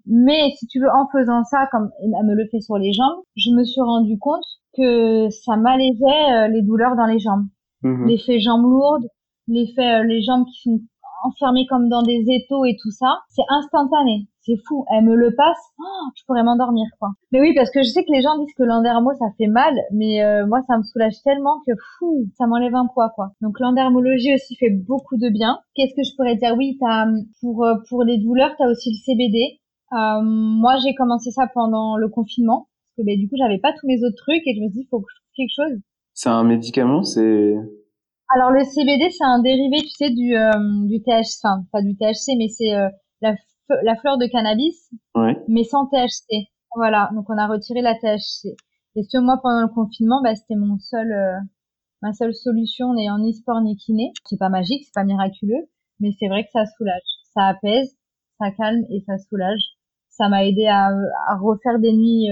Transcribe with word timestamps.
Mais 0.06 0.52
si 0.58 0.66
tu 0.66 0.80
veux, 0.80 0.88
en 0.88 1.06
faisant 1.12 1.44
ça, 1.44 1.68
comme 1.70 1.90
elle 2.02 2.10
me 2.26 2.34
le 2.34 2.48
fait 2.50 2.60
sur 2.60 2.76
les 2.76 2.92
jambes, 2.92 3.22
je 3.36 3.50
me 3.52 3.62
suis 3.62 3.80
rendu 3.80 4.18
compte 4.18 4.44
que 4.76 5.28
ça 5.30 5.56
m'allégeait 5.56 6.32
euh, 6.34 6.48
les 6.48 6.62
douleurs 6.62 6.96
dans 6.96 7.06
les 7.06 7.20
jambes. 7.20 7.46
Mhm. 7.82 8.06
l'effet 8.06 8.40
jambes 8.40 8.64
lourdes, 8.64 9.06
l'effet 9.48 10.00
euh, 10.00 10.04
les 10.04 10.22
jambes 10.22 10.44
qui 10.46 10.60
sont 10.62 10.80
enfermées 11.24 11.66
comme 11.68 11.88
dans 11.88 12.02
des 12.02 12.24
étaux 12.28 12.64
et 12.64 12.76
tout 12.80 12.90
ça, 12.90 13.20
c'est 13.28 13.42
instantané. 13.48 14.26
C'est 14.40 14.56
fou. 14.66 14.84
Elle 14.90 15.04
me 15.04 15.14
le 15.14 15.34
passe, 15.36 15.58
oh, 15.78 16.08
je 16.16 16.24
pourrais 16.26 16.42
m'endormir 16.42 16.86
quoi. 16.98 17.10
Mais 17.30 17.40
oui, 17.40 17.54
parce 17.54 17.70
que 17.70 17.82
je 17.82 17.88
sais 17.88 18.04
que 18.04 18.12
les 18.12 18.22
gens 18.22 18.36
disent 18.38 18.54
que 18.54 18.64
l'endermo 18.64 19.12
ça 19.14 19.26
fait 19.38 19.46
mal, 19.46 19.74
mais 19.92 20.24
euh, 20.24 20.46
moi 20.46 20.60
ça 20.66 20.76
me 20.78 20.82
soulage 20.82 21.14
tellement 21.22 21.60
que 21.66 21.72
fou, 21.98 22.26
ça 22.36 22.46
m'enlève 22.46 22.74
un 22.74 22.86
poids 22.92 23.10
quoi. 23.14 23.30
Donc 23.40 23.60
l'endermologie 23.60 24.34
aussi 24.34 24.56
fait 24.56 24.70
beaucoup 24.70 25.16
de 25.16 25.28
bien. 25.28 25.58
Qu'est-ce 25.74 25.94
que 25.94 26.02
je 26.02 26.14
pourrais 26.16 26.36
dire? 26.36 26.54
Oui, 26.56 26.76
t'as 26.80 27.06
pour 27.40 27.64
euh, 27.64 27.74
pour 27.88 28.02
les 28.02 28.18
douleurs, 28.18 28.54
t'as 28.58 28.68
aussi 28.68 28.90
le 28.90 28.96
CBD. 29.04 29.60
Euh, 29.92 30.22
moi 30.22 30.74
j'ai 30.84 30.94
commencé 30.94 31.30
ça 31.30 31.46
pendant 31.54 31.96
le 31.96 32.08
confinement 32.08 32.66
parce 32.96 33.06
que 33.06 33.06
ben, 33.06 33.18
du 33.18 33.28
coup 33.28 33.36
j'avais 33.38 33.58
pas 33.58 33.72
tous 33.72 33.86
mes 33.86 34.02
autres 34.02 34.16
trucs 34.16 34.42
et 34.46 34.56
je 34.56 34.60
me 34.60 34.70
suis 34.70 34.80
dit 34.80 34.86
faut 34.90 35.00
que 35.00 35.06
je 35.08 35.20
trouve 35.20 35.34
quelque 35.36 35.54
chose 35.54 35.80
c'est 36.22 36.28
un 36.28 36.44
médicament, 36.44 37.02
c'est. 37.02 37.56
Alors 38.28 38.50
le 38.50 38.62
CBD, 38.64 39.10
c'est 39.10 39.24
un 39.24 39.42
dérivé, 39.42 39.78
tu 39.78 39.90
sais, 39.90 40.10
du 40.10 40.36
euh, 40.36 40.86
du 40.86 41.02
THC, 41.02 41.40
enfin 41.42 41.64
pas 41.72 41.82
du 41.82 41.96
THC, 41.96 42.38
mais 42.38 42.48
c'est 42.48 42.74
euh, 42.74 42.88
la, 43.20 43.34
la 43.82 43.96
fleur 43.96 44.18
de 44.18 44.26
cannabis, 44.26 44.88
mais 45.48 45.64
sans 45.64 45.86
THC. 45.86 46.46
Voilà, 46.76 47.10
donc 47.14 47.28
on 47.28 47.36
a 47.36 47.48
retiré 47.48 47.82
la 47.82 47.94
THC. 47.94 48.54
Et 48.94 49.02
ce 49.02 49.18
moi 49.18 49.40
pendant 49.42 49.62
le 49.62 49.74
confinement, 49.74 50.22
bah, 50.22 50.36
c'était 50.36 50.54
mon 50.54 50.78
seul, 50.78 51.10
euh, 51.10 51.38
ma 52.02 52.12
seule 52.12 52.34
solution 52.34 52.94
n'ayant 52.94 53.18
ni 53.18 53.34
sport 53.34 53.60
ni 53.60 53.76
kiné. 53.76 54.12
C'est 54.24 54.38
pas 54.38 54.48
magique, 54.48 54.84
c'est 54.84 54.94
pas 54.94 55.04
miraculeux, 55.04 55.68
mais 55.98 56.12
c'est 56.20 56.28
vrai 56.28 56.44
que 56.44 56.50
ça 56.52 56.64
soulage, 56.78 57.02
ça 57.34 57.48
apaise, 57.48 57.96
ça 58.38 58.52
calme 58.52 58.84
et 58.90 59.02
ça 59.06 59.18
soulage. 59.18 59.62
Ça 60.08 60.28
m'a 60.28 60.44
aidé 60.44 60.66
à, 60.66 60.86
à 60.86 61.36
refaire 61.36 61.80
des 61.80 61.92
nuits 61.92 62.28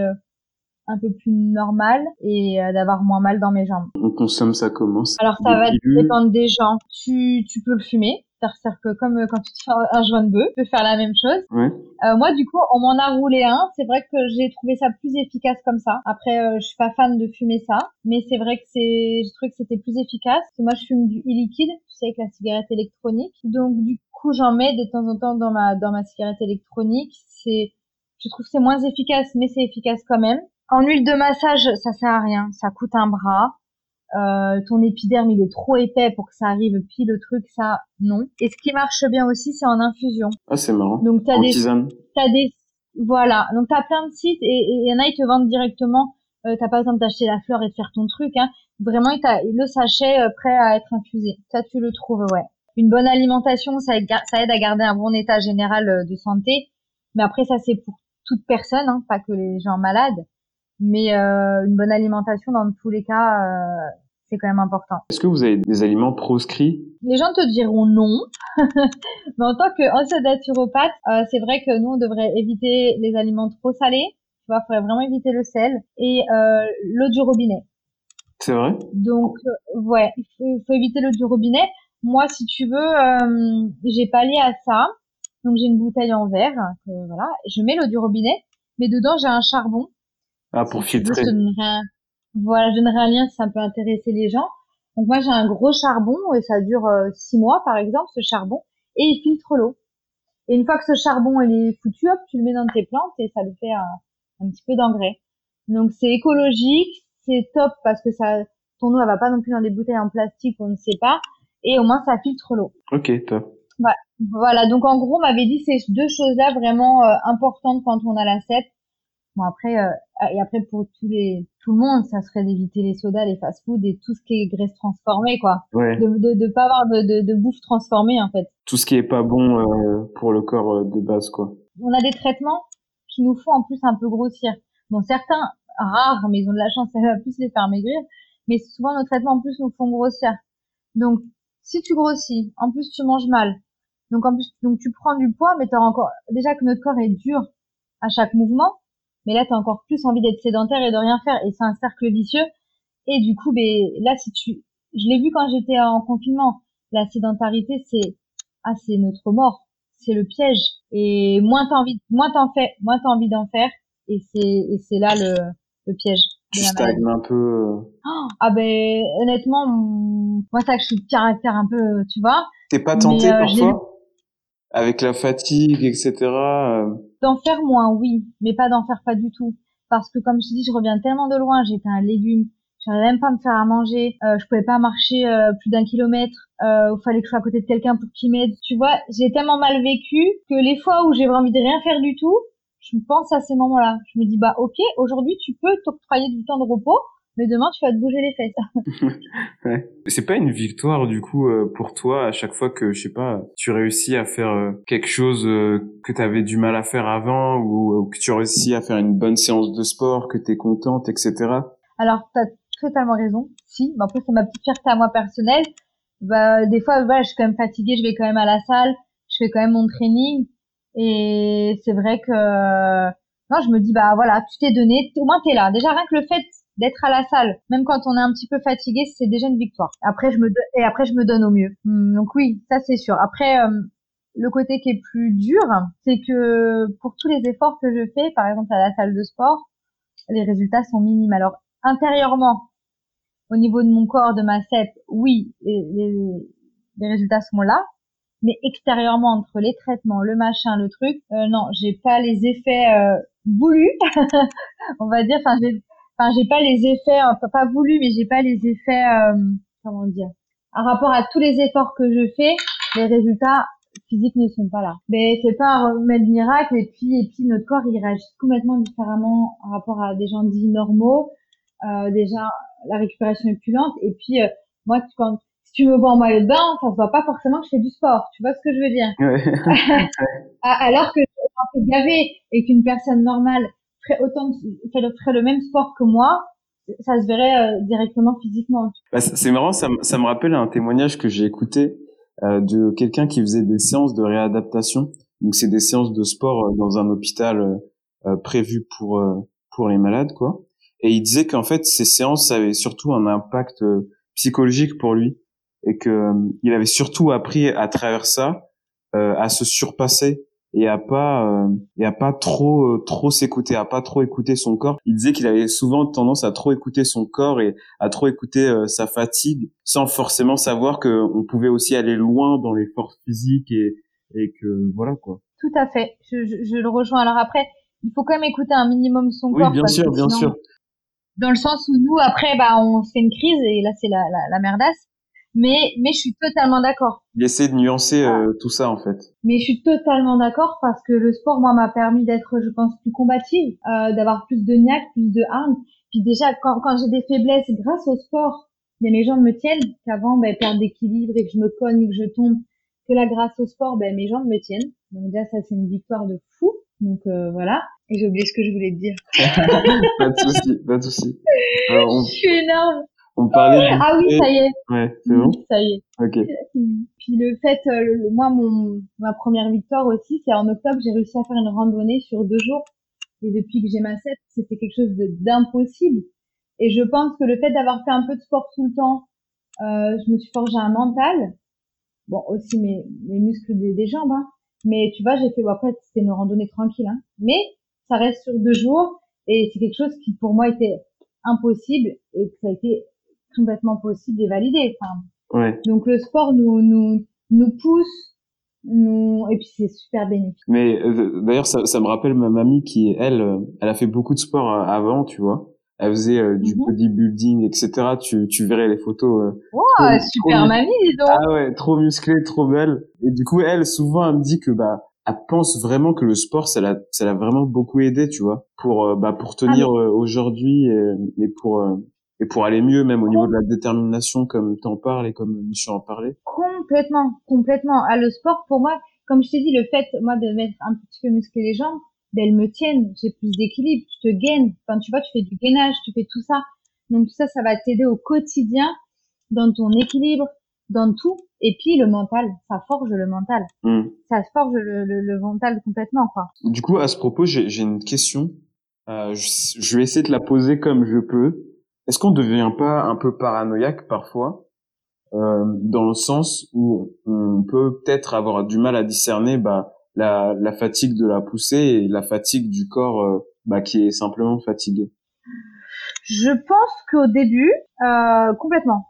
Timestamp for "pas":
16.76-16.90, 46.68-46.78, 59.08-59.18, 109.18-109.30, 111.00-111.20, 126.52-126.64, 129.04-129.22, 172.80-172.96, 178.54-178.68, 179.04-179.14, 183.20-183.28, 184.62-184.78, 200.26-200.36, 203.12-203.42, 252.02-252.20, 256.46-256.60, 257.52-257.66, 258.26-258.42, 264.68-264.82, 265.56-265.66, 277.10-277.22, 310.98-311.46, 312.12-312.32, 313.84-314.02, 360.18-360.28, 360.86-360.96, 452.76-453.04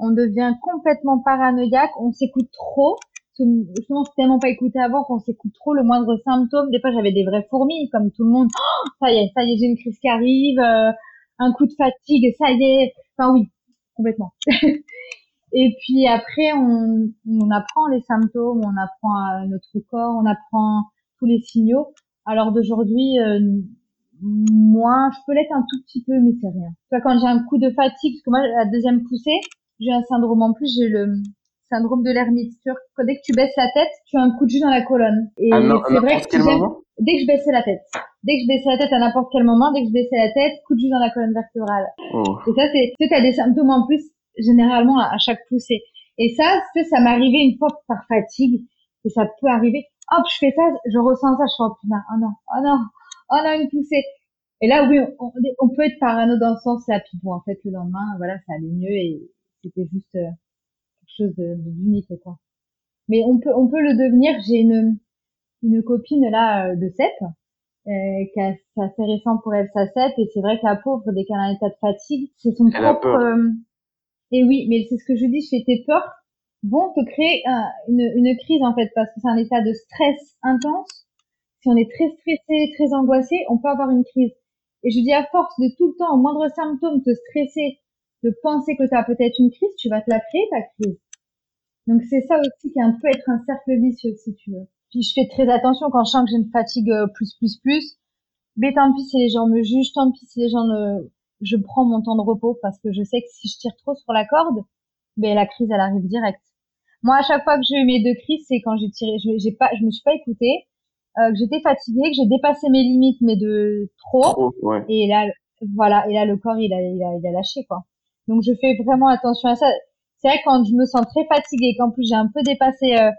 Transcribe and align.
on 0.00 0.10
devient 0.10 0.54
complètement 0.60 1.20
paranoïaque, 1.20 1.92
on 2.00 2.10
s'écoute 2.10 2.48
trop. 2.52 2.96
Justement, 3.38 4.04
c'est 4.04 4.16
tellement 4.16 4.38
pas 4.38 4.48
écouté 4.48 4.78
avant 4.80 5.04
qu'on 5.04 5.18
s'écoute 5.18 5.52
trop 5.54 5.72
le 5.72 5.82
moindre 5.82 6.18
symptôme. 6.24 6.70
Des 6.70 6.80
fois, 6.80 6.90
j'avais 6.90 7.12
des 7.12 7.24
vraies 7.24 7.46
fourmis, 7.48 7.88
comme 7.90 8.10
tout 8.10 8.24
le 8.24 8.30
monde. 8.30 8.48
Oh, 8.52 8.88
ça 9.00 9.10
y 9.12 9.16
est, 9.16 9.30
ça 9.34 9.44
y 9.44 9.52
est, 9.52 9.56
j'ai 9.56 9.66
une 9.66 9.76
crise 9.76 9.98
qui 9.98 10.08
arrive, 10.08 10.58
euh, 10.58 10.90
un 11.40 11.52
coup 11.52 11.66
de 11.66 11.72
fatigue, 11.72 12.32
ça 12.38 12.50
y 12.52 12.62
est. 12.62 12.92
Enfin 13.18 13.32
oui, 13.32 13.50
complètement. 13.94 14.32
Et 15.52 15.74
puis 15.80 16.06
après, 16.06 16.52
on, 16.54 17.10
on 17.28 17.50
apprend 17.50 17.88
les 17.88 18.00
symptômes, 18.02 18.60
on 18.64 18.76
apprend 18.76 19.46
notre 19.48 19.80
corps, 19.90 20.14
on 20.16 20.26
apprend 20.26 20.84
tous 21.18 21.26
les 21.26 21.40
signaux. 21.40 21.92
Alors 22.24 22.52
d'aujourd'hui, 22.52 23.18
euh, 23.18 23.40
moi, 24.22 25.10
je 25.12 25.18
peux 25.26 25.34
l'être 25.34 25.52
un 25.52 25.64
tout 25.68 25.82
petit 25.86 26.04
peu, 26.04 26.12
mais 26.20 26.32
c'est 26.40 26.48
rien. 26.48 26.70
Vois, 26.90 27.00
quand 27.00 27.18
j'ai 27.18 27.26
un 27.26 27.42
coup 27.42 27.58
de 27.58 27.70
fatigue, 27.70 28.14
parce 28.14 28.22
que 28.22 28.30
moi, 28.30 28.40
la 28.58 28.70
deuxième 28.70 29.02
poussée, 29.04 29.40
j'ai 29.80 29.90
un 29.90 30.02
syndrome 30.04 30.42
en 30.42 30.52
plus, 30.52 30.72
j'ai 30.78 30.88
le 30.88 31.14
syndrome 31.70 32.02
de 32.02 32.10
l'ermite 32.10 32.52
Dès 33.06 33.16
que 33.16 33.22
tu 33.24 33.32
baisses 33.32 33.56
la 33.56 33.70
tête, 33.72 33.90
tu 34.06 34.16
as 34.18 34.20
un 34.20 34.36
coup 34.36 34.44
de 34.44 34.50
jus 34.50 34.60
dans 34.60 34.70
la 34.70 34.82
colonne. 34.82 35.30
Et 35.38 35.50
ah 35.52 35.60
c'est 35.88 35.98
vrai 35.98 36.20
que 36.20 36.36
dès 36.98 37.12
que 37.14 37.22
je 37.22 37.26
baissais 37.26 37.52
la 37.52 37.62
tête, 37.62 37.80
dès 38.24 38.36
que 38.36 38.42
je 38.42 38.48
baissais 38.48 38.70
la 38.70 38.78
tête 38.78 38.92
à 38.92 38.98
n'importe 38.98 39.28
quel 39.32 39.44
moment, 39.44 39.72
dès 39.72 39.82
que 39.82 39.88
je 39.88 39.92
baissais 39.92 40.16
la 40.16 40.32
tête, 40.32 40.60
coup 40.66 40.74
de 40.74 40.80
jus 40.80 40.90
dans 40.90 40.98
la 40.98 41.10
colonne 41.10 41.32
vertébrale. 41.32 41.86
Oh. 42.12 42.38
Et 42.46 42.52
ça, 42.52 42.68
c'est, 42.72 42.92
tu 42.98 43.14
as 43.14 43.22
des 43.22 43.32
symptômes 43.32 43.70
en 43.70 43.86
plus 43.86 44.02
généralement 44.36 44.98
à, 44.98 45.16
chaque 45.18 45.40
poussée. 45.48 45.82
Et 46.18 46.34
ça, 46.36 46.60
ça 46.74 47.00
m'est 47.00 47.10
arrivé 47.10 47.38
une 47.38 47.56
fois 47.56 47.68
par 47.88 48.04
fatigue, 48.08 48.66
et 49.04 49.08
ça 49.08 49.26
peut 49.40 49.48
arriver. 49.48 49.86
Hop, 50.12 50.24
je 50.30 50.38
fais 50.38 50.52
ça, 50.54 50.62
je 50.84 50.98
ressens 50.98 51.38
ça, 51.38 51.44
je 51.46 51.56
fais 51.56 51.70
oh 51.70 51.74
putain, 51.80 52.02
oh 52.12 52.18
non, 52.20 52.32
oh 52.54 52.60
non, 52.62 52.78
oh 53.30 53.36
non, 53.44 53.60
une 53.60 53.68
poussée. 53.68 54.04
Et 54.60 54.68
là, 54.68 54.86
oui, 54.88 54.98
on, 55.18 55.32
on 55.60 55.68
peut 55.70 55.86
être 55.86 55.98
parano 55.98 56.36
dans 56.36 56.56
ce 56.56 56.62
sens-là, 56.62 57.00
puis 57.00 57.18
bon, 57.22 57.32
en 57.32 57.40
fait, 57.40 57.58
le 57.64 57.70
lendemain, 57.72 58.14
voilà, 58.18 58.34
ça 58.46 58.54
allait 58.54 58.68
mieux 58.68 58.92
et 58.92 59.30
c'était 59.62 59.88
juste 59.90 60.14
euh, 60.16 60.28
chose 61.24 61.34
d'unique 61.36 62.12
quoi. 62.22 62.38
Mais 63.08 63.22
on 63.24 63.38
peut 63.38 63.52
on 63.54 63.68
peut 63.68 63.80
le 63.80 63.94
devenir. 63.94 64.40
J'ai 64.46 64.60
une 64.60 64.98
une 65.62 65.82
copine 65.82 66.28
là 66.30 66.70
euh, 66.70 66.76
de 66.76 66.88
CEP 66.96 67.12
euh, 67.22 68.24
qui 68.32 68.40
a, 68.40 68.54
c'est 68.74 68.82
assez 68.82 69.04
récent 69.04 69.38
pour 69.42 69.54
elle 69.54 69.68
sa 69.74 69.86
CEP 69.86 70.18
et 70.18 70.30
c'est 70.32 70.40
vrai 70.40 70.58
que 70.58 70.66
la 70.66 70.76
pauvre 70.76 71.04
dès 71.12 71.24
qu'elle 71.24 71.36
a 71.36 71.42
un 71.42 71.54
état 71.54 71.68
de 71.68 71.76
fatigue, 71.80 72.30
c'est 72.36 72.52
son 72.52 72.70
propre. 72.70 73.06
Euh, 73.06 73.50
et 74.32 74.44
oui, 74.44 74.66
mais 74.68 74.86
c'est 74.88 74.96
ce 74.96 75.04
que 75.04 75.16
je 75.16 75.26
dis, 75.26 75.46
fais 75.48 75.62
tes 75.66 75.84
peurs 75.86 76.08
vont 76.62 76.92
te 76.92 77.02
créer 77.04 77.42
une, 77.88 78.00
une 78.00 78.36
crise 78.36 78.62
en 78.62 78.74
fait 78.74 78.90
parce 78.94 79.08
que 79.08 79.20
c'est 79.20 79.28
un 79.28 79.36
état 79.36 79.62
de 79.62 79.72
stress 79.72 80.36
intense. 80.42 81.06
Si 81.62 81.68
on 81.68 81.76
est 81.76 81.90
très 81.90 82.08
stressé, 82.18 82.72
très 82.74 82.94
angoissé, 82.94 83.36
on 83.48 83.58
peut 83.58 83.68
avoir 83.68 83.90
une 83.90 84.04
crise. 84.04 84.32
Et 84.82 84.90
je 84.90 85.00
dis 85.00 85.12
à 85.12 85.26
force 85.26 85.58
de 85.58 85.68
tout 85.76 85.88
le 85.88 85.94
temps, 85.98 86.14
au 86.14 86.18
moindre 86.18 86.48
symptôme, 86.54 87.02
te 87.02 87.12
stresser, 87.12 87.78
de 88.22 88.34
penser 88.42 88.76
que 88.76 88.88
tu 88.88 88.94
as 88.94 89.04
peut-être 89.04 89.38
une 89.38 89.50
crise, 89.50 89.74
tu 89.78 89.88
vas 89.88 90.00
te 90.00 90.10
la 90.10 90.20
créer 90.20 90.48
ta 90.50 90.62
crise. 90.62 90.98
Donc 91.86 92.02
c'est 92.08 92.20
ça 92.22 92.38
aussi 92.38 92.72
qui 92.72 92.78
est 92.78 92.82
un 92.82 92.96
peu 93.00 93.08
être 93.08 93.28
un 93.28 93.42
cercle 93.46 93.80
vicieux 93.80 94.14
si 94.16 94.34
tu 94.34 94.52
veux. 94.52 94.66
Puis 94.90 95.02
je 95.02 95.12
fais 95.14 95.28
très 95.28 95.48
attention 95.48 95.88
quand 95.90 96.04
je 96.04 96.10
sens 96.10 96.24
que 96.24 96.30
j'ai 96.30 96.36
une 96.36 96.50
fatigue 96.50 96.90
euh, 96.90 97.06
plus 97.14 97.34
plus 97.34 97.58
plus. 97.58 97.98
Mais 98.56 98.72
tant 98.74 98.92
pis 98.94 99.04
si 99.04 99.18
les 99.18 99.28
gens 99.28 99.46
me 99.46 99.62
jugent, 99.62 99.92
tant 99.94 100.10
pis 100.10 100.26
si 100.26 100.40
les 100.40 100.48
gens 100.48 100.64
ne, 100.64 101.08
je 101.40 101.56
prends 101.56 101.84
mon 101.84 102.02
temps 102.02 102.16
de 102.16 102.22
repos 102.22 102.58
parce 102.62 102.78
que 102.80 102.92
je 102.92 103.02
sais 103.02 103.20
que 103.20 103.28
si 103.30 103.48
je 103.48 103.58
tire 103.58 103.76
trop 103.76 103.94
sur 103.94 104.12
la 104.12 104.26
corde, 104.26 104.60
ben 105.16 105.34
la 105.34 105.46
crise 105.46 105.68
elle 105.72 105.80
arrive 105.80 106.06
direct. 106.06 106.40
Moi 107.02 107.16
à 107.16 107.22
chaque 107.22 107.44
fois 107.44 107.56
que 107.56 107.62
j'ai 107.68 107.80
eu 107.80 107.86
mes 107.86 108.02
deux 108.02 108.18
crises, 108.20 108.44
c'est 108.46 108.60
quand 108.62 108.76
j'ai 108.76 108.90
tiré, 108.90 109.12
je, 109.24 109.30
j'ai 109.38 109.52
pas, 109.52 109.70
je 109.78 109.84
me 109.84 109.90
suis 109.90 110.02
pas 110.02 110.14
écoutée, 110.14 110.66
euh, 111.18 111.30
que 111.30 111.36
j'étais 111.36 111.60
fatiguée, 111.60 112.10
que 112.10 112.16
j'ai 112.16 112.26
dépassé 112.26 112.68
mes 112.68 112.82
limites 112.82 113.20
mais 113.22 113.36
de 113.36 113.90
trop. 113.98 114.52
ouais. 114.62 114.84
Et 114.88 115.06
là 115.08 115.26
voilà, 115.76 116.06
et 116.08 116.14
là 116.14 116.24
le 116.24 116.36
corps 116.36 116.58
il 116.58 116.72
a, 116.72 116.80
il 116.80 117.02
a, 117.02 117.16
il 117.18 117.26
a 117.26 117.32
lâché 117.32 117.64
quoi. 117.64 117.84
Donc 118.28 118.42
je 118.42 118.52
fais 118.60 118.76
vraiment 118.84 119.08
attention 119.08 119.48
à 119.48 119.56
ça. 119.56 119.66
C'est 120.20 120.28
vrai 120.28 120.38
quand 120.44 120.64
je 120.64 120.74
me 120.74 120.84
sens 120.84 121.06
très 121.06 121.24
fatiguée, 121.26 121.74
qu'en 121.78 121.90
plus 121.90 122.04
j'ai 122.08 122.14
un 122.14 122.28
peu 122.32 122.42
dépassé, 122.42 122.96
euh, 122.96 123.10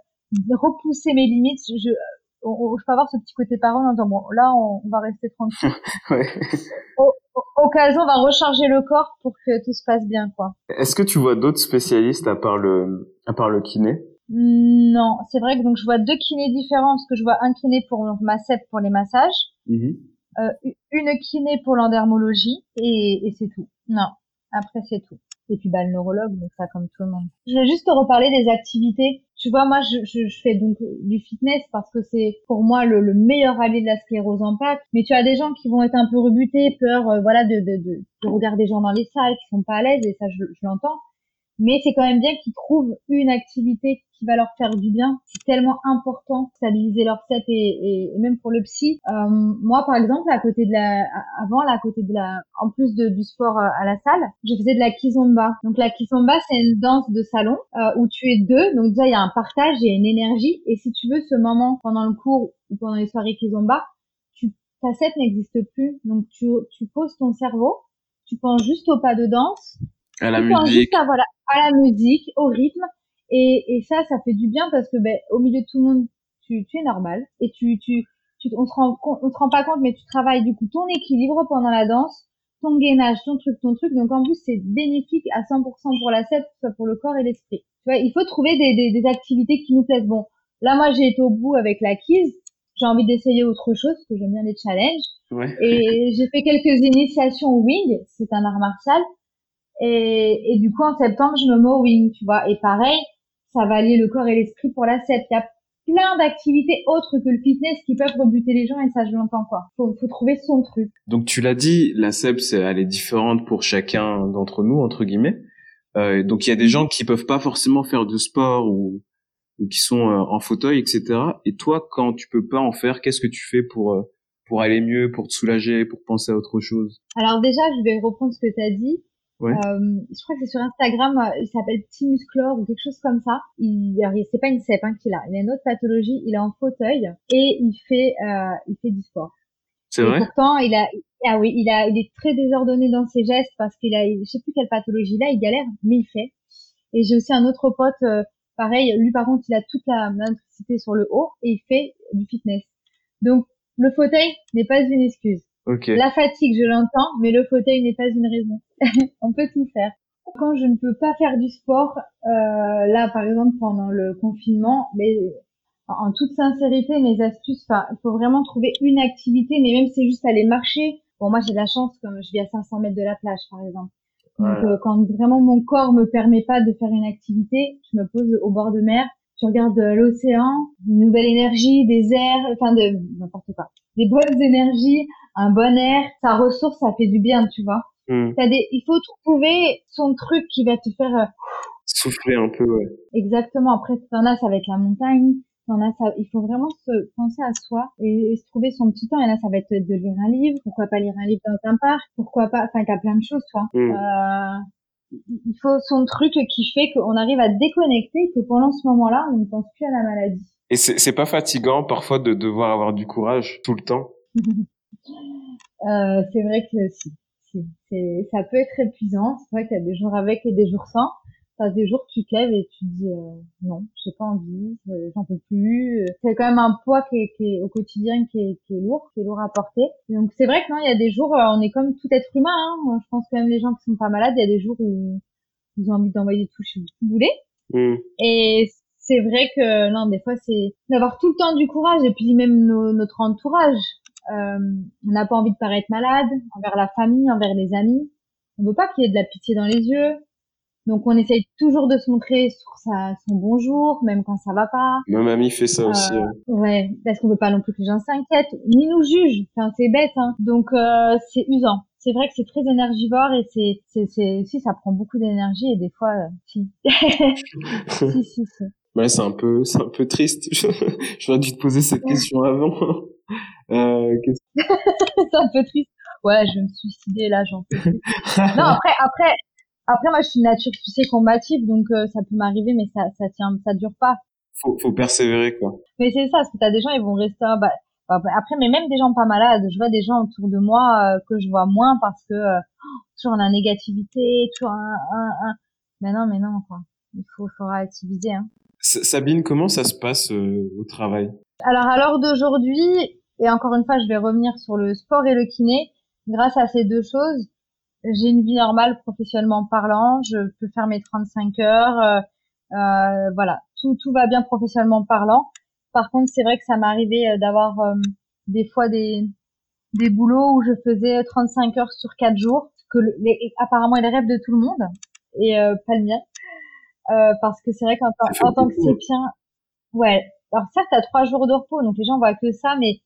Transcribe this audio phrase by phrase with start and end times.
[0.51, 4.23] repoussé mes limites, je, je, je peux avoir ce petit côté parent en disant bon
[4.35, 5.69] là on, va rester tranquille.
[6.11, 6.27] ouais.
[6.97, 7.11] Au,
[7.63, 10.53] au, cas où on va recharger le corps pour que tout se passe bien quoi.
[10.77, 14.03] Est-ce que tu vois d'autres spécialistes à part le à part le kiné?
[14.29, 17.51] Non, c'est vrai que donc je vois deux kinés différents parce que je vois un
[17.53, 19.33] kiné pour ma CEP pour les massages.
[19.67, 19.97] Mm-hmm.
[20.39, 23.67] Euh, une kiné pour l'endermologie et, et c'est tout.
[23.89, 24.07] Non,
[24.51, 25.17] après, c'est tout.
[25.51, 27.27] Et puis, bah, le neurologue, donc ça, comme tout le monde.
[27.45, 29.23] Je vais juste te reparler des activités.
[29.35, 32.85] Tu vois, moi, je, je, je fais donc du fitness parce que c'est pour moi
[32.85, 34.81] le, le, meilleur allié de la sclérose en plaques.
[34.93, 37.59] Mais tu as des gens qui vont être un peu rebutés, peur, euh, voilà, de,
[37.59, 40.15] de, de, de, regarder des gens dans les salles qui sont pas à l'aise, et
[40.19, 40.97] ça, je, je l'entends
[41.61, 45.19] mais c'est quand même bien qu'ils trouvent une activité qui va leur faire du bien.
[45.25, 48.99] C'est tellement important stabiliser leur set et, et, même pour le psy.
[49.09, 51.05] Euh, moi, par exemple, à côté de la,
[51.41, 54.21] avant, là, à côté de la, en plus de, du sport euh, à la salle,
[54.43, 55.53] je faisais de la kizomba.
[55.63, 58.75] Donc la kizomba, c'est une danse de salon euh, où tu es deux.
[58.75, 60.61] Donc déjà, il y a un partage, il y a une énergie.
[60.65, 63.85] Et si tu veux, ce moment pendant le cours ou pendant les soirées kizomba,
[64.33, 65.99] tu, ta set n'existe plus.
[66.05, 67.77] Donc tu, tu poses ton cerveau,
[68.25, 69.79] tu penses juste au pas de danse.
[70.21, 70.91] À la musique.
[70.91, 72.85] Juste voilà, à la musique, au rythme.
[73.29, 75.83] Et, et ça, ça fait du bien parce que ben, au milieu de tout le
[75.83, 76.07] monde,
[76.45, 78.03] tu, tu es normal et tu, tu,
[78.39, 80.85] tu, on se rend, on se rend pas compte, mais tu travailles du coup ton
[80.87, 82.27] équilibre pendant la danse,
[82.61, 83.93] ton gainage, ton truc, ton truc.
[83.93, 85.63] Donc en plus, c'est bénéfique à 100%
[85.99, 87.59] pour la soit pour le corps et l'esprit.
[87.59, 90.05] Tu vois, il faut trouver des, des, des, activités qui nous plaisent.
[90.05, 90.25] Bon,
[90.61, 92.35] là, moi, j'ai été au bout avec la Kiz.
[92.75, 95.07] J'ai envie d'essayer autre chose parce que j'aime bien les challenges.
[95.31, 95.55] Ouais.
[95.61, 97.99] Et j'ai fait quelques initiations au wing.
[98.07, 99.01] C'est un art martial.
[99.81, 102.47] Et, et du coup, en septembre, je me mets au wing, tu vois.
[102.49, 102.99] Et pareil,
[103.53, 105.23] ça va lier le corps et l'esprit pour la CEP.
[105.29, 105.45] Il y a
[105.87, 109.45] plein d'activités autres que le fitness qui peuvent rebuter les gens et ça, je l'entends
[109.49, 109.63] quoi.
[109.75, 110.89] Faut, faut trouver son truc.
[111.07, 115.41] Donc, tu l'as dit, la CEP, elle est différente pour chacun d'entre nous, entre guillemets.
[115.97, 119.01] Euh, donc, il y a des gens qui peuvent pas forcément faire de sport ou,
[119.59, 121.01] ou qui sont euh, en fauteuil, etc.
[121.45, 124.03] Et toi, quand tu peux pas en faire, qu'est-ce que tu fais pour euh,
[124.47, 127.01] pour aller mieux, pour te soulager, pour penser à autre chose?
[127.15, 129.01] Alors déjà, je vais reprendre ce que tu as dit.
[129.41, 129.53] Ouais.
[129.53, 129.79] Euh,
[130.09, 133.19] je crois que c'est sur Instagram, euh, il s'appelle Petit Musclore ou quelque chose comme
[133.21, 133.41] ça.
[133.57, 133.97] Il,
[134.31, 136.53] c'est pas une CEP hein, qu'il a, il a une autre pathologie, il est en
[136.59, 139.31] fauteuil et il fait, euh, il fait du sport.
[139.89, 140.19] C'est vrai.
[140.19, 140.87] Pourtant, il a,
[141.25, 144.29] ah oui, il a, il est très désordonné dans ses gestes parce qu'il a, je
[144.29, 146.31] sais plus quelle pathologie là, il galère, mais il fait.
[146.93, 148.23] Et j'ai aussi un autre pote, euh,
[148.57, 151.95] Pareil, lui par contre, il a toute la motricité sur le haut et il fait
[152.13, 152.61] du fitness.
[153.23, 153.45] Donc
[153.77, 155.41] le fauteuil n'est pas une excuse.
[155.95, 158.61] La fatigue, je l'entends, mais le fauteuil n'est pas une raison.
[159.21, 159.91] On peut tout faire.
[160.35, 164.87] Quand je ne peux pas faire du sport, euh, là par exemple pendant le confinement,
[164.95, 165.17] mais
[165.87, 170.25] en toute sincérité, mes astuces, il faut vraiment trouver une activité, mais même c'est juste
[170.25, 171.01] aller marcher.
[171.19, 173.39] Bon, moi j'ai de la chance, comme je vis à 500 mètres de la plage
[173.49, 173.91] par exemple.
[174.39, 178.07] Donc euh, quand vraiment mon corps me permet pas de faire une activité, je me
[178.07, 179.05] pose au bord de mer,
[179.41, 185.07] je regarde l'océan, une nouvelle énergie, des airs, enfin de n'importe quoi, des bonnes énergies,
[185.35, 187.81] un bon air, ça ressource, ça fait du bien, tu vois.
[188.07, 188.31] Hmm.
[188.37, 191.25] Des, il faut trouver son truc qui va te faire euh,
[191.85, 192.65] souffler un peu.
[192.65, 192.87] Ouais.
[193.13, 193.77] Exactement.
[193.77, 195.33] Après, t'en as, ça va être la montagne.
[195.67, 199.07] T'en as, ça, il faut vraiment se penser à soi et, se trouver son petit
[199.07, 199.19] temps.
[199.19, 200.59] Et là, ça va être de lire un livre.
[200.63, 202.01] Pourquoi pas lire un livre dans un parc?
[202.15, 202.65] Pourquoi pas?
[202.65, 203.69] Enfin, t'as plein de choses, toi.
[203.73, 203.91] Hmm.
[203.91, 204.57] Euh,
[205.11, 209.37] il faut son truc qui fait qu'on arrive à déconnecter, que pendant ce moment-là, on
[209.37, 210.45] ne pense plus à la maladie.
[210.69, 214.09] Et c'est pas fatigant parfois de devoir avoir du courage tout le temps?
[215.83, 217.11] Euh, C'est vrai que si
[217.89, 219.37] c'est, ça peut être épuisant.
[219.39, 221.09] C'est vrai qu'il y a des jours avec et des jours sans.
[221.61, 224.79] T'as des jours tu te lèves et tu te dis euh, non, j'ai pas envie,
[224.89, 226.07] euh, j'en peux plus.
[226.23, 228.81] C'est quand même un poids qui est, qui est au quotidien qui est, qui est,
[228.81, 229.83] lourd, qui est lourd à porter.
[230.09, 232.07] Donc c'est vrai que non, il y a des jours, euh, on est comme tout
[232.09, 232.49] être humain.
[232.49, 232.97] Hein.
[232.99, 234.75] Je pense que même les gens qui sont pas malades, il y a des jours
[234.79, 235.21] où
[235.77, 237.29] ils ont envie d'envoyer des touches bouler.
[237.71, 237.97] Mmh.
[238.23, 242.11] Et c'est vrai que non, des fois c'est d'avoir tout le temps du courage et
[242.11, 243.77] puis même notre entourage.
[244.31, 244.57] Euh,
[245.07, 248.11] on n'a pas envie de paraître malade envers la famille, envers les amis.
[248.57, 250.15] On veut pas qu'il y ait de la pitié dans les yeux.
[250.87, 254.67] Donc on essaye toujours de se montrer sur sa, son bonjour, même quand ça va
[254.67, 254.99] pas.
[255.07, 256.13] Ma mamie fait ça aussi.
[256.13, 259.45] Euh, ouais, parce qu'on veut pas non plus que les gens s'inquiètent, ni nous jugent.
[259.55, 260.35] Enfin, c'est bête, hein.
[260.39, 261.85] Donc euh, c'est usant.
[261.99, 265.71] C'est vrai que c'est très énergivore et c'est, c'est, c'est, si ça prend beaucoup d'énergie
[265.71, 266.67] et des fois, euh, si.
[267.89, 268.63] si, si, si.
[268.95, 270.49] Ouais, c'est un peu, c'est un peu triste.
[271.19, 272.73] J'aurais dû te poser cette question avant.
[273.69, 274.13] Euh,
[274.53, 275.89] c'est un peu triste.
[276.25, 278.01] Ouais, je vais me suicider là, j'en peux plus.
[278.37, 279.33] non, après, après,
[279.87, 282.85] après, moi, je suis une nature, tu sais, combative, donc euh, ça peut m'arriver, mais
[282.93, 284.17] ça, ça tient, ça dure pas.
[284.61, 285.75] Faut, faut persévérer, quoi.
[285.99, 287.71] Mais c'est ça, parce que t'as des gens, ils vont rester, bah,
[288.07, 291.15] bah, après, mais même des gens pas malades, je vois des gens autour de moi
[291.15, 292.59] euh, que je vois moins parce que euh,
[293.21, 295.55] toujours la négativité, toujours un, un, un,
[296.01, 296.79] mais non, mais non, quoi.
[297.13, 298.47] Il faut, faut relativiser, hein.
[298.79, 301.31] Sabine, comment ça se passe au travail?
[301.63, 305.35] Alors, à l'heure d'aujourd'hui, et encore une fois, je vais revenir sur le sport et
[305.35, 305.91] le kiné.
[306.27, 307.49] Grâce à ces deux choses,
[308.03, 310.21] j'ai une vie normale professionnellement parlant.
[310.23, 311.99] Je peux faire mes 35 heures.
[311.99, 312.21] Euh,
[312.73, 315.49] euh, voilà, tout, tout va bien professionnellement parlant.
[315.93, 317.95] Par contre, c'est vrai que ça m'est arrivé euh, d'avoir euh,
[318.47, 319.27] des fois des,
[319.93, 324.09] des boulots où je faisais 35 heures sur 4 jours, que les, apparemment est le
[324.09, 324.83] rêve de tout le monde
[325.39, 325.55] et
[325.87, 327.31] pas le mien.
[327.39, 329.31] parce que c'est vrai qu'en en tant que sépien,
[329.93, 330.25] ouais.
[330.51, 332.99] Alors certes, t'as trois jours de repos, donc les gens voient que ça, mais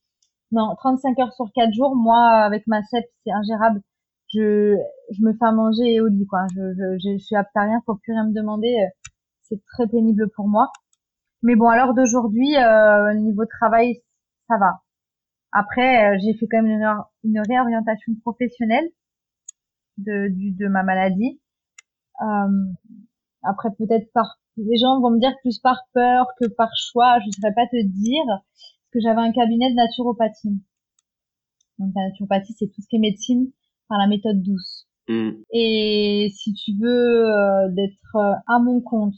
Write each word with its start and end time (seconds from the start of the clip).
non, 0.52 0.74
35 0.76 1.20
heures 1.20 1.34
sur 1.34 1.52
4 1.54 1.72
jours, 1.72 1.96
moi, 1.96 2.18
avec 2.18 2.66
ma 2.66 2.82
CEP, 2.82 3.06
c'est 3.24 3.32
ingérable. 3.32 3.82
Je, 4.34 4.76
je 5.12 5.24
me 5.24 5.34
fais 5.34 5.46
à 5.46 5.52
manger 5.52 6.02
au 6.02 6.08
lit, 6.08 6.26
quoi. 6.28 6.46
Je, 6.56 6.62
je, 6.74 6.98
je 6.98 7.18
suis 7.18 7.36
apte 7.36 7.56
à 7.56 7.62
rien, 7.62 7.82
faut 7.86 7.96
plus 7.96 8.14
rien 8.14 8.28
me 8.28 8.34
demander. 8.34 8.76
Euh, 8.82 9.10
c'est 9.44 9.64
très 9.66 9.88
pénible 9.88 10.30
pour 10.36 10.48
moi. 10.48 10.72
Mais 11.44 11.56
bon, 11.56 11.68
à 11.68 11.76
l'heure 11.76 11.94
d'aujourd'hui, 11.94 12.56
euh, 12.58 13.14
niveau 13.14 13.46
travail, 13.46 14.02
ça 14.48 14.58
va. 14.58 14.82
Après, 15.52 16.16
euh, 16.16 16.18
j'ai 16.22 16.34
fait 16.34 16.48
quand 16.48 16.62
même 16.62 17.06
une, 17.24 17.40
réorientation 17.48 18.14
professionnelle 18.22 18.90
de, 19.98 20.28
du, 20.30 20.52
de 20.52 20.68
ma 20.68 20.84
maladie. 20.84 21.40
Euh, 22.22 22.74
après, 23.44 23.70
peut-être 23.78 24.12
par, 24.14 24.40
les 24.58 24.78
gens 24.78 25.00
vont 25.00 25.12
me 25.12 25.20
dire 25.20 25.36
plus 25.42 25.60
par 25.60 25.88
peur 25.94 26.28
que 26.40 26.48
par 26.48 26.70
choix, 26.76 27.20
je 27.20 27.28
ne 27.28 27.32
saurais 27.32 27.54
pas 27.54 27.68
te 27.68 27.82
dire 27.86 28.26
que 28.92 29.00
j'avais 29.00 29.22
un 29.22 29.32
cabinet 29.32 29.70
de 29.70 29.76
naturopathie. 29.76 30.62
Donc 31.78 31.92
la 31.96 32.08
naturopathie, 32.08 32.54
c'est 32.58 32.68
tout 32.68 32.82
ce 32.82 32.88
qui 32.88 32.96
est 32.96 33.00
médecine 33.00 33.52
par 33.88 33.98
la 33.98 34.08
méthode 34.08 34.42
douce. 34.42 34.88
Hmm. 35.08 35.32
Et 35.52 36.32
si 36.36 36.54
tu 36.54 36.72
veux 36.82 37.26
euh, 37.26 37.70
d'être 37.70 38.16
euh, 38.16 38.34
à 38.48 38.60
mon 38.60 38.82
compte, 38.82 39.14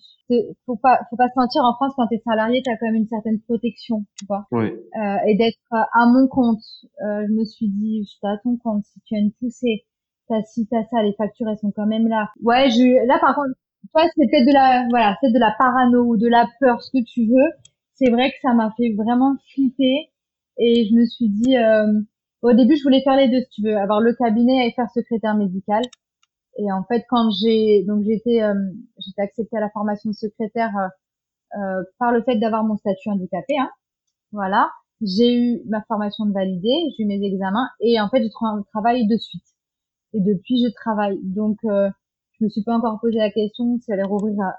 faut 0.66 0.76
pas, 0.76 1.00
faut 1.10 1.16
pas 1.16 1.30
se 1.30 1.40
mentir. 1.40 1.64
En 1.64 1.74
France, 1.76 1.94
quand 1.96 2.08
t'es 2.08 2.22
salarié, 2.26 2.62
t'as 2.64 2.76
quand 2.78 2.88
même 2.88 2.96
une 2.96 3.08
certaine 3.08 3.40
protection, 3.40 4.06
tu 4.18 4.26
vois. 4.26 4.46
Oui. 4.52 4.66
Euh, 4.66 5.18
et 5.26 5.36
d'être 5.36 5.72
à 5.72 6.06
mon 6.08 6.28
compte, 6.28 6.64
je 7.00 7.32
me 7.32 7.46
suis 7.46 7.70
dit, 7.70 8.04
je 8.04 8.10
suis 8.10 8.28
à 8.28 8.38
ton 8.44 8.58
compte. 8.58 8.84
Si 8.84 9.00
tu 9.06 9.16
as 9.16 9.20
une 9.20 9.32
poussée, 9.32 9.86
t'as 10.28 10.44
si 10.44 10.68
t'as 10.68 10.84
ça, 10.92 11.02
les 11.04 11.14
factures 11.14 11.48
elles 11.48 11.58
sont 11.60 11.72
quand 11.72 11.88
même 11.88 12.08
là. 12.10 12.32
Ouais, 12.44 12.70
je, 12.70 13.08
là 13.08 13.18
par 13.20 13.36
contre, 13.36 13.56
toi 13.94 14.02
c'est 14.14 14.28
peut-être 14.30 14.46
de 14.46 14.54
la, 14.54 14.86
voilà, 14.90 15.16
c'est 15.22 15.32
de 15.32 15.40
la 15.40 15.56
parano 15.58 16.04
ou 16.04 16.18
de 16.18 16.28
la 16.28 16.50
peur, 16.60 16.82
ce 16.82 16.92
que 16.92 17.04
tu 17.06 17.28
veux 17.28 17.52
c'est 17.98 18.10
vrai 18.12 18.30
que 18.30 18.38
ça 18.42 18.54
m'a 18.54 18.72
fait 18.78 18.94
vraiment 18.94 19.36
flipper 19.54 20.12
et 20.60 20.88
je 20.90 20.96
me 20.96 21.06
suis 21.06 21.30
dit 21.30 21.58
euh, 21.58 22.02
au 22.48 22.54
début 22.54 22.76
je 22.78 22.84
voulais 22.84 23.02
faire 23.02 23.16
les 23.16 23.30
deux 23.30 23.42
si 23.42 23.50
tu 23.50 23.62
veux 23.64 23.78
avoir 23.78 24.02
le 24.02 24.14
cabinet 24.14 24.68
et 24.68 24.72
faire 24.72 24.90
secrétaire 24.92 25.36
médical. 25.36 25.84
Et 26.58 26.72
en 26.72 26.84
fait 26.84 27.06
quand 27.10 27.30
j'ai 27.32 27.84
donc 27.86 28.04
j'étais 28.04 28.42
euh, 28.42 28.56
j'étais 29.00 29.22
acceptée 29.22 29.58
à 29.58 29.62
la 29.62 29.70
formation 29.70 30.10
de 30.10 30.16
secrétaire 30.16 30.72
euh, 30.78 31.60
euh 31.60 31.84
par 32.00 32.12
le 32.12 32.24
fait 32.24 32.38
d'avoir 32.38 32.64
mon 32.64 32.78
statut 32.78 33.10
handicapé 33.10 33.58
hein, 33.60 33.70
voilà. 34.32 34.70
J'ai 35.02 35.32
eu 35.36 35.62
ma 35.68 35.84
formation 35.88 36.26
de 36.26 36.34
validée 36.34 36.76
j'ai 36.98 37.04
eu 37.04 37.06
mes 37.06 37.24
examens 37.24 37.70
et 37.82 38.00
en 38.02 38.10
fait 38.10 38.22
j'ai 38.24 38.30
trouvé 38.30 38.52
un 38.52 38.64
travail 38.74 39.08
de 39.08 39.18
suite. 39.18 39.46
Et 40.14 40.22
depuis 40.22 40.64
je 40.64 40.72
travaille. 40.74 41.20
Donc 41.24 41.58
euh, 41.66 41.90
je 42.40 42.46
me 42.46 42.50
suis 42.50 42.64
pas 42.64 42.76
encore 42.76 43.00
posé 43.02 43.18
la 43.18 43.32
question 43.32 43.78
si 43.80 43.92
elle 43.92 44.00
allait 44.00 44.08
rouvrir 44.08 44.40
à, 44.42 44.56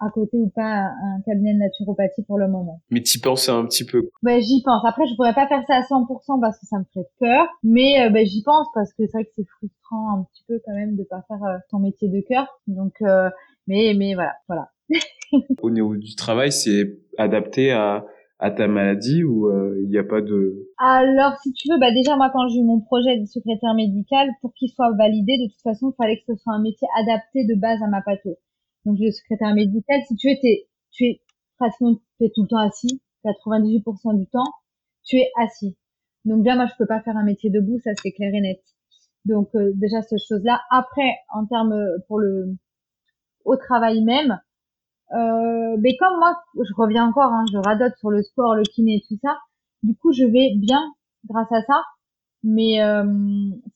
à 0.00 0.10
côté 0.10 0.38
ou 0.38 0.48
pas 0.48 0.62
un 0.62 1.20
cabinet 1.24 1.52
de 1.54 1.58
naturopathie 1.58 2.22
pour 2.22 2.38
le 2.38 2.48
moment. 2.48 2.80
Mais 2.90 3.02
t'y 3.02 3.20
penses 3.20 3.48
un 3.48 3.64
petit 3.66 3.84
peu 3.84 4.10
Ben 4.22 4.40
j'y 4.40 4.62
pense. 4.62 4.82
Après, 4.84 5.06
je 5.06 5.14
pourrais 5.14 5.34
pas 5.34 5.46
faire 5.46 5.62
ça 5.66 5.76
à 5.76 5.82
100% 5.82 6.40
parce 6.40 6.58
que 6.58 6.66
ça 6.66 6.78
me 6.78 6.84
ferait 6.92 7.06
peur, 7.18 7.46
mais 7.62 8.02
euh, 8.02 8.10
ben, 8.10 8.26
j'y 8.26 8.42
pense 8.42 8.66
parce 8.74 8.92
que 8.94 9.04
c'est 9.06 9.12
vrai 9.12 9.24
que 9.24 9.30
c'est 9.36 9.46
frustrant 9.46 10.18
un 10.18 10.24
petit 10.24 10.42
peu 10.48 10.60
quand 10.64 10.74
même 10.74 10.96
de 10.96 11.04
pas 11.04 11.22
faire 11.28 11.42
euh, 11.44 11.58
son 11.70 11.78
métier 11.80 12.08
de 12.08 12.20
cœur. 12.20 12.46
Donc, 12.66 12.94
euh, 13.02 13.28
mais 13.66 13.94
mais 13.96 14.14
voilà, 14.14 14.34
voilà. 14.48 14.70
Au 15.62 15.70
niveau 15.70 15.96
du 15.96 16.14
travail, 16.16 16.50
c'est 16.50 16.98
adapté 17.18 17.70
à 17.72 18.04
à 18.42 18.50
ta 18.50 18.68
maladie 18.68 19.22
ou 19.22 19.50
il 19.82 19.90
n'y 19.90 19.98
a 19.98 20.02
pas 20.02 20.22
de 20.22 20.66
Alors 20.78 21.36
si 21.42 21.52
tu 21.52 21.68
veux, 21.70 21.78
bah 21.78 21.92
déjà 21.92 22.16
moi 22.16 22.30
quand 22.32 22.48
j'ai 22.48 22.60
eu 22.60 22.64
mon 22.64 22.80
projet 22.80 23.18
de 23.18 23.26
secrétaire 23.26 23.74
médical, 23.74 24.30
pour 24.40 24.54
qu'il 24.54 24.70
soit 24.70 24.90
validé, 24.96 25.36
de 25.36 25.52
toute 25.52 25.60
façon, 25.60 25.92
il 25.92 25.96
fallait 26.02 26.16
que 26.16 26.32
ce 26.32 26.36
soit 26.36 26.54
un 26.54 26.62
métier 26.62 26.88
adapté 26.96 27.44
de 27.44 27.54
base 27.60 27.82
à 27.82 27.86
ma 27.86 28.00
patho. 28.00 28.38
Donc 28.84 28.98
le 28.98 29.10
secrétaire 29.10 29.54
médical, 29.54 30.00
si 30.06 30.16
tu 30.16 30.30
étais 30.30 30.68
tu 30.90 31.04
es 31.04 31.20
pratiquement 31.58 31.96
tu 32.18 32.24
es 32.24 32.30
tout 32.34 32.42
le 32.42 32.48
temps 32.48 32.58
assis, 32.58 33.00
98% 33.24 34.18
du 34.18 34.26
temps, 34.26 34.52
tu 35.04 35.16
es 35.16 35.30
assis. 35.38 35.76
Donc 36.24 36.42
bien, 36.42 36.56
moi, 36.56 36.66
je 36.66 36.72
peux 36.78 36.86
pas 36.86 37.00
faire 37.02 37.16
un 37.16 37.24
métier 37.24 37.50
debout, 37.50 37.78
ça 37.82 37.90
c'est 38.02 38.12
clair 38.12 38.32
et 38.34 38.40
net. 38.40 38.62
Donc 39.24 39.48
euh, 39.54 39.72
déjà 39.74 40.02
cette 40.02 40.18
chose-là. 40.26 40.60
Après, 40.70 41.16
en 41.34 41.46
termes 41.46 41.76
pour 42.08 42.18
le 42.18 42.56
au 43.44 43.56
travail 43.56 44.02
même, 44.02 44.38
euh, 45.12 45.76
mais 45.80 45.96
comme 45.96 46.18
moi, 46.18 46.36
je 46.54 46.72
reviens 46.76 47.06
encore, 47.06 47.32
hein, 47.32 47.44
je 47.52 47.58
radote 47.58 47.96
sur 47.98 48.10
le 48.10 48.22
sport, 48.22 48.54
le 48.54 48.62
kiné 48.62 48.96
et 48.96 49.04
tout 49.08 49.18
ça. 49.22 49.38
Du 49.82 49.96
coup, 49.96 50.12
je 50.12 50.24
vais 50.24 50.54
bien 50.56 50.82
grâce 51.28 51.50
à 51.52 51.62
ça. 51.62 51.82
Mais 52.42 52.82
euh, 52.82 53.04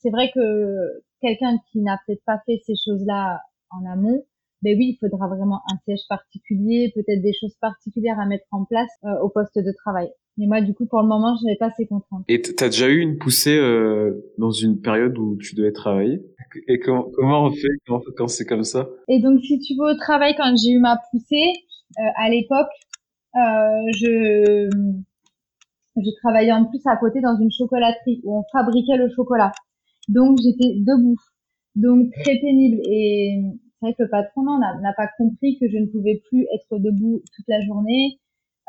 c'est 0.00 0.10
vrai 0.10 0.30
que 0.34 1.02
quelqu'un 1.20 1.58
qui 1.70 1.80
n'a 1.80 1.98
peut-être 2.06 2.24
pas 2.24 2.40
fait 2.46 2.60
ces 2.64 2.74
choses-là 2.84 3.42
en 3.70 3.84
amont, 3.90 4.24
ben 4.64 4.76
oui, 4.78 4.96
il 4.96 4.98
faudra 4.98 5.28
vraiment 5.28 5.60
un 5.70 5.76
siège 5.84 6.00
particulier, 6.08 6.90
peut-être 6.94 7.20
des 7.20 7.34
choses 7.38 7.54
particulières 7.60 8.18
à 8.18 8.26
mettre 8.26 8.46
en 8.50 8.64
place 8.64 8.90
euh, 9.04 9.20
au 9.22 9.28
poste 9.28 9.56
de 9.56 9.72
travail. 9.84 10.08
Mais 10.38 10.46
moi, 10.46 10.60
du 10.62 10.74
coup, 10.74 10.86
pour 10.86 11.00
le 11.02 11.06
moment, 11.06 11.36
je 11.40 11.46
n'ai 11.46 11.56
pas 11.56 11.70
ces 11.76 11.86
contraintes. 11.86 12.24
Et 12.28 12.40
t'as 12.40 12.66
déjà 12.68 12.88
eu 12.88 12.98
une 12.98 13.18
poussée 13.18 13.56
euh, 13.56 14.32
dans 14.38 14.50
une 14.50 14.80
période 14.80 15.16
où 15.18 15.36
tu 15.36 15.54
devais 15.54 15.72
travailler? 15.72 16.22
Et 16.66 16.78
comment, 16.80 17.06
comment 17.14 17.44
on 17.44 17.50
fait 17.50 17.68
quand, 17.86 18.00
quand 18.16 18.28
c'est 18.28 18.46
comme 18.46 18.64
ça? 18.64 18.88
Et 19.08 19.20
donc, 19.20 19.40
si 19.42 19.58
tu 19.60 19.74
veux 19.74 19.92
au 19.92 19.96
travail, 19.96 20.34
quand 20.36 20.52
j'ai 20.56 20.70
eu 20.70 20.80
ma 20.80 20.98
poussée, 21.10 21.52
euh, 21.98 22.02
à 22.16 22.30
l'époque, 22.30 22.72
euh, 23.36 23.92
je 23.92 24.70
je 25.96 26.10
travaillais 26.22 26.52
en 26.52 26.64
plus 26.64 26.80
à 26.86 26.96
côté 26.96 27.20
dans 27.20 27.38
une 27.40 27.50
chocolaterie 27.52 28.20
où 28.24 28.38
on 28.38 28.42
fabriquait 28.52 28.96
le 28.96 29.08
chocolat. 29.14 29.52
Donc 30.08 30.38
j'étais 30.42 30.74
debout, 30.80 31.16
donc 31.76 32.10
très 32.22 32.38
pénible. 32.40 32.80
Et 32.90 33.40
c'est 33.84 33.92
vrai 33.92 33.94
que 33.94 34.02
le 34.04 34.10
patron 34.10 34.42
n'a 34.58 34.92
pas 34.96 35.08
compris 35.18 35.58
que 35.58 35.68
je 35.68 35.76
ne 35.78 35.86
pouvais 35.86 36.22
plus 36.28 36.46
être 36.54 36.78
debout 36.78 37.22
toute 37.36 37.44
la 37.48 37.60
journée. 37.60 38.18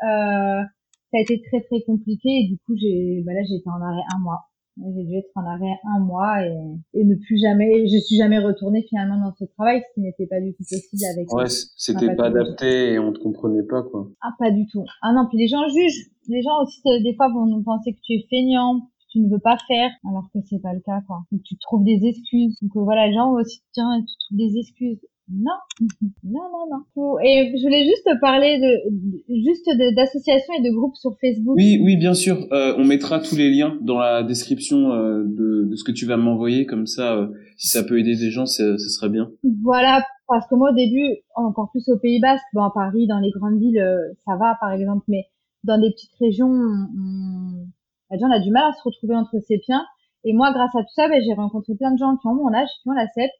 Euh, 0.02 0.62
ça 1.10 1.18
a 1.18 1.20
été 1.20 1.40
très 1.40 1.62
très 1.62 1.80
compliqué 1.82 2.28
et 2.28 2.48
du 2.48 2.58
coup 2.58 2.76
j'ai, 2.76 3.22
bah 3.24 3.32
là 3.32 3.40
j'étais 3.48 3.70
en 3.70 3.80
arrêt 3.80 4.02
un 4.14 4.18
mois. 4.20 4.48
J'ai 4.76 5.04
dû 5.04 5.16
être 5.16 5.30
en 5.36 5.46
arrêt 5.46 5.72
un 5.84 6.00
mois 6.00 6.44
et, 6.44 6.52
et, 6.92 7.04
ne 7.04 7.14
plus 7.14 7.40
jamais, 7.40 7.88
je 7.88 7.96
suis 7.96 8.16
jamais 8.16 8.38
retournée 8.38 8.84
finalement 8.90 9.16
dans 9.16 9.32
ce 9.32 9.44
travail, 9.56 9.80
ce 9.80 9.94
qui 9.94 10.00
n'était 10.02 10.26
pas 10.26 10.38
du 10.38 10.52
tout 10.52 10.64
possible 10.68 11.02
avec. 11.14 11.32
Ouais, 11.32 11.48
c'était 11.48 12.14
pas 12.14 12.26
adapté 12.26 12.92
et 12.92 12.98
on 12.98 13.10
te 13.14 13.18
comprenait 13.18 13.62
pas 13.62 13.82
quoi. 13.82 14.10
Ah 14.20 14.32
pas 14.38 14.50
du 14.50 14.66
tout. 14.66 14.84
Ah 15.00 15.14
non, 15.14 15.26
puis 15.30 15.38
les 15.38 15.48
gens 15.48 15.66
jugent. 15.68 16.10
Les 16.28 16.42
gens 16.42 16.62
aussi 16.62 16.82
des 17.02 17.14
fois 17.14 17.28
vont 17.32 17.46
nous 17.46 17.62
penser 17.62 17.94
que 17.94 18.00
tu 18.02 18.14
es 18.14 18.26
feignant, 18.28 18.90
tu 19.16 19.22
ne 19.22 19.30
veux 19.30 19.40
pas 19.40 19.56
faire, 19.66 19.90
alors 20.08 20.28
que 20.32 20.40
c'est 20.44 20.60
pas 20.60 20.74
le 20.74 20.80
cas 20.80 21.00
quoi. 21.06 21.24
Donc 21.32 21.42
tu 21.42 21.56
trouves 21.58 21.84
des 21.84 22.00
excuses. 22.04 22.58
Donc 22.60 22.72
voilà, 22.74 23.06
les 23.06 23.14
gens 23.14 23.32
aussi 23.32 23.60
tiens, 23.72 24.00
tu 24.00 24.14
trouves 24.26 24.38
des 24.38 24.58
excuses. 24.58 25.00
Non, 25.28 25.56
non, 26.22 26.42
non, 26.52 26.84
non. 26.94 27.18
Et 27.20 27.52
je 27.56 27.62
voulais 27.62 27.84
juste 27.84 28.08
parler 28.20 28.58
de, 28.58 29.42
juste 29.42 29.68
d'associations 29.96 30.54
et 30.58 30.62
de 30.62 30.72
groupes 30.72 30.94
sur 30.94 31.16
Facebook. 31.20 31.56
Oui, 31.56 31.80
oui, 31.82 31.96
bien 31.96 32.14
sûr. 32.14 32.46
Euh, 32.52 32.74
on 32.78 32.84
mettra 32.84 33.18
tous 33.18 33.36
les 33.36 33.50
liens 33.50 33.76
dans 33.80 33.98
la 33.98 34.22
description 34.22 34.92
euh, 34.92 35.24
de, 35.24 35.68
de, 35.68 35.76
ce 35.76 35.82
que 35.82 35.90
tu 35.90 36.06
vas 36.06 36.16
m'envoyer, 36.16 36.64
comme 36.64 36.86
ça, 36.86 37.16
euh, 37.16 37.26
si 37.56 37.68
ça 37.68 37.82
peut 37.82 37.98
aider 37.98 38.14
des 38.14 38.30
gens, 38.30 38.46
ce 38.46 38.76
serait 38.78 39.08
bien. 39.08 39.28
Voilà, 39.64 40.00
parce 40.28 40.46
que 40.48 40.54
moi 40.54 40.70
au 40.70 40.74
début, 40.74 41.16
encore 41.34 41.70
plus 41.72 41.88
au 41.88 41.98
Pays 41.98 42.20
Basque, 42.20 42.44
bon 42.54 42.62
à 42.62 42.70
Paris, 42.72 43.08
dans 43.08 43.18
les 43.18 43.30
grandes 43.30 43.58
villes, 43.58 43.82
ça 44.26 44.36
va 44.36 44.56
par 44.60 44.72
exemple, 44.72 45.04
mais 45.08 45.24
dans 45.64 45.80
des 45.80 45.90
petites 45.90 46.14
régions, 46.20 46.46
on, 46.46 47.66
on, 48.10 48.16
on 48.18 48.30
a 48.30 48.38
du 48.40 48.50
mal 48.50 48.64
à 48.70 48.72
se 48.72 48.82
retrouver 48.82 49.16
entre 49.16 49.38
ses 49.40 49.58
piens. 49.58 49.84
Et 50.24 50.32
moi, 50.32 50.52
grâce 50.52 50.74
à 50.74 50.80
tout 50.80 50.92
ça, 50.94 51.08
ben, 51.08 51.22
j'ai 51.22 51.34
rencontré 51.34 51.74
plein 51.76 51.92
de 51.92 51.98
gens 51.98 52.16
qui 52.16 52.26
ont 52.26 52.34
mon 52.34 52.52
âge, 52.52 52.68
qui 52.82 52.88
ont 52.88 52.92
la 52.92 53.06
CEP, 53.08 53.30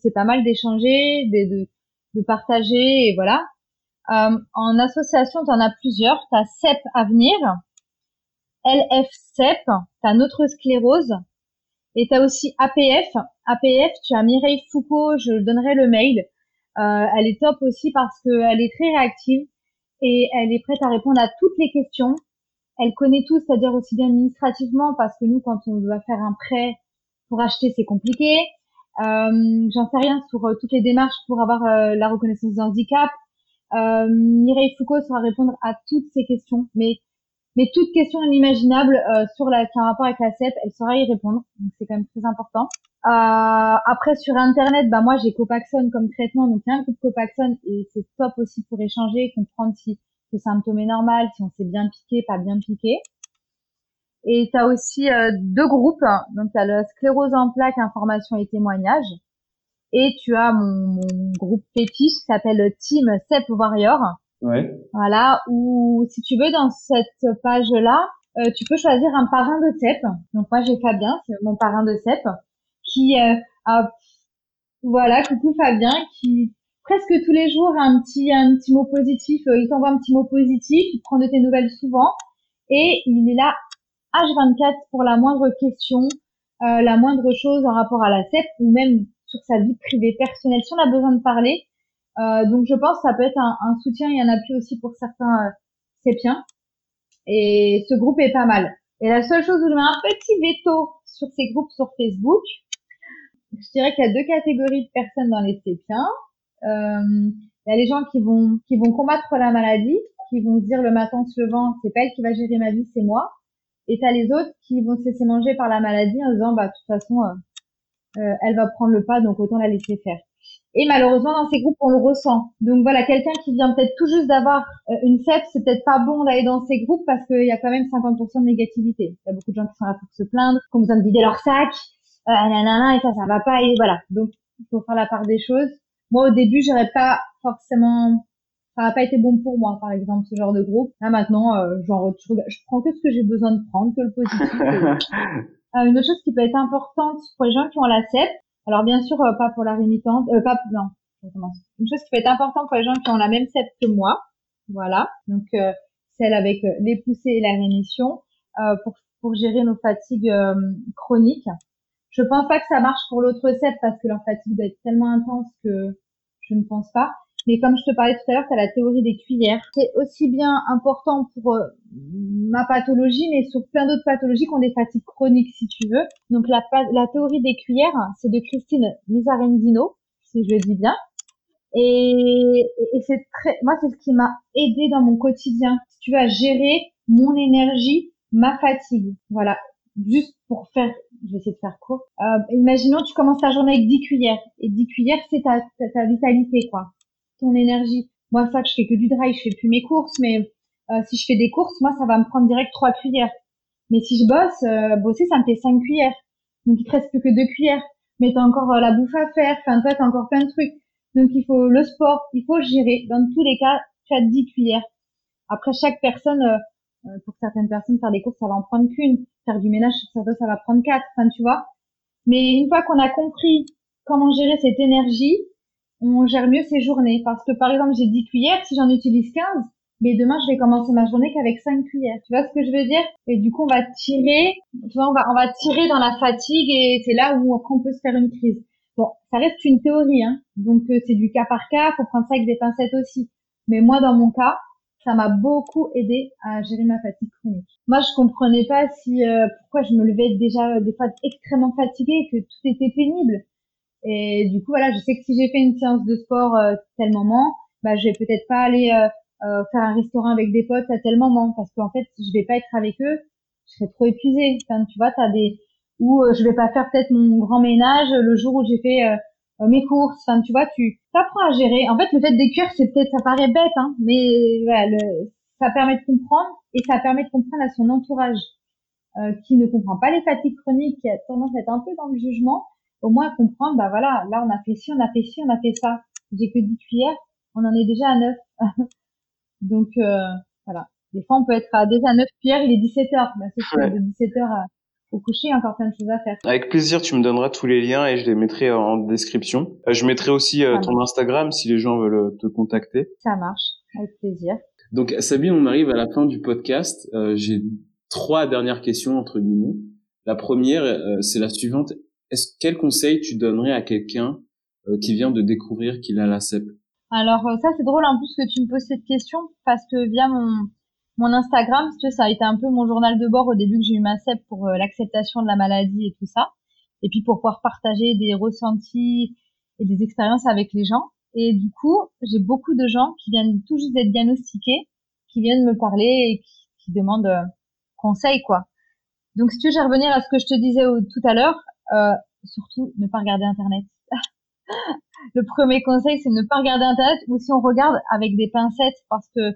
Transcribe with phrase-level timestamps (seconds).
[0.00, 1.68] c'est pas mal d'échanger, de, de,
[2.14, 3.44] de, partager, et voilà.
[4.10, 6.26] Euh, en association, tu en as plusieurs.
[6.30, 7.36] Tu as CEP Avenir,
[8.64, 11.14] LF CEP, tu as Notre Sclérose,
[11.96, 13.12] et tu as aussi APF.
[13.46, 16.24] APF, tu as Mireille Foucault, je donnerai le mail.
[16.78, 19.46] Euh, elle est top aussi parce qu'elle est très réactive
[20.00, 22.14] et elle est prête à répondre à toutes les questions.
[22.78, 26.34] Elle connaît tout, c'est-à-dire aussi bien administrativement, parce que nous, quand on doit faire un
[26.38, 26.76] prêt
[27.28, 28.36] pour acheter, c'est compliqué.
[29.00, 32.60] Euh, J'en sais rien sur euh, toutes les démarches pour avoir euh, la reconnaissance de
[32.60, 33.10] handicap.
[33.74, 36.98] Euh, Mireille Foucault saura répondre à toutes ces questions, mais
[37.56, 40.96] mais toutes questions inimaginables euh, sur la qui a rapport avec la CEP, elle saura
[40.96, 41.42] y répondre.
[41.58, 42.68] Donc c'est quand même très important.
[43.04, 46.82] Euh, après sur internet, bah moi j'ai Copaxone comme traitement, donc il y a un
[46.82, 49.98] groupe Copaxone et c'est top aussi pour échanger, comprendre si
[50.32, 52.98] le symptôme est normal, si on s'est bien piqué, pas bien piqué.
[54.24, 56.04] Et tu as aussi euh, deux groupes.
[56.36, 59.12] Donc, tu as le sclérose en plaques, information et témoignages.
[59.92, 63.98] Et tu as mon, mon groupe fétiche qui s'appelle Team CEP Warrior.
[64.40, 64.74] Ouais.
[64.92, 67.06] Voilà, où si tu veux, dans cette
[67.42, 68.08] page-là,
[68.38, 70.02] euh, tu peux choisir un parrain de CEP.
[70.34, 72.24] Donc moi, j'ai Fabien, c'est mon parrain de CEP,
[72.84, 73.34] qui euh,
[73.66, 73.92] a,
[74.82, 76.54] voilà, coucou Fabien, qui
[76.84, 80.24] presque tous les jours un petit, un petit mot positif, il t'envoie un petit mot
[80.24, 82.10] positif, il prend de tes nouvelles souvent,
[82.70, 83.54] et il est là
[84.14, 86.00] H24 pour la moindre question,
[86.62, 90.14] euh, la moindre chose en rapport à la CEP ou même sur sa vie privée
[90.18, 91.66] personnelle si on a besoin de parler.
[92.18, 94.78] Euh, donc je pense que ça peut être un, un, soutien et un appui aussi
[94.78, 95.48] pour certains
[96.06, 96.34] euh.
[97.26, 98.74] Et ce groupe est pas mal.
[99.00, 102.42] Et la seule chose où je mets un petit veto sur ces groupes sur Facebook,
[103.52, 106.08] je dirais qu'il y a deux catégories de personnes dans les CEPiens.
[106.64, 107.30] Euh,
[107.66, 109.98] il y a les gens qui vont qui vont combattre la maladie,
[110.30, 112.70] qui vont dire le matin en se levant, c'est pas elle qui va gérer ma
[112.70, 113.30] vie, c'est moi.
[113.88, 116.68] Et t'as les autres qui vont se laisser manger par la maladie en disant, bah,
[116.68, 120.18] de toute façon, euh, euh, elle va prendre le pas, donc autant la laisser faire.
[120.74, 122.52] Et malheureusement, dans ces groupes, on le ressent.
[122.60, 125.98] Donc voilà, quelqu'un qui vient peut-être tout juste d'avoir euh, une CEP, c'est peut-être pas
[125.98, 129.16] bon d'aller dans ces groupes parce qu'il y a quand même 50% de négativité.
[129.26, 130.96] Il y a beaucoup de gens qui sont là pour se plaindre, qui ont besoin
[130.96, 131.68] de vider leur sac,
[132.28, 134.00] euh, nanana, et ça, ça va pas, et voilà.
[134.10, 135.70] Donc, il faut faire la part des choses.
[136.12, 138.24] Moi, au début, j'aurais pas forcément
[138.76, 140.94] ça n'a pas été bon pour moi, par exemple, ce genre de groupe.
[141.00, 144.00] Là maintenant, euh, genre, je, je, prends que ce que j'ai besoin de prendre, que
[144.00, 144.50] le positif.
[145.76, 148.30] euh, une autre chose qui peut être importante pour les gens qui ont la CEP,
[148.66, 150.88] alors bien sûr euh, pas pour la rémitante, euh, pas non,
[151.22, 151.58] je commence.
[151.78, 153.88] Une chose qui peut être importante pour les gens qui ont la même CEP que
[153.88, 154.20] moi,
[154.68, 155.72] voilà, donc euh,
[156.18, 158.22] celle avec les poussées et la rémission,
[158.84, 160.32] pour pour gérer nos fatigues
[160.96, 161.48] chroniques.
[162.10, 164.78] Je pense pas que ça marche pour l'autre CEP parce que leur fatigue doit être
[164.84, 165.98] tellement intense que
[166.52, 167.10] je ne pense pas.
[167.46, 169.60] Mais comme je te parlais tout à l'heure, tu as la théorie des cuillères.
[169.74, 174.60] C'est aussi bien important pour euh, ma pathologie, mais sur plein d'autres pathologies qui ont
[174.60, 176.04] des fatigues chroniques, si tu veux.
[176.30, 176.62] Donc la,
[177.12, 180.94] théorie des cuillères, c'est de Christine Misarendino, si je le dis bien.
[181.74, 185.78] Et, et c'est très, moi, c'est ce qui m'a aidé dans mon quotidien.
[185.88, 189.16] Si tu vas gérer mon énergie, ma fatigue.
[189.30, 189.56] Voilà.
[190.06, 190.90] Juste pour faire,
[191.26, 192.02] je vais essayer de faire court.
[192.20, 194.38] Euh, imaginons, tu commences ta journée avec 10 cuillères.
[194.58, 195.60] Et 10 cuillères, c'est ta,
[195.92, 196.92] ta, vitalité, quoi.
[197.40, 198.10] Ton énergie.
[198.30, 200.50] Moi, ça, je fais que du dry, je fais plus mes courses, mais
[200.90, 203.30] euh, si je fais des courses, moi, ça va me prendre direct 3 cuillères.
[203.90, 206.14] Mais si je bosse, euh, bosser, ça me fait 5 cuillères.
[206.64, 207.82] Donc, il te reste plus que 2 cuillères.
[208.20, 209.58] Mais t'as encore euh, la bouffe à faire.
[209.60, 210.72] Enfin, toi, t'as encore plein de trucs.
[211.14, 213.06] Donc, il faut le sport, il faut gérer.
[213.10, 214.84] Dans tous les cas, tu as 10 cuillères.
[215.50, 219.26] Après, chaque personne, euh, pour certaines personnes, faire des courses, ça va en prendre qu'une.
[219.44, 221.04] Faire du ménage, ça, va prendre quatre.
[221.16, 221.66] Enfin, tu vois.
[222.26, 223.66] Mais une fois qu'on a compris
[224.04, 225.38] comment gérer cette énergie,
[226.00, 227.22] on gère mieux ses journées.
[227.24, 229.64] Parce que, par exemple, j'ai 10 cuillères, si j'en utilise 15,
[230.00, 232.18] mais demain, je vais commencer ma journée qu'avec 5 cuillères.
[232.26, 233.04] Tu vois ce que je veux dire?
[233.28, 234.54] Et du coup, on va tirer,
[234.90, 237.80] tu vois, on va, on va tirer dans la fatigue et c'est là où on
[237.80, 238.64] peut se faire une crise.
[238.96, 240.40] Bon, ça reste une théorie, hein.
[240.56, 243.30] Donc, euh, c'est du cas par cas, faut prendre ça avec des pincettes aussi.
[243.68, 244.58] Mais moi, dans mon cas,
[245.04, 247.68] ça m'a beaucoup aidé à gérer ma fatigue chronique.
[247.86, 251.72] Moi, je comprenais pas si euh, pourquoi je me levais déjà euh, des fois extrêmement
[251.74, 253.44] fatiguée, que tout était pénible.
[254.04, 256.74] Et du coup, voilà, je sais que si j'ai fait une séance de sport euh,
[256.98, 258.90] tel moment, bah, je vais peut-être pas aller
[259.72, 262.56] faire un restaurant avec des potes à tel moment, parce qu'en fait, je vais pas
[262.56, 263.18] être avec eux,
[263.66, 264.58] je serais trop épuisée.
[264.68, 265.58] Enfin, tu vois, t'as des
[266.02, 269.16] ou je vais pas faire peut-être mon grand ménage le jour où j'ai fait euh,
[269.68, 271.88] mes courses, enfin tu vois, tu apprends à gérer.
[271.88, 275.70] En fait, le fait d'écrire, c'est peut-être ça paraît bête, hein, mais voilà, le, ça
[275.70, 278.38] permet de comprendre et ça permet de comprendre à son entourage
[279.18, 281.92] euh, qui ne comprend pas les fatigues chroniques, qui a tendance à être un peu
[281.96, 282.64] dans le jugement,
[283.02, 285.52] au moins comprendre, bah voilà, là on a fait ci, on a fait ci, on
[285.52, 286.02] a fait ça.
[286.32, 287.16] J'ai que 10 cuillères,
[287.54, 288.36] on en est déjà à 9.
[289.60, 290.28] Donc euh,
[290.66, 290.88] voilà.
[291.12, 293.32] Des fois on peut être à déjà à 9 cuillères, il est 17 heures.
[293.38, 294.64] Bah, c'est de 17 heures à
[295.12, 296.36] au coucher, encore plein de choses à faire.
[296.44, 299.76] Avec plaisir, tu me donneras tous les liens et je les mettrai en description.
[299.86, 303.08] Euh, je mettrai aussi euh, ton Instagram si les gens veulent euh, te contacter.
[303.22, 303.62] Ça marche,
[303.98, 304.54] avec plaisir.
[304.90, 307.08] Donc Sabine, on arrive à la fin du podcast.
[307.34, 307.62] J'ai
[308.10, 309.74] trois dernières questions entre guillemets.
[310.26, 310.82] La première,
[311.22, 311.94] c'est la suivante.
[312.30, 314.38] Est-ce quel conseil tu donnerais à quelqu'un
[315.00, 316.64] qui vient de découvrir qu'il a la CEP
[317.10, 320.28] Alors ça c'est drôle en plus que tu me poses cette question parce que via
[320.28, 320.68] mon
[321.22, 323.84] mon Instagram, tu ça a été un peu mon journal de bord au début que
[323.84, 326.50] j'ai eu ma CEP pour euh, l'acceptation de la maladie et tout ça.
[327.02, 329.36] Et puis pour pouvoir partager des ressentis
[329.78, 331.04] et des expériences avec les gens.
[331.34, 334.88] Et du coup, j'ai beaucoup de gens qui viennent tout juste d'être diagnostiqués,
[335.28, 336.42] qui viennent me parler et
[336.84, 337.42] qui, demandent euh,
[337.96, 338.64] conseil, quoi.
[339.36, 341.34] Donc si tu veux, je vais revenir à ce que je te disais tout à
[341.34, 341.54] l'heure.
[341.94, 342.14] Euh,
[342.44, 343.84] surtout, ne pas regarder Internet.
[345.34, 348.98] le premier conseil, c'est ne pas regarder Internet ou si on regarde avec des pincettes
[349.08, 349.54] parce que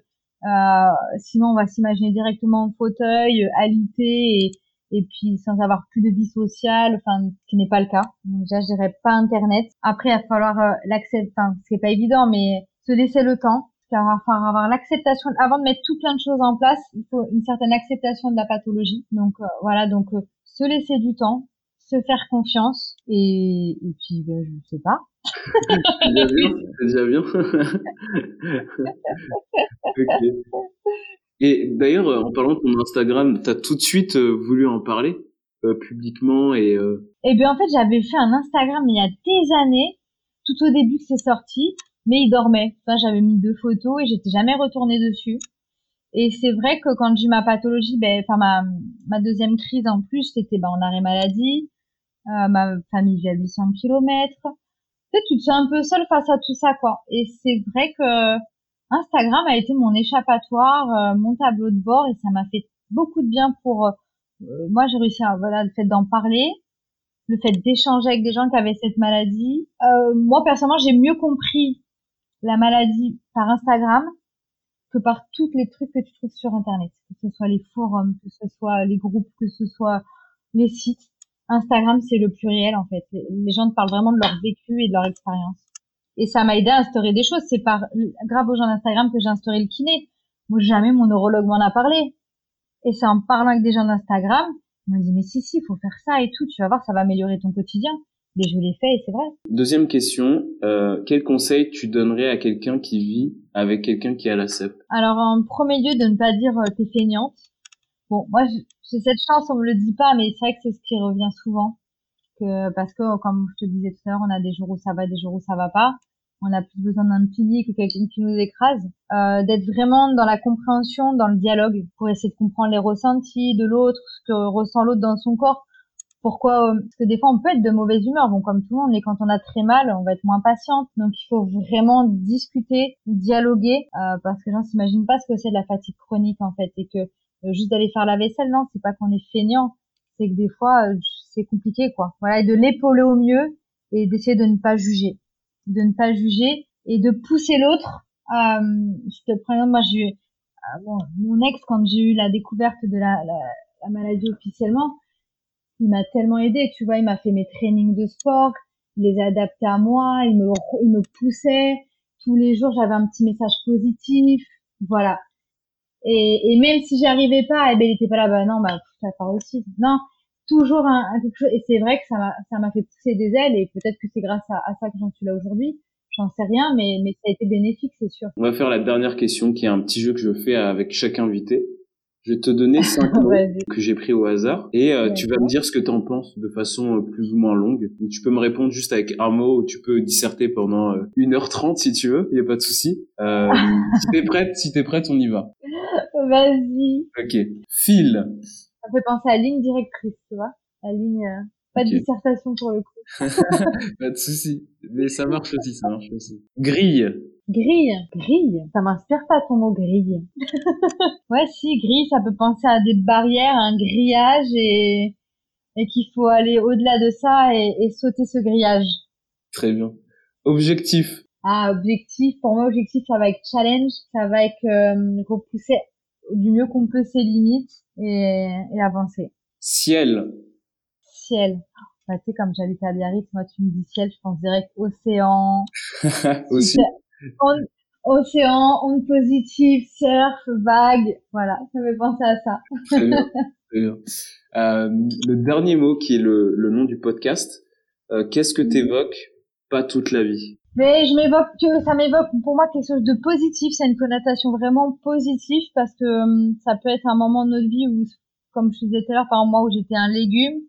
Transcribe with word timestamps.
sinon, 1.18 1.49
on 1.49 1.55
va 1.55 1.66
s'imaginer 1.66 2.12
directement 2.12 2.64
en 2.64 2.72
fauteuil, 2.76 3.45
euh, 3.45 3.49
alité 3.59 4.03
et, 4.03 4.51
et 4.93 5.07
puis 5.09 5.39
sans 5.39 5.59
avoir 5.61 5.84
plus 5.91 6.03
de 6.03 6.14
vie 6.14 6.26
sociale, 6.26 6.97
enfin, 6.97 7.28
ce 7.28 7.47
qui 7.49 7.57
n'est 7.57 7.68
pas 7.68 7.80
le 7.80 7.87
cas. 7.87 8.03
Donc, 8.24 8.43
déjà, 8.43 8.61
je 8.61 8.74
dirais 8.74 8.95
pas 9.03 9.12
Internet. 9.12 9.66
Après, 9.82 10.11
il 10.11 10.16
va 10.16 10.22
falloir 10.28 10.59
euh, 10.59 10.72
l'accepter, 10.87 11.32
enfin, 11.37 11.55
c'est 11.68 11.78
pas 11.78 11.91
évident, 11.91 12.28
mais 12.30 12.66
se 12.87 12.93
laisser 12.93 13.22
le 13.22 13.37
temps. 13.37 13.70
Il 13.93 13.97
va 13.97 14.18
falloir 14.26 14.49
avoir 14.49 14.68
l'acceptation, 14.68 15.30
avant 15.39 15.59
de 15.59 15.62
mettre 15.62 15.80
tout 15.87 15.97
plein 16.01 16.14
de 16.14 16.20
choses 16.20 16.41
en 16.41 16.57
place, 16.57 16.80
il 16.95 17.05
faut 17.09 17.24
une 17.30 17.45
certaine 17.45 17.72
acceptation 17.72 18.32
de 18.32 18.37
la 18.37 18.45
pathologie. 18.45 19.07
Donc, 19.12 19.34
voilà, 19.62 19.87
donc, 19.87 20.07
se 20.45 20.64
laisser 20.64 20.99
du 20.99 21.14
temps, 21.14 21.47
se 21.78 21.97
faire 22.05 22.26
confiance, 22.28 22.97
et, 23.07 23.78
et 23.80 23.95
puis, 23.95 24.24
ben, 24.26 24.43
je 24.43 24.68
sais 24.68 24.82
pas, 24.82 24.99
bien, 26.12 26.27
c'est 26.79 26.87
déjà 26.87 27.07
bien. 27.07 27.22
Et 31.41 31.70
d'ailleurs, 31.74 32.24
en 32.24 32.33
parlant 32.33 32.55
de 32.55 32.61
ton 32.61 32.81
Instagram, 32.81 33.43
t'as 33.43 33.55
tout 33.55 33.74
de 33.74 33.81
suite 33.81 34.16
euh, 34.16 34.31
voulu 34.31 34.66
en 34.66 34.81
parler 34.81 35.16
euh, 35.64 35.74
publiquement 35.74 36.55
et. 36.55 36.74
Euh... 36.74 37.12
Eh 37.24 37.35
bien, 37.35 37.53
en 37.53 37.57
fait, 37.57 37.68
j'avais 37.72 38.03
fait 38.03 38.16
un 38.16 38.33
Instagram 38.33 38.85
il 38.89 38.97
y 38.97 39.01
a 39.01 39.09
des 39.09 39.53
années, 39.62 39.99
tout 40.47 40.57
au 40.62 40.72
début 40.72 40.97
que 40.97 41.05
c'est 41.09 41.22
sorti, 41.22 41.77
mais 42.07 42.22
il 42.22 42.31
dormait. 42.31 42.77
Enfin, 42.87 42.97
j'avais 43.05 43.20
mis 43.20 43.39
deux 43.39 43.55
photos 43.61 44.03
et 44.03 44.07
j'étais 44.07 44.31
jamais 44.31 44.55
retournée 44.55 44.99
dessus. 44.99 45.39
Et 46.14 46.31
c'est 46.31 46.53
vrai 46.53 46.81
que 46.81 46.95
quand 46.97 47.14
j'ai 47.16 47.27
eu 47.27 47.29
ma 47.29 47.43
pathologie, 47.43 47.99
ben, 47.99 48.22
enfin 48.27 48.39
ma, 48.39 48.62
ma 49.07 49.20
deuxième 49.20 49.57
crise 49.57 49.87
en 49.87 50.01
plus, 50.01 50.33
c'était 50.33 50.59
ben, 50.59 50.68
en 50.68 50.81
arrêt 50.81 51.03
maladie. 51.03 51.70
Euh, 52.27 52.49
ma 52.49 52.74
famille 52.91 53.20
vit 53.20 53.29
à 53.29 53.35
800 53.35 53.72
tu 55.28 55.36
te 55.36 55.42
sens 55.42 55.66
un 55.66 55.68
peu 55.68 55.82
seul 55.82 56.04
face 56.08 56.28
à 56.28 56.38
tout 56.38 56.54
ça, 56.54 56.74
quoi. 56.80 57.00
Et 57.10 57.26
c'est 57.42 57.62
vrai 57.74 57.92
que 57.98 58.38
Instagram 58.90 59.44
a 59.48 59.56
été 59.56 59.74
mon 59.74 59.92
échappatoire, 59.94 60.88
euh, 60.90 61.18
mon 61.18 61.34
tableau 61.36 61.70
de 61.70 61.78
bord, 61.78 62.06
et 62.09 62.14
ça 62.22 62.28
m'a 62.32 62.44
fait 62.51 62.68
beaucoup 62.90 63.22
de 63.22 63.28
bien 63.28 63.55
pour. 63.62 63.86
Euh, 63.86 64.68
moi, 64.70 64.86
j'ai 64.86 64.98
réussi 64.98 65.24
à 65.24 65.36
voilà 65.36 65.64
le 65.64 65.70
fait 65.70 65.84
d'en 65.84 66.05
parler, 66.05 66.47
le 67.28 67.36
fait 67.43 67.52
d'échanger 67.52 68.09
avec 68.09 68.22
des 68.22 68.32
gens 68.32 68.48
qui 68.48 68.56
avaient 68.56 68.76
cette 68.80 68.97
maladie. 68.98 69.68
Euh, 69.82 70.14
moi, 70.14 70.43
personnellement, 70.44 70.78
j'ai 70.78 70.97
mieux 70.97 71.14
compris 71.14 71.82
la 72.43 72.56
maladie 72.56 73.20
par 73.34 73.48
Instagram 73.48 74.05
que 74.93 74.98
par 74.98 75.26
tous 75.32 75.51
les 75.55 75.68
trucs 75.68 75.93
que 75.93 75.98
tu 76.01 76.12
trouves 76.14 76.30
sur 76.30 76.55
Internet, 76.55 76.93
que 77.09 77.28
ce 77.28 77.36
soit 77.36 77.48
les 77.48 77.62
forums, 77.74 78.14
que 78.22 78.28
ce 78.30 78.48
soit 78.56 78.84
les 78.84 78.98
groupes, 78.98 79.28
que 79.40 79.48
ce 79.48 79.66
soit 79.66 80.02
les 80.55 80.68
sites. 80.68 81.10
Instagram, 81.48 82.01
c'est 82.01 82.18
le 82.18 82.31
pluriel 82.31 82.77
en 82.77 82.85
fait. 82.86 83.05
Les 83.12 83.52
gens 83.52 83.68
te 83.68 83.74
parlent 83.74 83.90
vraiment 83.90 84.12
de 84.12 84.18
leur 84.20 84.35
vécu 84.43 84.82
et 84.82 84.89
de 84.89 84.93
leur 84.93 85.06
expérience. 85.06 85.56
Et 86.16 86.27
ça 86.27 86.44
m'a 86.44 86.56
aidé 86.56 86.70
à 86.70 86.78
instaurer 86.78 87.12
des 87.12 87.23
choses. 87.23 87.43
C'est 87.48 87.62
par 87.62 87.85
grâce 88.24 88.48
aux 88.48 88.56
gens 88.56 88.66
d'Instagram 88.66 89.10
que 89.12 89.18
j'ai 89.20 89.28
instauré 89.28 89.60
le 89.60 89.66
kiné. 89.66 90.09
Moi, 90.48 90.60
jamais 90.60 90.93
mon 90.93 91.06
neurologue 91.06 91.47
m'en 91.47 91.60
a 91.60 91.70
parlé. 91.70 92.14
Et 92.85 92.93
c'est 92.93 93.06
en 93.06 93.20
parlant 93.20 93.51
avec 93.51 93.62
des 93.62 93.73
gens 93.73 93.85
d'Instagram, 93.85 94.47
ils 94.86 94.94
m'ont 94.94 95.01
dit 95.01 95.12
mais 95.12 95.23
si 95.23 95.43
si, 95.43 95.60
faut 95.66 95.77
faire 95.77 95.97
ça 96.05 96.23
et 96.23 96.31
tout. 96.36 96.47
Tu 96.47 96.62
vas 96.62 96.68
voir, 96.68 96.85
ça 96.85 96.93
va 96.93 97.01
améliorer 97.01 97.39
ton 97.39 97.52
quotidien. 97.52 97.93
Et 98.39 98.48
je 98.48 98.59
l'ai 98.59 98.74
fait 98.78 98.86
et 98.86 99.02
c'est 99.05 99.12
vrai. 99.12 99.24
Deuxième 99.48 99.89
question, 99.89 100.44
euh, 100.62 101.02
quel 101.06 101.24
conseil 101.24 101.70
tu 101.70 101.89
donnerais 101.89 102.28
à 102.28 102.36
quelqu'un 102.36 102.78
qui 102.78 102.98
vit 102.98 103.35
avec 103.55 103.82
quelqu'un 103.82 104.14
qui 104.14 104.28
a 104.28 104.36
la 104.36 104.47
CEP 104.47 104.74
Alors 104.90 105.16
en 105.16 105.43
premier 105.43 105.78
lieu, 105.78 105.98
de 105.98 106.05
ne 106.05 106.16
pas 106.16 106.32
dire 106.32 106.52
euh, 106.59 106.64
t'es 106.77 106.86
feignante. 106.93 107.35
Bon, 108.11 108.27
moi, 108.31 108.45
j'ai 108.47 109.01
cette 109.01 109.19
chance, 109.27 109.51
on 109.51 109.57
me 109.57 109.65
le 109.65 109.74
dit 109.74 109.95
pas, 109.95 110.15
mais 110.16 110.31
c'est 110.31 110.47
vrai 110.47 110.55
que 110.55 110.61
c'est 110.62 110.73
ce 110.73 110.81
qui 110.87 110.99
revient 110.99 111.31
souvent. 111.43 111.78
Que, 112.39 112.70
parce 112.74 112.93
que, 112.93 113.16
comme 113.19 113.47
je 113.51 113.66
te 113.66 113.70
disais 113.70 113.91
tout 113.91 114.09
à 114.09 114.12
l'heure, 114.12 114.20
on 114.24 114.31
a 114.31 114.41
des 114.41 114.53
jours 114.53 114.70
où 114.70 114.77
ça 114.78 114.93
va, 114.95 115.07
des 115.07 115.16
jours 115.16 115.35
où 115.35 115.41
ça 115.41 115.57
va 115.57 115.69
pas. 115.70 115.95
On 116.43 116.53
a 116.53 116.62
plus 116.62 116.83
besoin 116.83 117.05
d'un 117.05 117.27
pilier 117.27 117.65
que 117.65 117.73
quelqu'un 117.73 118.07
qui 118.12 118.20
nous 118.20 118.37
écrase. 118.37 118.85
Euh, 119.12 119.43
d'être 119.45 119.66
vraiment 119.74 120.15
dans 120.15 120.24
la 120.24 120.39
compréhension, 120.39 121.15
dans 121.15 121.28
le 121.28 121.37
dialogue, 121.37 121.87
pour 121.97 122.09
essayer 122.09 122.31
de 122.31 122.37
comprendre 122.37 122.70
les 122.70 122.78
ressentis 122.78 123.57
de 123.57 123.65
l'autre, 123.65 123.99
ce 124.19 124.33
que 124.33 124.49
ressent 124.51 124.85
l'autre 124.85 125.01
dans 125.01 125.16
son 125.16 125.35
corps, 125.35 125.66
pourquoi 126.23 126.73
Parce 126.74 126.97
que 126.99 127.05
des 127.05 127.19
fois, 127.19 127.31
on 127.31 127.39
peut 127.39 127.51
être 127.51 127.62
de 127.62 127.70
mauvaise 127.70 128.05
humeur, 128.05 128.28
bon, 128.28 128.41
comme 128.41 128.61
tout 128.62 128.74
le 128.74 128.77
monde, 128.77 128.91
mais 128.91 129.01
quand 129.01 129.16
on 129.20 129.28
a 129.28 129.39
très 129.39 129.62
mal, 129.62 129.95
on 129.97 130.03
va 130.03 130.12
être 130.12 130.24
moins 130.24 130.41
patiente. 130.41 130.89
Donc, 130.97 131.12
il 131.15 131.27
faut 131.28 131.45
vraiment 131.45 132.05
discuter, 132.09 132.99
dialoguer, 133.07 133.89
euh, 133.95 134.19
parce 134.24 134.43
que 134.43 134.51
les 134.51 134.53
gens 134.53 134.65
s'imaginent 134.65 135.07
pas 135.07 135.19
ce 135.20 135.33
que 135.33 135.39
c'est 135.39 135.51
de 135.51 135.55
la 135.55 135.62
fatigue 135.65 135.95
chronique, 135.97 136.41
en 136.41 136.53
fait, 136.53 136.73
et 136.77 136.89
que 136.93 136.99
euh, 136.99 137.07
juste 137.44 137.70
d'aller 137.70 137.90
faire 137.92 138.06
la 138.06 138.16
vaisselle, 138.16 138.50
non, 138.50 138.66
c'est 138.72 138.82
pas 138.82 138.92
qu'on 138.94 139.10
est 139.12 139.24
feignant, 139.32 139.76
c'est 140.18 140.28
que 140.28 140.34
des 140.34 140.48
fois, 140.58 140.88
euh, 140.88 140.96
c'est 141.30 141.44
compliqué, 141.44 141.92
quoi. 141.94 142.16
Voilà, 142.20 142.40
et 142.40 142.44
de 142.44 142.54
l'épauler 142.54 143.02
au 143.02 143.16
mieux, 143.16 143.58
et 143.92 144.06
d'essayer 144.06 144.36
de 144.36 144.44
ne 144.44 144.56
pas 144.56 144.76
juger. 144.76 145.18
De 145.66 145.80
ne 145.82 145.92
pas 145.92 146.12
juger, 146.14 146.66
et 146.86 146.98
de 146.98 147.10
pousser 147.10 147.58
l'autre. 147.58 148.06
Euh, 148.34 148.94
je 149.08 149.32
te 149.32 149.38
prends 149.42 149.66
moi, 149.66 149.80
j'ai 149.92 150.18
bon, 150.84 150.98
mon 151.18 151.46
ex, 151.46 151.60
quand 151.66 151.84
j'ai 151.86 152.00
eu 152.00 152.14
la 152.14 152.30
découverte 152.30 152.76
de 152.82 152.96
la, 152.98 153.22
la, 153.24 153.38
la 153.82 153.90
maladie 153.90 154.30
officiellement, 154.30 154.96
il 155.80 155.88
m'a 155.88 156.02
tellement 156.12 156.38
aidé, 156.38 156.70
tu 156.76 156.84
vois, 156.84 156.98
il 156.98 157.04
m'a 157.04 157.18
fait 157.18 157.32
mes 157.32 157.46
trainings 157.54 157.94
de 157.94 158.06
sport, 158.06 158.52
il 158.96 159.04
les 159.04 159.20
a 159.20 159.26
adaptés 159.26 159.66
à 159.66 159.78
moi, 159.78 160.22
il 160.24 160.36
me, 160.36 160.52
il 160.82 160.90
me 160.90 161.02
poussait, 161.18 161.74
tous 162.24 162.34
les 162.36 162.54
jours 162.56 162.72
j'avais 162.72 162.94
un 162.94 163.06
petit 163.06 163.24
message 163.24 163.52
positif, 163.64 164.42
voilà. 164.88 165.18
Et, 166.07 166.53
et 166.53 166.59
même 166.61 166.81
si 166.83 166.99
j'y 166.99 167.07
arrivais 167.07 167.45
pas, 167.49 167.73
eh 167.73 167.77
ben, 167.77 167.85
il 167.85 167.95
était 167.95 168.09
pas 168.09 168.16
là, 168.16 168.28
bah 168.28 168.45
non, 168.45 168.61
bah, 168.62 168.78
ça 169.01 169.09
part 169.19 169.35
aussi. 169.35 169.65
Non, 169.78 169.99
toujours 170.49 170.87
un, 170.87 171.03
quelque 171.20 171.37
chose, 171.37 171.49
et 171.53 171.62
c'est 171.66 171.78
vrai 171.78 171.99
que 171.99 172.05
ça 172.09 172.16
m'a, 172.16 172.33
ça 172.49 172.59
m'a 172.59 172.70
fait 172.70 172.83
pousser 172.83 173.16
des 173.16 173.33
ailes, 173.35 173.57
et 173.57 173.70
peut-être 173.74 173.97
que 174.01 174.07
c'est 174.15 174.20
grâce 174.20 174.49
à, 174.49 174.59
à 174.70 174.74
ça 174.81 174.87
que 174.89 174.99
j'en 175.01 175.11
suis 175.11 175.27
là 175.27 175.35
aujourd'hui. 175.35 175.81
J'en 176.16 176.28
sais 176.28 176.45
rien, 176.49 176.74
mais, 176.77 176.99
mais 177.05 177.12
ça 177.12 177.28
a 177.28 177.33
été 177.33 177.45
bénéfique, 177.45 177.93
c'est 177.99 178.11
sûr. 178.11 178.28
On 178.37 178.43
va 178.43 178.53
faire 178.53 178.70
la 178.70 178.78
dernière 178.78 179.16
question, 179.16 179.53
qui 179.53 179.66
est 179.66 179.69
un 179.69 179.81
petit 179.81 180.01
jeu 180.01 180.15
que 180.15 180.20
je 180.20 180.33
fais 180.33 180.55
avec 180.55 180.93
chaque 180.93 181.19
invité. 181.19 181.66
Je 182.27 182.32
vais 182.32 182.40
te 182.40 182.51
donner 182.51 182.82
cinq 182.82 183.15
mots 183.15 183.31
que 183.70 183.81
j'ai 183.81 183.94
pris 183.94 184.12
au 184.12 184.24
hasard 184.24 184.69
et 184.73 184.93
euh, 184.93 185.12
tu 185.12 185.28
vas 185.28 185.36
me 185.40 185.47
dire 185.47 185.65
ce 185.65 185.70
que 185.70 185.78
tu 185.78 185.90
en 185.90 186.01
penses 186.01 186.36
de 186.36 186.48
façon 186.48 186.97
euh, 186.97 187.01
plus 187.03 187.32
ou 187.32 187.36
moins 187.36 187.55
longue. 187.55 187.89
tu 188.11 188.20
peux 188.20 188.31
me 188.31 188.40
répondre 188.40 188.73
juste 188.73 188.93
avec 188.93 189.15
un 189.20 189.31
mot 189.31 189.61
ou 189.61 189.65
tu 189.65 189.81
peux 189.81 190.01
disserter 190.01 190.48
pendant 190.48 190.97
1h30 191.16 191.70
euh, 191.70 191.74
si 191.77 191.93
tu 191.93 192.09
veux, 192.09 192.28
il 192.32 192.35
n'y 192.35 192.40
a 192.40 192.44
pas 192.44 192.57
de 192.57 192.61
souci. 192.61 193.07
Euh, 193.20 193.48
si 194.01 194.07
t'es 194.11 194.24
prête, 194.24 194.57
si 194.57 194.73
t'es 194.73 194.82
prête, 194.82 195.07
on 195.09 195.19
y 195.19 195.28
va. 195.28 195.53
Vas-y. 196.28 197.07
Ok. 197.16 197.36
Fil. 197.69 198.27
Ça 198.43 198.89
fait 198.93 199.05
penser 199.07 199.28
à 199.28 199.36
ligne 199.36 199.62
directrice, 199.62 200.16
tu 200.28 200.35
vois. 200.35 200.51
La 200.82 200.93
ligne, 200.93 201.24
pas 201.77 201.85
de 201.85 201.90
dissertation 201.90 202.55
pour 202.59 202.73
le 202.73 202.81
coup. 202.81 203.19
pas 203.98 204.11
de 204.11 204.16
souci. 204.16 204.66
Mais 204.90 205.09
ça 205.09 205.27
marche 205.27 205.53
aussi, 205.55 205.74
ça 205.74 205.89
marche 205.89 206.11
aussi. 206.11 206.43
Grille. 206.59 207.15
Grille, 207.48 207.93
grille, 208.16 208.62
ça 208.73 208.81
m'inspire 208.81 209.20
pas 209.28 209.40
ton 209.47 209.57
mot 209.57 209.73
grille. 209.73 210.27
ouais, 211.31 211.47
si, 211.47 211.78
grille, 211.78 212.09
ça 212.11 212.16
peut 212.24 212.35
penser 212.35 212.66
à 212.66 212.81
des 212.82 212.94
barrières, 212.94 213.55
un 213.55 213.77
grillage 213.77 214.48
et, 214.57 215.15
et 215.77 215.86
qu'il 215.86 216.07
faut 216.15 216.27
aller 216.27 216.59
au-delà 216.59 216.98
de 216.98 217.11
ça 217.11 217.55
et, 217.55 217.77
et, 217.85 217.90
sauter 217.90 218.24
ce 218.24 218.39
grillage. 218.39 218.86
Très 219.53 219.73
bien. 219.73 219.93
Objectif. 220.44 221.23
Ah, 221.44 221.70
objectif, 221.70 222.35
pour 222.40 222.55
moi, 222.55 222.66
objectif, 222.66 223.05
ça 223.07 223.19
va 223.19 223.28
être 223.28 223.40
challenge, 223.48 223.93
ça 224.12 224.27
va 224.27 224.44
être 224.44 224.65
euh, 224.65 225.23
repousser 225.28 225.77
du 226.32 226.51
mieux 226.51 226.66
qu'on 226.66 226.89
peut 226.89 227.05
ses 227.05 227.23
limites 227.23 227.85
et, 227.98 228.48
et 228.74 228.82
avancer. 228.82 229.31
Ciel. 229.61 230.32
Ciel. 231.27 231.61
Bah, 232.09 232.15
tu 232.19 232.24
sais, 232.27 232.35
comme 232.35 232.53
j'habite 232.57 232.82
à 232.82 232.93
Biarritz, 232.93 233.27
moi, 233.32 233.44
tu 233.44 233.62
me 233.62 233.70
dis 233.70 233.85
ciel, 233.85 234.11
je 234.11 234.16
pense 234.23 234.39
direct 234.40 234.70
océan. 234.77 235.65
Aussi. 236.51 236.78
On, 237.40 237.57
océan, 238.07 238.78
onde 238.85 239.05
positive, 239.07 239.89
surf, 239.97 240.40
vague, 240.65 241.19
voilà, 241.32 241.59
ça 241.73 241.81
me 241.81 241.90
fait 241.90 241.97
penser 241.97 242.24
à 242.24 242.36
ça. 242.44 242.61
Très 242.90 243.07
bien. 243.07 243.28
Très 243.70 243.81
bien. 243.81 243.97
Euh, 244.55 244.89
le 245.27 245.35
dernier 245.44 245.74
mot 245.74 245.97
qui 245.97 246.15
est 246.15 246.20
le, 246.20 246.55
le 246.55 246.70
nom 246.70 246.85
du 246.85 247.01
podcast, 247.01 247.65
euh, 248.12 248.24
qu'est-ce 248.28 248.55
que 248.55 248.62
t'évoques 248.62 249.16
pas 249.69 249.82
toute 249.82 250.12
la 250.12 250.23
vie? 250.23 250.61
Mais 250.77 251.07
je 251.07 251.15
m'évoque 251.15 251.48
que 251.61 251.82
ça 251.85 251.94
m'évoque 251.94 252.28
pour 252.44 252.55
moi 252.55 252.69
quelque 252.73 252.86
chose 252.86 253.03
de 253.03 253.20
positif, 253.20 253.73
c'est 253.73 253.86
une 253.86 253.97
connotation 253.97 254.53
vraiment 254.53 254.93
positive 255.03 255.65
parce 255.74 255.93
que 255.98 256.05
hum, 256.05 256.55
ça 256.62 256.77
peut 256.77 256.90
être 256.90 257.07
un 257.07 257.16
moment 257.16 257.44
de 257.44 257.51
notre 257.51 257.69
vie 257.69 257.89
où, 257.89 258.05
comme 258.53 258.70
je 258.73 258.86
disais 258.86 259.03
tout 259.05 259.12
à 259.12 259.15
l'heure, 259.16 259.28
par 259.28 259.44
moi 259.47 259.62
où 259.62 259.70
j'étais 259.73 259.97
un 259.97 260.09
légume, 260.09 260.61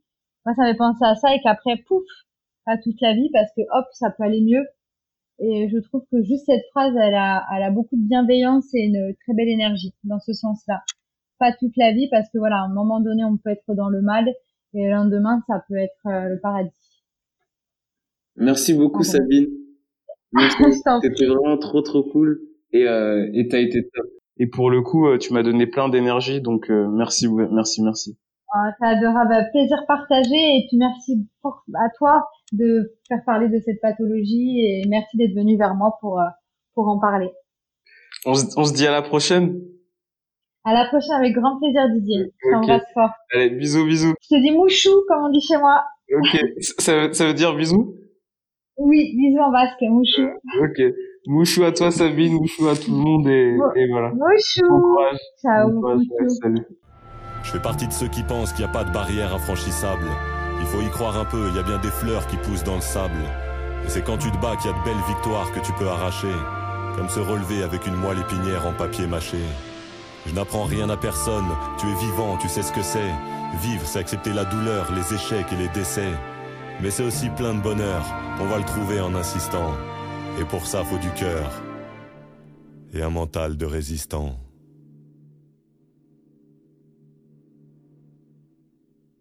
moi 0.47 0.55
ça 0.55 0.61
m'a 0.61 0.71
fait 0.71 0.77
penser 0.77 1.03
à 1.03 1.15
ça 1.15 1.35
et 1.35 1.41
qu'après 1.43 1.75
pouf, 1.85 2.05
pas 2.65 2.77
toute 2.77 3.01
la 3.01 3.13
vie 3.13 3.29
parce 3.33 3.51
que 3.53 3.61
hop, 3.61 3.85
ça 3.91 4.11
peut 4.11 4.23
aller 4.23 4.41
mieux 4.41 4.65
et 5.39 5.67
je 5.69 5.77
trouve 5.77 6.03
que 6.09 6.23
juste 6.23 6.45
cette 6.45 6.63
phrase, 6.71 6.93
elle 6.95 7.13
a, 7.15 7.45
elle 7.55 7.63
a 7.63 7.69
beaucoup 7.69 7.97
de 7.97 8.07
bienveillance 8.07 8.73
et 8.73 8.85
une 8.85 9.13
très 9.23 9.33
belle 9.33 9.49
énergie 9.49 9.93
dans 10.03 10.19
ce 10.19 10.33
sens-là. 10.33 10.81
Pas 11.37 11.51
toute 11.51 11.75
la 11.75 11.91
vie 11.91 12.07
parce 12.09 12.27
que 12.29 12.39
voilà, 12.39 12.61
à 12.61 12.65
un 12.65 12.73
moment 12.73 13.01
donné, 13.01 13.23
on 13.23 13.37
peut 13.37 13.51
être 13.51 13.75
dans 13.75 13.89
le 13.89 14.01
mal 14.01 14.27
et 14.73 14.85
le 14.85 14.89
lendemain, 14.89 15.43
ça 15.47 15.63
peut 15.67 15.75
être 15.75 16.07
euh, 16.07 16.29
le 16.29 16.39
paradis. 16.39 16.71
Merci 18.37 18.73
beaucoup, 18.73 19.03
Sabine. 19.03 19.47
C'était 21.01 21.25
vraiment 21.25 21.57
trop, 21.57 21.81
trop 21.81 22.03
cool 22.03 22.39
et 22.71 22.87
euh, 22.87 23.29
et 23.33 23.47
t'as 23.47 23.59
été 23.59 23.83
top. 23.83 24.07
Et 24.37 24.47
pour 24.47 24.69
le 24.69 24.81
coup, 24.81 25.07
euh, 25.07 25.17
tu 25.17 25.33
m'as 25.33 25.43
donné 25.43 25.67
plein 25.67 25.89
d'énergie, 25.89 26.41
donc 26.41 26.69
euh, 26.69 26.87
merci, 26.87 27.27
merci, 27.27 27.81
merci. 27.81 28.17
Ah, 28.53 28.71
c'est 28.79 28.87
adorable, 28.87 29.49
plaisir 29.51 29.85
partagé 29.87 30.35
et 30.35 30.65
puis 30.69 30.77
merci 30.77 31.27
à 31.75 31.89
toi 31.97 32.25
de 32.53 32.93
faire 33.09 33.19
parler 33.25 33.49
de 33.49 33.59
cette 33.65 33.81
pathologie 33.81 34.61
et 34.61 34.87
merci 34.87 35.17
d'être 35.17 35.35
venu 35.35 35.57
vers 35.57 35.75
moi 35.75 35.97
pour, 35.99 36.19
euh, 36.19 36.25
pour 36.73 36.87
en 36.87 36.97
parler. 36.97 37.29
On 38.25 38.33
se, 38.33 38.45
on 38.57 38.63
se 38.63 38.73
dit 38.73 38.87
à 38.87 38.91
la 38.91 39.01
prochaine. 39.01 39.59
À 40.63 40.73
la 40.73 40.85
prochaine 40.87 41.15
avec 41.15 41.33
grand 41.33 41.59
plaisir 41.59 41.89
Didier. 41.93 42.33
Je 42.41 42.51
t'embrasse 42.51 42.83
fort. 42.93 43.11
Allez, 43.33 43.49
bisous, 43.49 43.85
bisous. 43.85 44.13
Je 44.21 44.35
te 44.35 44.41
dis 44.41 44.51
mouchou 44.51 44.91
comme 45.07 45.25
on 45.25 45.29
dit 45.29 45.41
chez 45.41 45.57
moi. 45.57 45.83
Ok, 46.15 46.39
ça, 46.59 46.95
veut, 46.95 47.13
ça 47.13 47.25
veut 47.27 47.33
dire 47.33 47.53
bisous? 47.53 47.95
Oui, 48.77 49.13
bisous 49.17 49.41
en 49.41 49.51
basque, 49.51 49.81
mouchou. 49.81 50.27
Ok, 50.61 50.81
mouchou 51.25 51.63
à 51.63 51.73
toi 51.73 51.91
Sabine, 51.91 52.33
mouchou 52.33 52.67
à 52.67 52.75
tout 52.75 52.91
le 52.91 52.97
monde 52.97 53.27
et, 53.27 53.57
et 53.75 53.87
voilà. 53.89 54.11
Mouchou. 54.11 54.69
Bon 54.69 54.79
courage. 54.79 55.17
Ciao. 55.41 55.69
Bon 55.69 55.81
courage, 55.81 56.29
salut. 56.41 56.65
Je 57.43 57.51
fais 57.51 57.59
partie 57.59 57.87
de 57.87 57.93
ceux 57.93 58.07
qui 58.07 58.23
pensent 58.23 58.51
qu'il 58.51 58.65
n'y 58.65 58.69
a 58.69 58.73
pas 58.73 58.83
de 58.83 58.91
barrière 58.91 59.33
infranchissable. 59.33 60.07
Il 60.59 60.65
faut 60.67 60.81
y 60.81 60.89
croire 60.89 61.17
un 61.17 61.25
peu, 61.25 61.49
il 61.49 61.55
y 61.55 61.59
a 61.59 61.63
bien 61.63 61.77
des 61.77 61.91
fleurs 61.91 62.27
qui 62.27 62.37
poussent 62.37 62.63
dans 62.63 62.75
le 62.75 62.81
sable. 62.81 63.23
Et 63.85 63.89
c'est 63.89 64.01
quand 64.01 64.17
tu 64.17 64.31
te 64.31 64.37
bats 64.37 64.55
qu'il 64.55 64.71
y 64.71 64.73
a 64.73 64.77
de 64.77 64.83
belles 64.83 65.03
victoires 65.07 65.51
que 65.51 65.59
tu 65.59 65.71
peux 65.73 65.87
arracher. 65.87 66.33
Comme 66.95 67.09
se 67.09 67.19
relever 67.19 67.63
avec 67.63 67.85
une 67.85 67.95
moelle 67.95 68.19
épinière 68.19 68.65
en 68.65 68.73
papier 68.73 69.05
mâché. 69.07 69.37
Je 70.25 70.33
n'apprends 70.33 70.65
rien 70.65 70.89
à 70.89 70.97
personne, 70.97 71.47
tu 71.79 71.87
es 71.87 71.95
vivant, 71.95 72.37
tu 72.37 72.49
sais 72.49 72.63
ce 72.63 72.73
que 72.73 72.81
c'est. 72.81 73.13
Vivre, 73.61 73.85
c'est 73.85 73.99
accepter 73.99 74.33
la 74.33 74.43
douleur, 74.43 74.91
les 74.91 75.13
échecs 75.13 75.53
et 75.53 75.55
les 75.55 75.69
décès. 75.69 76.11
Mais 76.81 76.91
c'est 76.91 77.03
aussi 77.03 77.29
plein 77.29 77.53
de 77.53 77.61
bonheur, 77.61 78.03
on 78.39 78.45
va 78.45 78.57
le 78.57 78.65
trouver 78.65 78.99
en 78.99 79.15
insistant. 79.15 79.73
Et 80.39 80.43
pour 80.43 80.67
ça, 80.67 80.83
faut 80.83 80.97
du 80.97 81.09
cœur. 81.11 81.49
Et 82.93 83.01
un 83.01 83.09
mental 83.09 83.57
de 83.57 83.65
résistant. 83.65 84.37